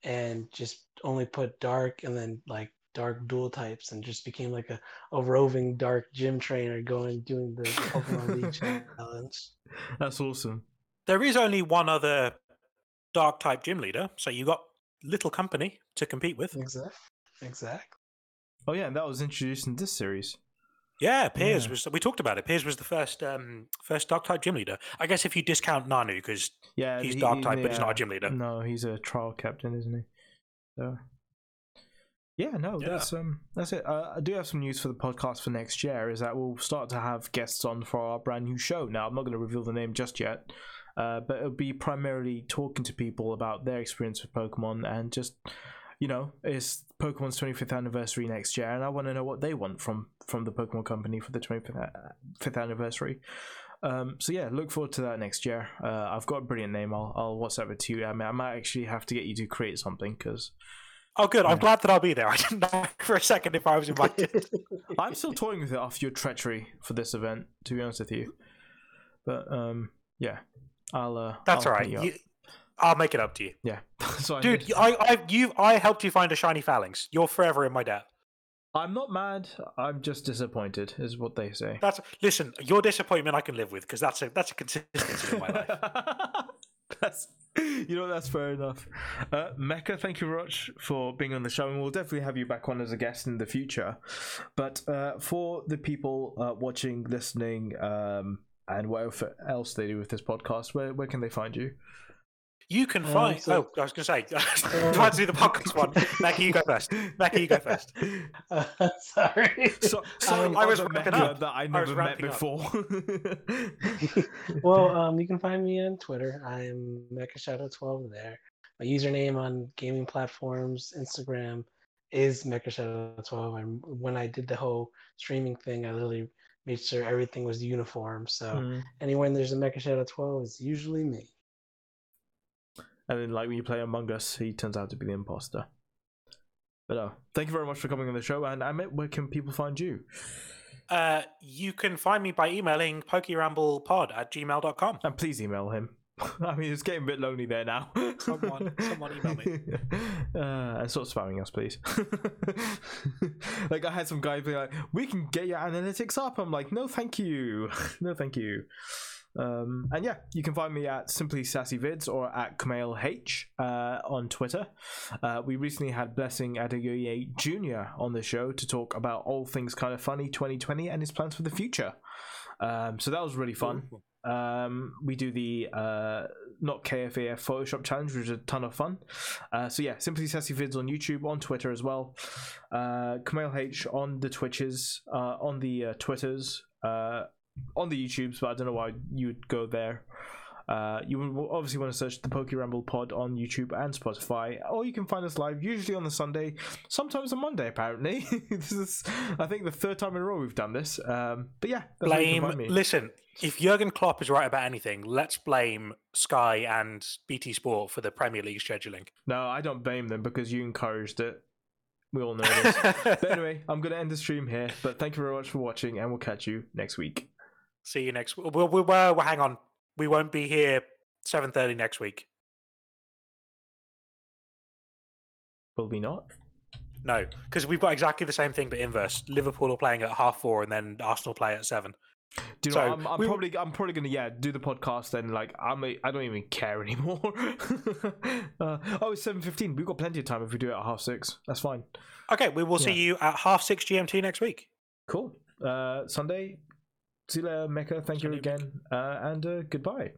and 0.04 0.46
just 0.52 0.84
only 1.02 1.26
put 1.26 1.58
dark 1.60 2.04
and 2.04 2.16
then 2.16 2.40
like 2.46 2.70
dark 2.94 3.26
dual 3.28 3.50
types 3.50 3.92
and 3.92 4.02
just 4.02 4.24
became 4.24 4.50
like 4.50 4.70
a, 4.70 4.80
a 5.12 5.22
roving 5.22 5.76
dark 5.76 6.06
gym 6.14 6.38
trainer 6.38 6.80
going 6.80 7.20
doing 7.22 7.54
the 7.54 7.64
Pokemon 7.64 8.36
League 8.36 8.52
challenge. 8.96 9.50
That's 9.98 10.20
awesome. 10.20 10.62
There 11.06 11.22
is 11.22 11.36
only 11.36 11.62
one 11.62 11.88
other 11.88 12.34
dark 13.12 13.40
type 13.40 13.64
gym 13.64 13.80
leader, 13.80 14.08
so 14.16 14.30
you 14.30 14.44
got 14.44 14.62
little 15.04 15.30
company 15.30 15.78
to 15.96 16.06
compete 16.06 16.38
with. 16.38 16.56
Exactly. 16.56 16.92
Exactly. 17.42 17.98
Oh 18.68 18.72
yeah, 18.72 18.86
and 18.86 18.96
that 18.96 19.06
was 19.06 19.22
introduced 19.22 19.66
in 19.66 19.76
this 19.76 19.92
series. 19.92 20.36
Yeah, 21.00 21.28
Piers 21.28 21.64
Yeah. 21.66 21.70
was. 21.72 21.88
We 21.92 22.00
talked 22.00 22.20
about 22.20 22.38
it. 22.38 22.46
Piers 22.46 22.64
was 22.64 22.76
the 22.76 22.84
first 22.84 23.22
um, 23.22 23.66
first 23.84 24.08
dark 24.08 24.24
type 24.24 24.42
gym 24.42 24.54
leader. 24.54 24.78
I 24.98 25.06
guess 25.06 25.24
if 25.26 25.36
you 25.36 25.42
discount 25.42 25.88
Nanu 25.88 26.16
because 26.16 26.50
Yeah, 26.74 27.02
he's 27.02 27.14
he- 27.14 27.20
dark 27.20 27.36
he- 27.38 27.42
type, 27.44 27.60
but 27.62 27.70
he's 27.70 27.78
not 27.80 27.90
a 27.90 27.94
gym 27.94 28.08
leader. 28.08 28.30
No, 28.30 28.60
he's 28.60 28.84
a 28.84 28.98
trial 28.98 29.32
captain, 29.36 29.74
isn't 29.74 29.94
he? 29.94 30.00
So, 30.78 30.96
yeah, 32.38 32.56
no, 32.58 32.80
Yeah. 32.80 32.88
that's 32.88 33.12
um, 33.12 33.40
that's 33.54 33.72
it. 33.72 33.86
Uh, 33.86 34.14
I 34.16 34.20
do 34.20 34.32
have 34.34 34.46
some 34.46 34.60
news 34.60 34.80
for 34.80 34.88
the 34.88 34.94
podcast 34.94 35.42
for 35.42 35.50
next 35.50 35.84
year. 35.84 36.10
Is 36.10 36.20
that 36.20 36.34
we'll 36.36 36.56
start 36.58 36.88
to 36.90 37.00
have 37.00 37.30
guests 37.32 37.64
on 37.64 37.84
for 37.84 38.00
our 38.00 38.18
brand 38.18 38.44
new 38.46 38.58
show. 38.58 38.86
Now, 38.86 39.06
I'm 39.06 39.14
not 39.14 39.22
going 39.22 39.32
to 39.32 39.38
reveal 39.38 39.64
the 39.64 39.72
name 39.72 39.92
just 39.94 40.18
yet, 40.18 40.50
uh, 40.96 41.20
but 41.20 41.36
it'll 41.38 41.50
be 41.50 41.72
primarily 41.74 42.44
talking 42.48 42.84
to 42.84 42.94
people 42.94 43.32
about 43.32 43.64
their 43.64 43.78
experience 43.80 44.22
with 44.22 44.32
Pokemon 44.32 44.86
and 44.90 45.12
just, 45.12 45.34
you 45.98 46.08
know, 46.08 46.32
it's 46.44 46.84
Pokemon's 47.00 47.40
25th 47.40 47.76
anniversary 47.76 48.26
next 48.26 48.56
year, 48.56 48.70
and 48.70 48.84
I 48.84 48.88
want 48.88 49.06
to 49.06 49.14
know 49.14 49.24
what 49.24 49.40
they 49.40 49.54
want 49.54 49.80
from 49.80 50.08
from 50.26 50.44
the 50.44 50.52
Pokemon 50.52 50.84
Company 50.84 51.20
for 51.20 51.32
the 51.32 51.40
25th 51.40 52.62
anniversary. 52.62 53.20
Um, 53.82 54.16
so 54.18 54.32
yeah, 54.32 54.48
look 54.50 54.70
forward 54.70 54.92
to 54.92 55.02
that 55.02 55.18
next 55.18 55.46
year. 55.46 55.68
Uh, 55.82 56.08
I've 56.10 56.26
got 56.26 56.38
a 56.38 56.40
brilliant 56.40 56.72
name. 56.72 56.92
I'll, 56.94 57.12
I'll 57.14 57.36
WhatsApp 57.36 57.70
it 57.70 57.78
to 57.80 57.92
you. 57.92 58.04
I, 58.04 58.12
mean, 58.12 58.26
I 58.26 58.32
might 58.32 58.56
actually 58.56 58.86
have 58.86 59.06
to 59.06 59.14
get 59.14 59.24
you 59.24 59.34
to 59.36 59.46
create 59.46 59.78
something 59.78 60.14
because 60.18 60.52
Oh, 61.18 61.26
good. 61.26 61.46
I'm 61.46 61.58
glad 61.58 61.80
that 61.82 61.90
I'll 61.90 62.00
be 62.00 62.14
there. 62.14 62.28
I 62.28 62.36
didn't 62.36 62.60
know 62.60 62.84
for 62.98 63.16
a 63.16 63.20
second 63.20 63.54
if 63.54 63.66
I 63.66 63.78
was 63.78 63.88
invited. 63.88 64.46
I'm 64.98 65.14
still 65.14 65.32
toying 65.32 65.60
with 65.60 65.72
it 65.72 65.78
after 65.78 66.04
your 66.04 66.10
treachery 66.10 66.68
for 66.82 66.92
this 66.92 67.14
event. 67.14 67.46
To 67.64 67.74
be 67.74 67.82
honest 67.82 68.00
with 68.00 68.12
you, 68.12 68.34
but 69.24 69.50
um, 69.50 69.90
yeah, 70.18 70.38
I'll. 70.92 71.16
Uh, 71.16 71.36
That's 71.46 71.66
I'll 71.66 71.72
all 71.72 71.78
right. 71.78 71.88
You, 71.88 72.12
I'll 72.78 72.96
make 72.96 73.14
it 73.14 73.20
up 73.20 73.34
to 73.36 73.44
you, 73.44 73.52
Yeah, 73.62 73.78
so 74.18 74.36
I 74.36 74.40
dude. 74.40 74.60
missed- 74.60 74.72
I, 74.76 74.90
I, 75.00 75.18
you, 75.28 75.52
I 75.56 75.74
helped 75.78 76.04
you 76.04 76.10
find 76.10 76.30
a 76.32 76.36
shiny 76.36 76.62
Falinks. 76.62 77.08
You're 77.10 77.28
forever 77.28 77.64
in 77.64 77.72
my 77.72 77.82
debt. 77.82 78.02
I'm 78.74 78.92
not 78.92 79.10
mad. 79.10 79.48
I'm 79.78 80.02
just 80.02 80.26
disappointed, 80.26 80.92
is 80.98 81.16
what 81.16 81.34
they 81.34 81.50
say. 81.52 81.78
That's 81.80 81.98
listen. 82.20 82.52
Your 82.60 82.82
disappointment 82.82 83.34
I 83.34 83.40
can 83.40 83.56
live 83.56 83.72
with 83.72 83.84
because 83.84 84.00
that's 84.00 84.20
a 84.20 84.28
that's 84.34 84.50
a 84.50 84.54
consistency 84.54 85.34
in 85.34 85.40
my 85.40 85.48
life. 85.48 85.70
that's 87.00 87.28
you 87.56 87.96
know 87.96 88.06
that's 88.06 88.28
fair 88.28 88.50
enough. 88.52 88.86
Uh, 89.32 89.52
Mecha, 89.58 89.98
thank 89.98 90.20
you 90.20 90.26
very 90.26 90.42
much 90.42 90.70
for 90.78 91.16
being 91.16 91.32
on 91.32 91.42
the 91.42 91.48
show, 91.48 91.70
and 91.70 91.80
we'll 91.80 91.90
definitely 91.90 92.20
have 92.20 92.36
you 92.36 92.44
back 92.44 92.68
on 92.68 92.82
as 92.82 92.92
a 92.92 92.98
guest 92.98 93.26
in 93.26 93.38
the 93.38 93.46
future. 93.46 93.96
But 94.56 94.86
uh, 94.86 95.18
for 95.20 95.62
the 95.66 95.78
people 95.78 96.34
uh, 96.38 96.52
watching, 96.60 97.04
listening, 97.04 97.72
um, 97.80 98.40
and 98.68 98.88
whatever 98.88 99.34
else 99.48 99.72
they 99.72 99.86
do 99.86 99.96
with 99.96 100.10
this 100.10 100.20
podcast, 100.20 100.74
where 100.74 100.92
where 100.92 101.06
can 101.06 101.20
they 101.22 101.30
find 101.30 101.56
you? 101.56 101.72
You 102.68 102.86
can 102.88 103.04
Um, 103.04 103.12
find. 103.12 103.40
so- 103.40 103.70
oh, 103.76 103.80
I 103.80 103.84
was 103.84 103.92
going 103.92 104.04
to 104.04 104.04
say. 104.04 104.22
try 104.92 105.10
to 105.10 105.16
do 105.16 105.26
the 105.26 105.32
podcast 105.32 105.76
one. 105.76 105.92
Mackie, 106.20 106.44
you 106.44 106.52
go 106.52 106.62
first. 106.66 106.90
Mackie, 107.18 107.42
you 107.42 107.46
go 107.46 107.58
first. 107.58 107.92
Uh, 108.50 108.64
sorry. 109.00 109.72
So, 109.80 110.02
sorry, 110.20 110.54
I 110.56 110.66
was 110.66 110.80
other 110.80 110.88
ramping 110.92 111.14
up. 111.14 111.38
that 111.40 111.52
I 111.54 111.66
was 111.66 111.88
never 111.90 111.94
met 112.02 112.18
before. 112.18 112.58
well, 114.62 114.90
um, 114.96 115.18
you 115.18 115.26
can 115.26 115.38
find 115.38 115.64
me 115.64 115.84
on 115.84 115.96
Twitter. 115.98 116.42
I'm 116.44 117.02
Mecha 117.12 117.38
Shadow 117.38 117.68
12 117.68 118.10
there. 118.10 118.38
My 118.80 118.86
username 118.86 119.36
on 119.36 119.70
gaming 119.76 120.06
platforms, 120.06 120.92
Instagram, 120.98 121.64
is 122.12 122.44
Mecha 122.44 122.70
Shadow 122.70 123.14
12. 123.26 123.54
And 123.56 123.80
when 123.84 124.16
I 124.16 124.26
did 124.26 124.46
the 124.48 124.56
whole 124.56 124.90
streaming 125.16 125.56
thing, 125.56 125.86
I 125.86 125.92
literally 125.92 126.28
made 126.66 126.80
sure 126.80 127.04
everything 127.04 127.44
was 127.44 127.62
uniform. 127.62 128.26
So 128.26 128.56
Mm. 128.56 128.82
anywhere 129.00 129.30
there's 129.30 129.52
a 129.52 129.56
Mecha 129.56 129.80
Shadow 129.80 130.04
12, 130.04 130.42
it's 130.42 130.60
usually 130.60 131.04
me. 131.04 131.30
And 133.08 133.20
then, 133.20 133.30
like 133.32 133.48
when 133.48 133.56
you 133.56 133.62
play 133.62 133.80
Among 133.80 134.10
Us, 134.10 134.36
he 134.36 134.52
turns 134.52 134.76
out 134.76 134.90
to 134.90 134.96
be 134.96 135.06
the 135.06 135.12
imposter. 135.12 135.66
But 136.88 136.96
uh, 136.98 137.10
thank 137.34 137.48
you 137.48 137.52
very 137.52 137.66
much 137.66 137.78
for 137.78 137.88
coming 137.88 138.08
on 138.08 138.14
the 138.14 138.22
show. 138.22 138.44
And 138.44 138.62
Amit, 138.62 138.92
where 138.92 139.08
can 139.08 139.28
people 139.28 139.52
find 139.52 139.78
you? 139.78 140.00
Uh, 140.88 141.22
you 141.40 141.72
can 141.72 141.96
find 141.96 142.22
me 142.22 142.30
by 142.32 142.48
emailing 142.48 143.02
pokéramblepod 143.02 144.16
at 144.16 144.32
gmail.com. 144.32 144.98
And 145.02 145.16
please 145.16 145.42
email 145.42 145.70
him. 145.70 145.90
I 146.40 146.54
mean, 146.54 146.72
it's 146.72 146.82
getting 146.82 147.02
a 147.02 147.06
bit 147.06 147.20
lonely 147.20 147.46
there 147.46 147.64
now. 147.64 147.90
Someone- 148.18 148.72
someone 148.80 149.12
email 149.16 149.34
me. 149.34 149.58
Uh, 150.34 150.80
and 150.80 150.90
stop 150.90 151.04
spamming 151.04 151.40
us, 151.40 151.48
please. 151.50 151.78
like, 153.70 153.86
I 153.86 153.90
had 153.90 154.06
some 154.06 154.20
guy 154.20 154.40
be 154.40 154.54
like, 154.54 154.70
"We 154.92 155.06
can 155.06 155.28
get 155.32 155.46
your 155.46 155.56
analytics 155.58 156.18
up." 156.18 156.38
I'm 156.38 156.50
like, 156.50 156.72
"No, 156.72 156.86
thank 156.88 157.18
you. 157.18 157.70
no, 158.02 158.12
thank 158.12 158.36
you." 158.36 158.64
Um, 159.38 159.88
and 159.92 160.04
yeah, 160.04 160.16
you 160.34 160.42
can 160.42 160.54
find 160.54 160.72
me 160.72 160.86
at 160.86 161.10
Simply 161.10 161.44
Sassy 161.44 161.78
Vids 161.78 162.08
or 162.08 162.34
at 162.34 162.58
Kumail 162.58 163.02
H 163.02 163.48
uh, 163.58 163.98
on 164.04 164.28
Twitter. 164.28 164.66
Uh, 165.22 165.42
we 165.44 165.56
recently 165.56 165.92
had 165.92 166.16
Blessing 166.16 166.54
Adegoye 166.56 167.34
Jr. 167.36 167.92
on 167.98 168.12
the 168.12 168.22
show 168.22 168.52
to 168.52 168.66
talk 168.66 168.94
about 168.94 169.22
all 169.26 169.46
things 169.46 169.74
Kinda 169.74 169.98
Funny 169.98 170.28
2020 170.28 170.88
and 170.88 171.02
his 171.02 171.12
plans 171.12 171.34
for 171.34 171.42
the 171.42 171.50
future. 171.50 171.92
Um, 172.60 172.98
so 172.98 173.10
that 173.10 173.22
was 173.22 173.36
really 173.36 173.54
fun. 173.54 173.88
Um, 174.24 174.94
we 175.04 175.14
do 175.14 175.30
the 175.30 175.68
uh, 175.72 176.22
not 176.60 176.84
KFAF 176.84 177.38
Photoshop 177.38 177.84
challenge, 177.84 178.14
which 178.14 178.24
is 178.24 178.30
a 178.30 178.38
ton 178.38 178.64
of 178.64 178.74
fun. 178.74 178.98
Uh, 179.52 179.68
so 179.68 179.82
yeah, 179.82 179.94
Simply 179.98 180.26
Sassy 180.26 180.54
Vids 180.54 180.76
on 180.76 180.86
YouTube, 180.86 181.24
on 181.24 181.38
Twitter 181.38 181.70
as 181.70 181.82
well. 181.82 182.16
Uh, 182.72 183.18
Kumail 183.24 183.54
H 183.54 183.86
on 183.92 184.20
the 184.20 184.28
Twitches, 184.28 185.02
uh, 185.12 185.36
on 185.40 185.60
the 185.60 185.86
uh, 185.86 185.94
Twitters, 185.98 186.64
uh, 186.82 187.24
on 187.76 187.88
the 187.88 188.06
YouTubes, 188.06 188.40
but 188.40 188.50
I 188.50 188.54
don't 188.54 188.66
know 188.66 188.72
why 188.72 188.92
you 189.14 189.28
would 189.28 189.48
go 189.48 189.66
there. 189.66 190.02
Uh, 190.68 191.00
you 191.06 191.18
will 191.18 191.48
obviously 191.52 191.78
want 191.78 191.92
to 191.92 191.96
search 191.96 192.20
the 192.22 192.28
Poke 192.28 192.52
Ramble 192.52 192.82
Pod 192.82 193.12
on 193.12 193.36
YouTube 193.36 193.70
and 193.72 193.94
Spotify, 193.94 194.58
or 194.68 194.84
you 194.84 194.92
can 194.92 195.06
find 195.06 195.24
us 195.24 195.38
live 195.38 195.62
usually 195.62 195.94
on 195.94 196.02
the 196.02 196.10
Sunday, 196.10 196.54
sometimes 196.88 197.32
on 197.32 197.40
Monday. 197.40 197.68
Apparently, 197.68 198.26
this 198.50 198.72
is 198.72 199.04
I 199.38 199.46
think 199.46 199.64
the 199.64 199.70
third 199.70 199.98
time 199.98 200.16
in 200.16 200.22
a 200.22 200.24
row 200.24 200.40
we've 200.40 200.56
done 200.56 200.72
this. 200.72 200.98
Um, 201.04 201.50
but 201.60 201.70
yeah, 201.70 201.82
that's 202.00 202.10
where 202.10 202.20
you 202.20 202.40
can 202.40 202.42
Blame. 202.42 202.58
me. 202.58 202.68
Listen, 202.68 203.10
if 203.42 203.58
Jurgen 203.58 203.92
Klopp 203.92 204.22
is 204.22 204.28
right 204.28 204.46
about 204.46 204.64
anything, 204.64 205.02
let's 205.02 205.38
blame 205.38 205.94
Sky 206.14 206.56
and 206.68 207.06
BT 207.28 207.52
Sport 207.52 207.92
for 207.92 208.00
the 208.00 208.10
Premier 208.10 208.42
League 208.42 208.58
scheduling. 208.58 209.06
No, 209.26 209.46
I 209.46 209.60
don't 209.60 209.84
blame 209.84 210.08
them 210.08 210.22
because 210.22 210.52
you 210.52 210.64
encouraged 210.64 211.20
it. 211.20 211.42
We 212.12 212.22
all 212.22 212.34
know 212.34 212.44
this. 212.62 212.76
but 213.04 213.30
anyway, 213.30 213.62
I'm 213.68 213.80
going 213.80 213.92
to 213.92 213.98
end 213.98 214.10
the 214.10 214.16
stream 214.16 214.48
here. 214.48 214.70
But 214.82 214.98
thank 214.98 215.16
you 215.16 215.22
very 215.22 215.34
much 215.34 215.50
for 215.50 215.58
watching, 215.58 215.98
and 215.98 216.08
we'll 216.08 216.18
catch 216.18 216.46
you 216.46 216.64
next 216.74 216.98
week. 216.98 217.28
See 217.86 218.00
you 218.00 218.10
next. 218.10 218.36
week. 218.36 218.52
We'll, 218.52 218.66
we'll, 218.66 218.82
well, 218.84 219.14
well, 219.14 219.24
hang 219.26 219.40
on. 219.40 219.58
We 219.96 220.08
won't 220.08 220.32
be 220.32 220.48
here 220.48 220.82
seven 221.24 221.52
thirty 221.52 221.74
next 221.74 222.00
week. 222.00 222.26
Will 225.76 225.88
we 225.88 226.00
not? 226.00 226.24
No, 227.04 227.24
because 227.44 227.64
we've 227.64 227.78
got 227.78 227.92
exactly 227.92 228.26
the 228.26 228.32
same 228.32 228.52
thing 228.52 228.68
but 228.68 228.80
inverse. 228.80 229.22
Liverpool 229.28 229.72
are 229.72 229.76
playing 229.76 230.02
at 230.02 230.10
half 230.10 230.40
four, 230.40 230.64
and 230.64 230.72
then 230.72 230.96
Arsenal 231.00 231.32
play 231.34 231.54
at 231.54 231.64
seven. 231.64 231.94
Do 232.60 232.68
you 232.70 232.72
So, 232.72 232.84
know? 232.84 232.92
I'm, 232.94 233.06
I'm 233.06 233.20
we- 233.20 233.26
probably 233.28 233.56
I'm 233.56 233.70
probably 233.70 233.92
gonna 233.94 234.08
yeah 234.08 234.30
do 234.30 234.50
the 234.50 234.58
podcast 234.58 235.10
then. 235.10 235.28
Like 235.28 235.54
I'm 235.60 235.84
a, 235.84 235.96
I 236.02 236.10
don't 236.10 236.24
even 236.24 236.42
care 236.50 236.82
anymore. 236.82 237.20
uh, 238.60 238.78
oh, 239.00 239.12
it's 239.12 239.22
seven 239.22 239.40
fifteen. 239.40 239.76
We've 239.76 239.86
got 239.86 239.96
plenty 239.98 240.18
of 240.18 240.24
time 240.24 240.42
if 240.42 240.50
we 240.52 240.58
do 240.58 240.70
it 240.70 240.74
at 240.74 240.82
half 240.82 241.00
six. 241.00 241.38
That's 241.46 241.60
fine. 241.60 241.84
Okay, 242.32 242.48
we 242.48 242.64
will 242.64 242.80
see 242.80 242.94
you 242.94 243.16
at 243.20 243.36
half 243.36 243.62
six 243.62 243.84
GMT 243.84 244.20
next 244.22 244.40
week. 244.40 244.68
Cool. 245.06 245.36
Uh, 245.64 246.08
Sunday. 246.08 246.58
See 247.28 247.40
you 247.40 247.46
later, 247.46 247.68
Mecha. 247.68 248.04
Thank 248.04 248.22
you 248.22 248.32
again, 248.32 248.80
uh, 248.90 249.18
and 249.22 249.44
uh, 249.44 249.62
goodbye. 249.62 250.12